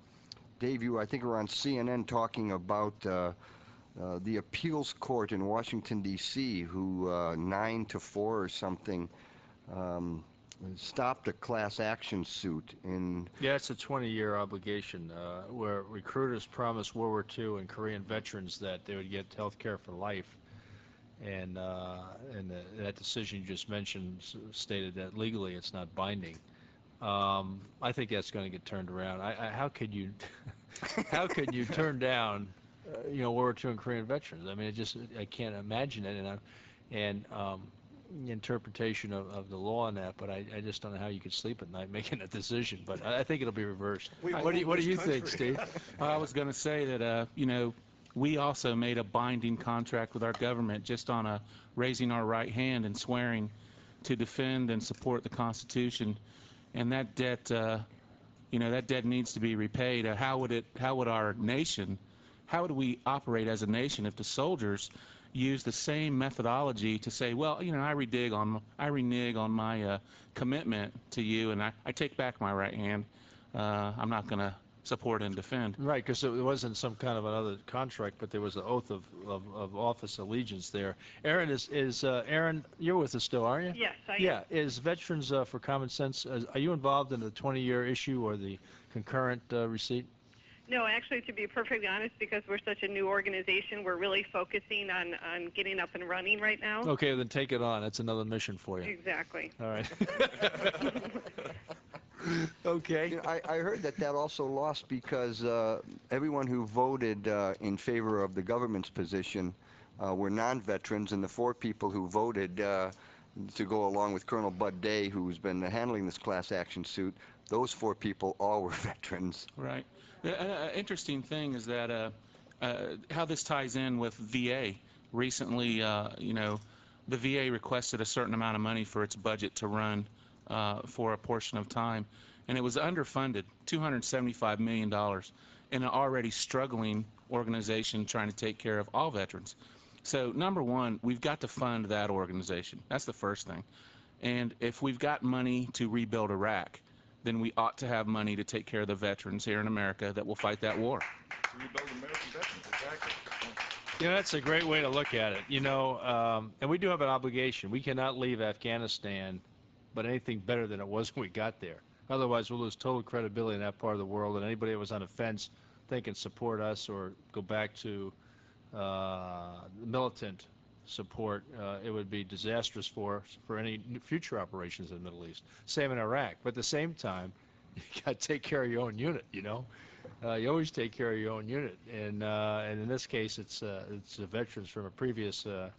Dave, 0.58 0.82
you 0.82 1.00
I 1.00 1.06
think 1.06 1.24
were 1.24 1.38
on 1.38 1.46
CNN 1.46 2.06
talking 2.06 2.52
about 2.52 2.94
uh, 3.06 3.32
uh, 4.00 4.18
the 4.24 4.36
appeals 4.36 4.92
court 4.92 5.32
in 5.32 5.46
Washington 5.46 6.02
D.C. 6.02 6.62
who 6.62 7.10
uh, 7.10 7.34
nine 7.36 7.86
to 7.86 7.98
four 7.98 8.42
or 8.42 8.48
something 8.48 9.08
um, 9.74 10.22
stopped 10.76 11.28
a 11.28 11.32
class 11.32 11.80
action 11.80 12.24
suit 12.24 12.74
in 12.84 13.26
Yeah, 13.40 13.54
it's 13.54 13.70
a 13.70 13.74
20-year 13.74 14.36
obligation 14.36 15.10
uh, 15.10 15.42
where 15.52 15.82
recruiters 15.82 16.46
promised 16.46 16.94
World 16.94 17.10
War 17.10 17.26
II 17.36 17.60
and 17.60 17.68
Korean 17.68 18.02
veterans 18.02 18.58
that 18.58 18.84
they 18.84 18.96
would 18.96 19.10
get 19.10 19.26
health 19.36 19.58
care 19.58 19.78
for 19.78 19.92
life. 19.92 20.36
And, 21.24 21.58
uh, 21.58 21.98
and 22.36 22.50
the, 22.50 22.82
that 22.82 22.96
decision 22.96 23.40
you 23.40 23.46
just 23.46 23.68
mentioned 23.68 24.22
stated 24.52 24.94
that 24.94 25.16
legally 25.16 25.54
it's 25.54 25.72
not 25.72 25.94
binding. 25.94 26.38
Um, 27.02 27.60
I 27.80 27.92
think 27.92 28.10
that's 28.10 28.30
going 28.30 28.44
to 28.44 28.50
get 28.50 28.64
turned 28.64 28.90
around. 28.90 29.20
I, 29.20 29.34
I, 29.38 29.50
how 29.50 29.68
could 29.68 29.94
you, 29.94 30.10
how 31.10 31.26
could 31.26 31.54
you 31.54 31.64
turn 31.64 31.98
down, 31.98 32.48
uh, 32.86 33.08
you 33.10 33.22
know, 33.22 33.32
World 33.32 33.62
War 33.62 33.70
II 33.70 33.70
and 33.70 33.78
Korean 33.78 34.04
veterans? 34.04 34.48
I 34.48 34.54
mean, 34.54 34.66
it 34.66 34.72
just 34.72 34.96
I 35.18 35.24
can't 35.24 35.54
imagine 35.54 36.04
it, 36.04 36.16
and 36.18 36.28
I, 36.28 36.36
and 36.90 37.24
um, 37.32 37.62
interpretation 38.28 39.12
of, 39.12 39.30
of 39.30 39.48
the 39.48 39.56
law 39.56 39.86
on 39.86 39.94
that. 39.94 40.14
But 40.16 40.30
I, 40.30 40.44
I 40.54 40.60
just 40.60 40.82
don't 40.82 40.92
know 40.92 40.98
how 40.98 41.08
you 41.08 41.20
could 41.20 41.32
sleep 41.32 41.62
at 41.62 41.70
night 41.70 41.90
making 41.92 42.18
that 42.18 42.30
decision. 42.30 42.80
But 42.86 43.04
I, 43.04 43.20
I 43.20 43.24
think 43.24 43.40
it'll 43.40 43.52
be 43.52 43.64
reversed. 43.64 44.10
We 44.22 44.34
what 44.34 44.52
do 44.52 44.60
you 44.60 44.66
What 44.66 44.78
do 44.78 44.82
this 44.84 44.90
you 44.90 44.96
think. 44.96 45.28
Steve? 45.28 45.58
I 46.00 46.16
was 46.16 46.32
going 46.32 46.48
to 46.48 46.54
say 46.54 46.84
that, 46.86 47.02
uh, 47.02 47.26
you 47.34 47.46
know, 47.46 47.74
we 48.14 48.36
also 48.36 48.74
made 48.74 48.98
a 48.98 49.04
binding 49.04 49.56
contract 49.56 50.14
with 50.14 50.22
our 50.22 50.32
government 50.32 50.84
just 50.84 51.10
on 51.10 51.26
a 51.26 51.40
raising 51.76 52.10
our 52.10 52.24
right 52.24 52.50
hand 52.50 52.84
and 52.84 52.96
swearing 52.96 53.50
to 54.04 54.16
defend 54.16 54.70
and 54.70 54.82
support 54.82 55.22
the 55.22 55.28
Constitution, 55.28 56.18
and 56.74 56.92
that 56.92 57.14
debt, 57.14 57.50
uh, 57.52 57.78
you 58.50 58.58
know, 58.58 58.70
that 58.70 58.86
debt 58.86 59.04
needs 59.04 59.34
to 59.34 59.40
be 59.40 59.54
repaid. 59.54 60.06
Uh, 60.06 60.16
how 60.16 60.38
would 60.38 60.52
it? 60.52 60.64
How 60.78 60.94
would 60.96 61.08
our 61.08 61.34
nation? 61.34 61.98
How 62.46 62.62
would 62.62 62.70
we 62.72 62.98
operate 63.06 63.46
as 63.46 63.62
a 63.62 63.66
nation 63.66 64.06
if 64.06 64.16
the 64.16 64.24
soldiers 64.24 64.90
use 65.32 65.62
the 65.62 65.72
same 65.72 66.18
methodology 66.18 66.98
to 66.98 67.10
say, 67.10 67.34
well, 67.34 67.62
you 67.62 67.70
know, 67.70 67.80
I 67.80 67.94
redig 67.94 68.32
on, 68.32 68.60
I 68.78 68.88
renege 68.88 69.36
on 69.36 69.52
my 69.52 69.84
uh, 69.84 69.98
commitment 70.34 70.92
to 71.12 71.22
you, 71.22 71.52
and 71.52 71.62
I, 71.62 71.72
I 71.86 71.92
take 71.92 72.16
back 72.16 72.40
my 72.40 72.52
right 72.52 72.74
hand. 72.74 73.04
Uh, 73.54 73.92
I'm 73.96 74.10
not 74.10 74.26
going 74.26 74.40
to 74.40 74.54
support 74.84 75.22
and 75.22 75.34
defend. 75.34 75.76
Right, 75.78 76.04
because 76.04 76.24
it 76.24 76.30
wasn't 76.30 76.76
some 76.76 76.96
kind 76.96 77.18
of 77.18 77.24
another 77.24 77.56
contract, 77.66 78.16
but 78.18 78.30
there 78.30 78.40
was 78.40 78.56
an 78.56 78.62
oath 78.64 78.90
of, 78.90 79.04
of, 79.26 79.42
of 79.54 79.76
office 79.76 80.18
allegiance 80.18 80.70
there. 80.70 80.96
Erin 81.24 81.50
is 81.50 81.68
is 81.68 82.04
uh, 82.04 82.24
Erin, 82.26 82.64
you're 82.78 82.96
with 82.96 83.14
us 83.14 83.24
still, 83.24 83.44
aren't 83.44 83.74
you? 83.74 83.82
Yes, 83.82 83.94
I 84.08 84.14
am. 84.16 84.20
Yeah, 84.20 84.40
is 84.50 84.78
Veterans 84.78 85.32
uh, 85.32 85.44
for 85.44 85.58
Common 85.58 85.88
Sense? 85.88 86.26
Uh, 86.26 86.42
are 86.54 86.60
you 86.60 86.72
involved 86.72 87.12
in 87.12 87.20
the 87.20 87.30
20-year 87.30 87.86
issue 87.86 88.24
or 88.24 88.36
the 88.36 88.58
concurrent 88.92 89.42
uh, 89.52 89.68
receipt? 89.68 90.06
No, 90.68 90.86
actually, 90.86 91.20
to 91.22 91.32
be 91.32 91.48
perfectly 91.48 91.88
honest, 91.88 92.14
because 92.20 92.44
we're 92.48 92.60
such 92.64 92.84
a 92.84 92.88
new 92.88 93.08
organization, 93.08 93.82
we're 93.82 93.96
really 93.96 94.24
focusing 94.32 94.88
on, 94.88 95.14
on 95.34 95.50
getting 95.56 95.80
up 95.80 95.90
and 95.94 96.08
running 96.08 96.40
right 96.40 96.60
now. 96.60 96.82
Okay, 96.82 97.12
then 97.16 97.28
take 97.28 97.50
it 97.50 97.60
on. 97.60 97.82
That's 97.82 97.98
another 97.98 98.24
mission 98.24 98.56
for 98.56 98.80
you. 98.80 98.88
Exactly. 98.88 99.50
All 99.60 99.66
right. 99.66 99.90
okay. 102.66 103.08
You 103.08 103.16
know, 103.16 103.22
I, 103.26 103.40
I 103.48 103.56
heard 103.58 103.82
that 103.82 103.96
that 103.98 104.14
also 104.14 104.44
lost 104.46 104.88
because 104.88 105.44
uh, 105.44 105.80
everyone 106.10 106.46
who 106.46 106.66
voted 106.66 107.28
uh, 107.28 107.54
in 107.60 107.76
favor 107.76 108.22
of 108.22 108.34
the 108.34 108.42
government's 108.42 108.90
position 108.90 109.54
uh, 110.04 110.14
were 110.14 110.30
non-veterans, 110.30 111.12
and 111.12 111.22
the 111.22 111.28
four 111.28 111.54
people 111.54 111.90
who 111.90 112.08
voted 112.08 112.60
uh, 112.60 112.90
to 113.54 113.64
go 113.64 113.86
along 113.86 114.12
with 114.12 114.26
Colonel 114.26 114.50
Bud 114.50 114.80
Day, 114.80 115.08
who's 115.08 115.38
been 115.38 115.62
handling 115.62 116.06
this 116.06 116.18
class 116.18 116.52
action 116.52 116.84
suit, 116.84 117.14
those 117.48 117.72
four 117.72 117.94
people 117.94 118.36
all 118.38 118.62
were 118.64 118.70
veterans. 118.70 119.46
Right. 119.56 119.84
The 120.22 120.78
interesting 120.78 121.22
thing 121.22 121.54
is 121.54 121.66
that 121.66 121.90
uh, 121.90 122.10
uh, 122.60 122.96
how 123.10 123.24
this 123.24 123.42
ties 123.42 123.76
in 123.76 123.98
with 123.98 124.14
VA. 124.14 124.74
Recently, 125.12 125.82
uh, 125.82 126.10
you 126.18 126.34
know, 126.34 126.60
the 127.08 127.16
VA 127.16 127.50
requested 127.50 128.00
a 128.00 128.04
certain 128.04 128.34
amount 128.34 128.54
of 128.54 128.60
money 128.60 128.84
for 128.84 129.02
its 129.02 129.16
budget 129.16 129.56
to 129.56 129.66
run 129.66 130.06
uh, 130.50 130.80
for 130.86 131.12
a 131.12 131.18
portion 131.18 131.56
of 131.56 131.68
time, 131.68 132.04
and 132.48 132.58
it 132.58 132.60
was 132.60 132.76
underfunded, 132.76 133.44
$275 133.66 134.58
million, 134.58 134.92
in 135.72 135.82
an 135.82 135.88
already 135.88 136.30
struggling 136.30 137.04
organization 137.30 138.04
trying 138.04 138.28
to 138.28 138.34
take 138.34 138.58
care 138.58 138.78
of 138.78 138.88
all 138.92 139.10
veterans. 139.10 139.54
So, 140.02 140.32
number 140.34 140.62
one, 140.62 140.98
we've 141.02 141.20
got 141.20 141.40
to 141.40 141.48
fund 141.48 141.86
that 141.86 142.10
organization. 142.10 142.80
That's 142.88 143.04
the 143.04 143.12
first 143.12 143.46
thing. 143.46 143.62
And 144.22 144.54
if 144.60 144.82
we've 144.82 144.98
got 144.98 145.22
money 145.22 145.68
to 145.74 145.88
rebuild 145.88 146.30
Iraq, 146.30 146.80
then 147.22 147.40
we 147.40 147.52
ought 147.56 147.78
to 147.78 147.86
have 147.86 148.06
money 148.06 148.34
to 148.36 148.44
take 148.44 148.66
care 148.66 148.80
of 148.82 148.88
the 148.88 148.94
veterans 148.94 149.44
here 149.44 149.60
in 149.60 149.66
America 149.66 150.12
that 150.14 150.26
will 150.26 150.34
fight 150.34 150.60
that 150.62 150.78
war. 150.78 151.00
You 154.00 154.06
know, 154.06 154.14
that's 154.14 154.32
a 154.32 154.40
great 154.40 154.64
way 154.64 154.80
to 154.80 154.88
look 154.88 155.12
at 155.12 155.32
it. 155.32 155.42
You 155.48 155.60
know, 155.60 156.00
um, 156.00 156.52
and 156.62 156.70
we 156.70 156.78
do 156.78 156.88
have 156.88 157.02
an 157.02 157.08
obligation. 157.08 157.70
We 157.70 157.80
cannot 157.80 158.16
leave 158.18 158.40
Afghanistan, 158.40 159.40
but 159.94 160.06
anything 160.06 160.38
better 160.38 160.66
than 160.66 160.80
it 160.80 160.86
was 160.86 161.14
when 161.14 161.22
we 161.22 161.28
got 161.28 161.60
there. 161.60 161.82
Otherwise, 162.08 162.50
we'll 162.50 162.60
lose 162.60 162.76
total 162.76 163.02
credibility 163.02 163.54
in 163.54 163.60
that 163.60 163.78
part 163.78 163.92
of 163.92 163.98
the 163.98 164.04
world, 164.04 164.36
and 164.36 164.44
anybody 164.44 164.72
that 164.72 164.78
was 164.78 164.92
on 164.92 165.00
the 165.00 165.06
fence 165.06 165.50
thinking 165.88 166.14
support 166.14 166.60
us 166.60 166.88
or 166.88 167.12
go 167.32 167.42
back 167.42 167.74
to 167.74 168.12
uh, 168.74 169.62
militant 169.84 170.46
support, 170.86 171.44
uh, 171.60 171.76
it 171.84 171.90
would 171.90 172.10
be 172.10 172.24
disastrous 172.24 172.86
for 172.86 173.22
for 173.46 173.58
any 173.58 173.80
future 174.04 174.38
operations 174.38 174.90
in 174.90 174.98
the 174.98 175.10
Middle 175.10 175.26
East. 175.26 175.42
Same 175.66 175.92
in 175.92 175.98
Iraq. 175.98 176.34
But 176.42 176.50
at 176.50 176.54
the 176.54 176.62
same 176.62 176.94
time, 176.94 177.32
you 177.76 178.02
got 178.04 178.20
to 178.20 178.28
take 178.28 178.42
care 178.42 178.62
of 178.62 178.70
your 178.70 178.82
own 178.82 178.98
unit. 178.98 179.24
You 179.32 179.42
know, 179.42 179.64
uh, 180.24 180.34
you 180.34 180.48
always 180.48 180.70
take 180.70 180.92
care 180.92 181.12
of 181.12 181.18
your 181.18 181.32
own 181.32 181.48
unit, 181.48 181.78
and 181.92 182.22
uh, 182.22 182.62
and 182.64 182.80
in 182.80 182.88
this 182.88 183.06
case, 183.06 183.38
it's 183.38 183.62
uh, 183.62 183.84
it's 183.92 184.16
the 184.16 184.26
veterans 184.26 184.68
from 184.68 184.86
a 184.86 184.90
previous 184.90 185.46
uh, 185.46 185.70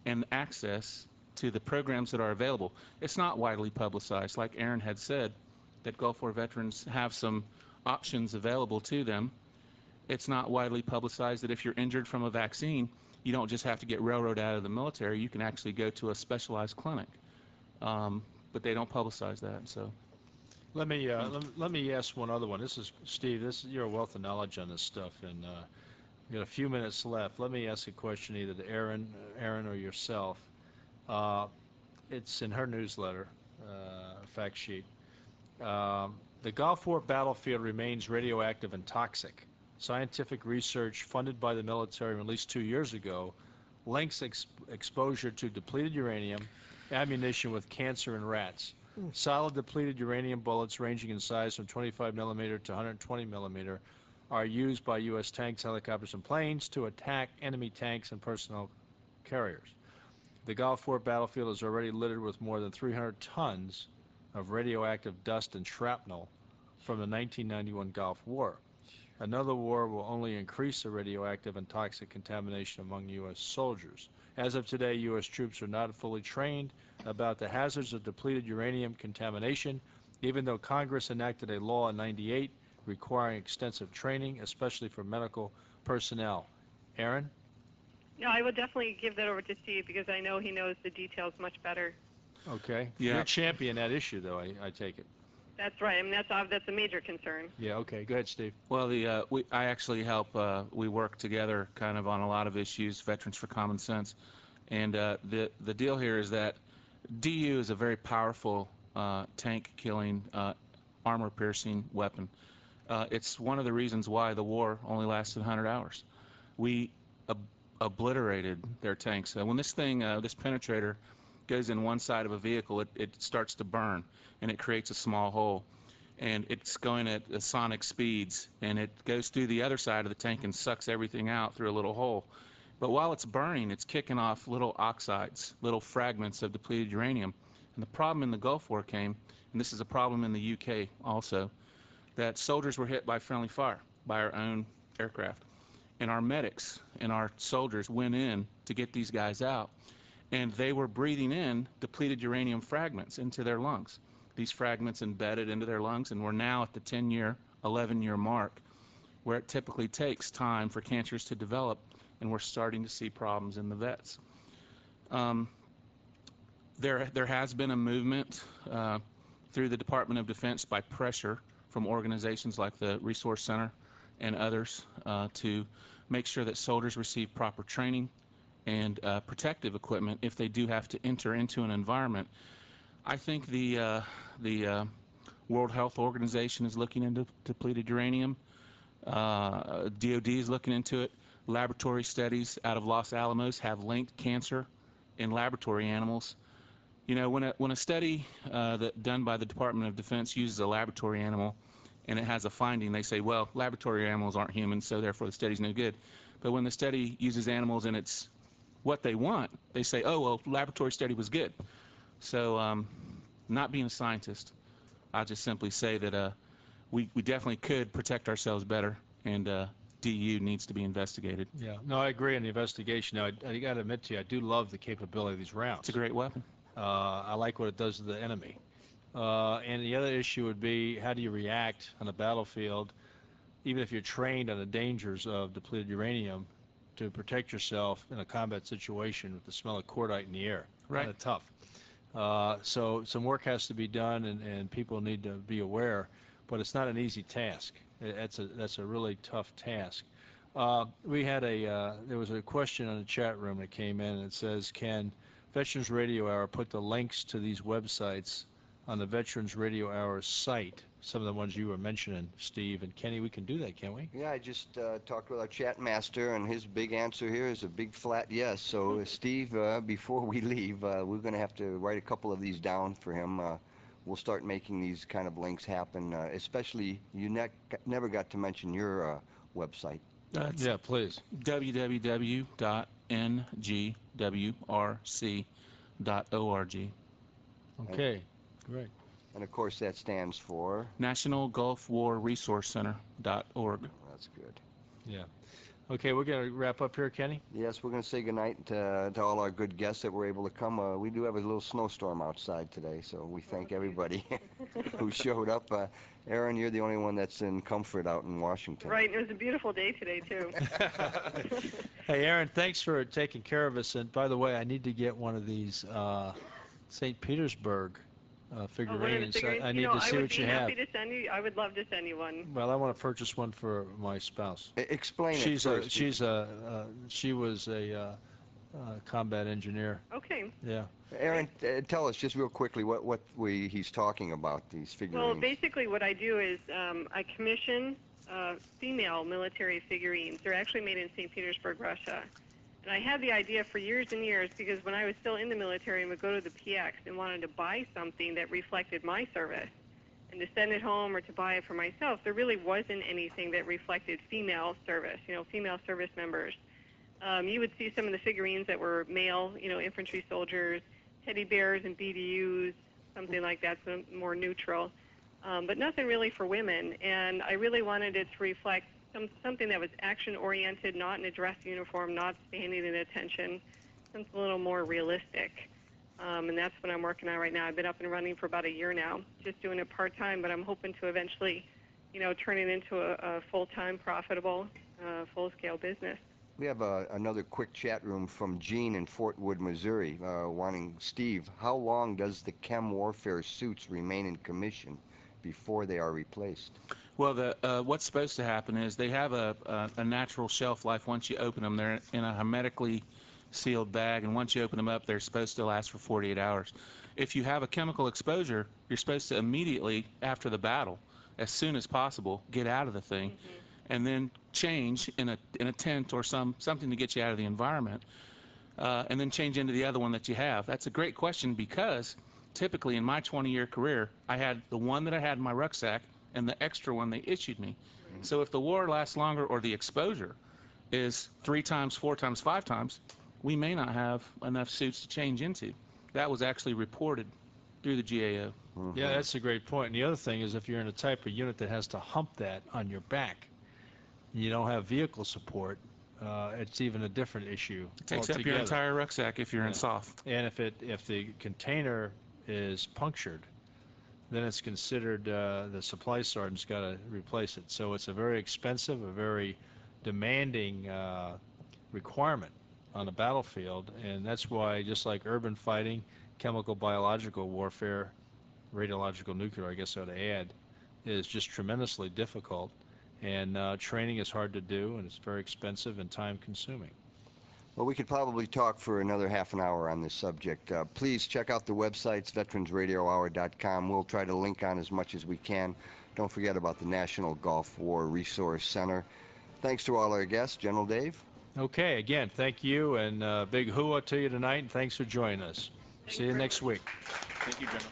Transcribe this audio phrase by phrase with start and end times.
[0.07, 2.73] and access to the programs that are available.
[3.01, 5.33] It's not widely publicized, like Erin had said,
[5.83, 7.45] that Gulf War veterans have some
[7.87, 9.31] options available to them.
[10.09, 12.91] It's not widely publicized that if you're injured from a vaccine,
[13.23, 15.19] you don't just have to get railroaded out of the military.
[15.19, 17.09] You can actually go to a specialized clinic.
[17.81, 18.23] Um,
[18.55, 19.69] but they don't publicize that.
[19.69, 19.93] So
[20.73, 22.61] Let me, uh, let, let me ask one other one.
[22.61, 25.65] This is, Steve, this, you're a wealth of knowledge on this stuff, and, uh,
[26.31, 27.39] we got a few minutes left.
[27.39, 29.07] Let me ask a question either to Erin,
[29.39, 30.39] Erin or yourself.
[31.07, 31.49] Uh,
[32.11, 33.29] it's in her newsletter,
[33.69, 34.85] uh, fact sheet.
[35.61, 39.47] Um, the Gulf War battlefield remains radioactive and toxic.
[39.79, 43.35] Scientific research funded by the military released two years ago
[43.85, 46.41] links ex- exposure to depleted uranium
[46.93, 48.75] ammunition with cancer in rats.
[48.95, 49.09] Hmm.
[49.13, 53.81] Solid depleted uranium bullets ranging in size from 25 millimeter to 120 millimeter
[54.31, 55.31] are used by U.S.
[55.31, 58.71] tanks, helicopters, and planes to attack enemy tanks and personnel
[59.25, 59.69] carriers.
[60.47, 63.89] The Gulf War battlefield is already littered with more than 300 tons
[64.35, 66.29] of radioactive dust and shrapnel
[66.81, 68.59] from the 1991 Gulf War.
[69.21, 73.41] Another war will only increase the radioactive and toxic contamination among U.S.
[73.41, 74.09] soldiers.
[74.37, 75.27] As of today, U.S.
[75.27, 76.73] troops are not fully trained
[77.07, 79.81] about the hazards of depleted uranium contamination,
[80.23, 82.51] even though Congress enacted a law in 98
[82.87, 85.53] requiring extensive training, especially for medical
[85.85, 86.47] personnel.
[86.99, 87.31] Erin?
[88.19, 90.91] No, I will definitely give that over to Steve because I know he knows the
[90.91, 91.95] details much better.
[92.49, 92.91] Okay.
[92.99, 93.13] Yeah.
[93.13, 95.07] You're a champion that issue, though, I, I take it.
[95.57, 95.99] That's right.
[95.99, 97.49] I mean, that's ob- that's a major concern.
[97.59, 98.05] Yeah, okay.
[98.05, 98.53] Go ahead, Steve.
[98.69, 100.35] Well, the uh, we I actually help.
[100.35, 103.01] Uh, we work together, kind of on a lot of issues.
[103.01, 104.15] Veterans for Common Sense,
[104.69, 106.57] and uh, the the deal here is that
[107.21, 110.55] DU is a very powerful uh, tank-killing, uh,
[111.05, 112.29] armor-piercing weapon.
[112.89, 116.05] Uh, it's one of the reasons why the war only lasted 100 hours.
[116.57, 116.91] We
[117.29, 117.47] ob-
[117.81, 119.37] obliterated their tanks.
[119.37, 120.97] Uh, when this thing, uh, this penetrator,
[121.47, 124.05] goes in one side of a vehicle, it, it starts to burn,
[124.43, 125.65] and it creates a small hole
[126.19, 130.15] and it's going at sonic speeds and it goes through the other side of the
[130.15, 132.25] tank and sucks everything out through a little hole.
[132.81, 137.35] But while it's burning, it's kicking off little oxides, little fragments of depleted uranium.
[137.77, 139.17] And the problem in the Gulf War came,
[139.53, 141.51] and this is a problem in the UK also,
[142.17, 144.67] that soldiers were hit by friendly fire by our own
[145.01, 145.43] aircraft.
[146.01, 149.71] And our medics and our soldiers went in to get these guys out.
[150.33, 153.99] And they were breathing in depleted uranium fragments into their lungs
[154.37, 158.17] these fragments embedded into their lungs, and we're now at the 10 year, 11 year
[158.17, 158.61] mark
[159.23, 161.79] where it typically takes time for cancers to develop,
[162.21, 164.19] and we're starting to see problems in the vets.
[165.11, 165.49] Um,
[166.79, 168.99] there, there has been a movement uh,
[169.53, 171.39] through the Department of Defense by pressure
[171.71, 173.73] from organizations like the Resource Center
[174.21, 175.65] and others uh, to
[176.11, 178.11] make sure that soldiers receive proper training
[178.67, 182.29] and uh, protective equipment if they do have to enter into an environment
[183.07, 184.01] I think the uh,
[184.41, 184.85] the uh,
[185.49, 188.37] World Health Organization is looking into depleted uranium.
[189.07, 191.13] Uh, DoD is looking into it.
[191.47, 194.67] Laboratory studies out of Los Alamos have linked cancer
[195.19, 196.35] in laboratory animals.
[197.07, 200.35] You know, when a when a study uh, that done by the Department of Defense
[200.35, 201.57] uses a laboratory animal
[202.09, 205.33] and it has a finding, they say, well, laboratory animals aren't humans, so therefore the
[205.33, 205.95] study's no good.
[206.41, 208.31] But when the study uses animals and it's
[208.85, 211.53] what they want, they say, oh, well, laboratory study was good.
[212.21, 212.87] So, um,
[213.49, 214.53] not being a scientist,
[215.13, 216.31] I just simply say that uh,
[216.91, 219.67] we, we definitely could protect ourselves better, and uh,
[220.01, 221.49] DU needs to be investigated.
[221.59, 223.17] Yeah, no, I agree on the investigation.
[223.17, 225.55] Now, I, I got to admit to you, I do love the capability of these
[225.55, 225.81] rounds.
[225.81, 226.43] It's a great weapon.
[226.77, 226.81] Uh,
[227.27, 228.57] I like what it does to the enemy.
[229.15, 232.93] Uh, and the other issue would be how do you react on the battlefield,
[233.65, 236.47] even if you're trained on the dangers of depleted uranium,
[236.97, 240.67] to protect yourself in a combat situation with the smell of cordite in the air.
[240.89, 241.01] Right.
[241.01, 241.43] Kind of tough.
[242.15, 246.09] Uh, so some work has to be done, and, and people need to be aware.
[246.47, 247.75] But it's not an easy task.
[248.01, 250.05] That's a that's a really tough task.
[250.55, 254.01] Uh, we had a uh, there was a question on the chat room that came
[254.01, 255.11] in and it says, can
[255.53, 258.45] Veterans Radio Hour put the links to these websites
[258.87, 260.83] on the Veterans Radio Hour site?
[261.01, 263.21] Some of the ones you were mentioning, Steve and Kenny.
[263.21, 264.09] We can do that, can't we?
[264.15, 267.63] Yeah, I just uh, talked with our chat master, and his big answer here is
[267.63, 268.63] a big flat yes.
[268.63, 272.03] So, uh, Steve, uh, before we leave, uh, we're going to have to write a
[272.03, 273.39] couple of these down for him.
[273.39, 273.57] Uh,
[274.07, 277.49] we'll start making these kind of links happen, uh, especially you ne-
[277.87, 279.19] never got to mention your uh,
[279.57, 280.01] website.
[280.33, 281.21] That's yeah, please.
[281.41, 282.49] www.ngwrc.org.
[287.91, 288.23] Okay,
[288.71, 288.89] great.
[289.35, 293.81] And of course, that stands for National Gulf War Resource Center.org.
[294.11, 294.61] That's good.
[295.07, 295.25] Yeah.
[295.91, 297.43] Okay, we're going to wrap up here, Kenny.
[297.53, 300.43] Yes, we're going to say goodnight to, to all our good guests that were able
[300.45, 300.81] to come.
[300.81, 304.25] Uh, we do have a little snowstorm outside today, so we thank everybody
[304.99, 305.71] who showed up.
[305.71, 305.87] Uh,
[306.27, 308.89] Erin, you're the only one that's in comfort out in Washington.
[308.89, 310.53] Right, and it was a beautiful day today too.
[312.07, 313.95] Hey, Erin, thanks for taking care of us.
[313.95, 316.33] And by the way, I need to get one of these uh,
[316.91, 317.19] St.
[317.21, 317.99] Petersburg
[318.55, 319.35] uh, Oh, one of figurines.
[319.35, 319.63] figurines?
[319.63, 320.61] I, I you need know, to see I would what be you have.
[320.61, 321.31] happy to send you.
[321.33, 322.47] I would love to send you one.
[322.55, 324.71] Well, I want to purchase one for my spouse.
[324.79, 325.91] E- Explain she's it a first.
[325.91, 328.05] she's a uh, she was a uh,
[328.77, 330.01] uh, combat engineer.
[330.15, 330.51] Okay.
[330.67, 330.85] Yeah.
[331.17, 335.25] Erin, uh, tell us just real quickly what, what we, he's talking about, these figurines.
[335.25, 337.95] Well, basically, what I do is um, I commission
[338.29, 340.41] uh, female military figurines.
[340.43, 341.31] They're actually made in St.
[341.31, 342.23] Petersburg, Russia.
[342.85, 345.49] And I had the idea for years and years because when I was still in
[345.49, 349.03] the military and would go to the PX and wanted to buy something that reflected
[349.03, 349.71] my service
[350.31, 353.51] and to send it home or to buy it for myself, there really wasn't anything
[353.53, 356.53] that reflected female service, you know, female service members.
[357.23, 360.83] Um, you would see some of the figurines that were male, you know, infantry soldiers,
[361.25, 362.75] teddy bears and BDUs,
[363.15, 364.91] something like that, so more neutral.
[365.43, 366.95] Um, but nothing really for women.
[367.03, 371.25] And I really wanted it to reflect some, something that was action oriented, not in
[371.25, 373.61] a dress uniform, not standing in attention,
[374.13, 375.53] something a little more realistic.
[376.19, 377.67] Um, and that's what I'm working on right now.
[377.67, 380.43] I've been up and running for about a year now, just doing it part time,
[380.43, 381.65] but I'm hoping to eventually,
[382.13, 384.67] you know, turn it into a, a full time, profitable,
[385.05, 386.19] uh, full scale business.
[386.57, 390.95] We have uh, another quick chat room from Gene in Fort Wood, Missouri, uh, wanting
[391.01, 394.97] Steve, how long does the chem warfare suits remain in commission
[395.43, 396.79] before they are replaced?
[397.17, 400.85] Well, the, uh, what's supposed to happen is they have a, a, a natural shelf
[400.85, 401.77] life once you open them.
[401.77, 403.05] They're in a hermetically
[403.53, 406.73] sealed bag, and once you open them up, they're supposed to last for 48 hours.
[407.17, 410.99] If you have a chemical exposure, you're supposed to immediately, after the battle,
[411.39, 413.37] as soon as possible, get out of the thing,
[413.91, 417.31] and then change in a in a tent or some something to get you out
[417.31, 418.03] of the environment,
[418.79, 420.67] uh, and then change into the other one that you have.
[420.67, 422.17] That's a great question because
[422.55, 426.03] typically in my 20-year career, I had the one that I had in my rucksack
[426.35, 427.77] and the extra one they issued me.
[428.23, 430.35] So if the war lasts longer or the exposure
[430.93, 433.01] is three times, four times, five times,
[433.43, 435.73] we may not have enough suits to change into.
[436.13, 437.27] That was actually reported
[437.83, 438.53] through the GAO.
[438.95, 439.87] Yeah, that's a great point.
[439.87, 441.99] And the other thing is if you're in a type of unit that has to
[441.99, 443.49] hump that on your back,
[444.33, 445.79] you don't have vehicle support,
[446.23, 447.89] uh, it's even a different issue.
[448.01, 449.69] It takes up your entire rucksack if you're Yeah.
[449.69, 450.23] in soft.
[450.27, 452.13] And if it if the container
[452.47, 453.47] is punctured,
[454.31, 457.65] then it's considered uh, the supply sergeant's got to replace it.
[457.69, 459.57] So it's a very expensive, a very
[460.03, 461.33] demanding uh,
[461.93, 462.53] requirement
[462.95, 466.03] on the battlefield, and that's why just like urban fighting,
[466.39, 468.13] chemical biological warfare,
[468.75, 470.53] radiological nuclear, I guess I ought to add,
[471.05, 472.71] is just tremendously difficult,
[473.23, 476.91] and uh, training is hard to do, and it's very expensive and time consuming.
[477.77, 480.71] Well, we could probably talk for another half an hour on this subject.
[480.71, 483.89] Uh, please check out the websites, veteransradiohour.com.
[483.89, 485.75] We'll try to link on as much as we can.
[486.15, 489.05] Don't forget about the National Gulf War Resource Center.
[489.61, 491.21] Thanks to all our guests, General Dave.
[491.59, 495.43] Okay, again, thank you, and uh, big hua to you tonight, and thanks for joining
[495.43, 495.71] us.
[496.05, 496.83] Thank See you, you next week.
[497.41, 497.91] Thank you, General.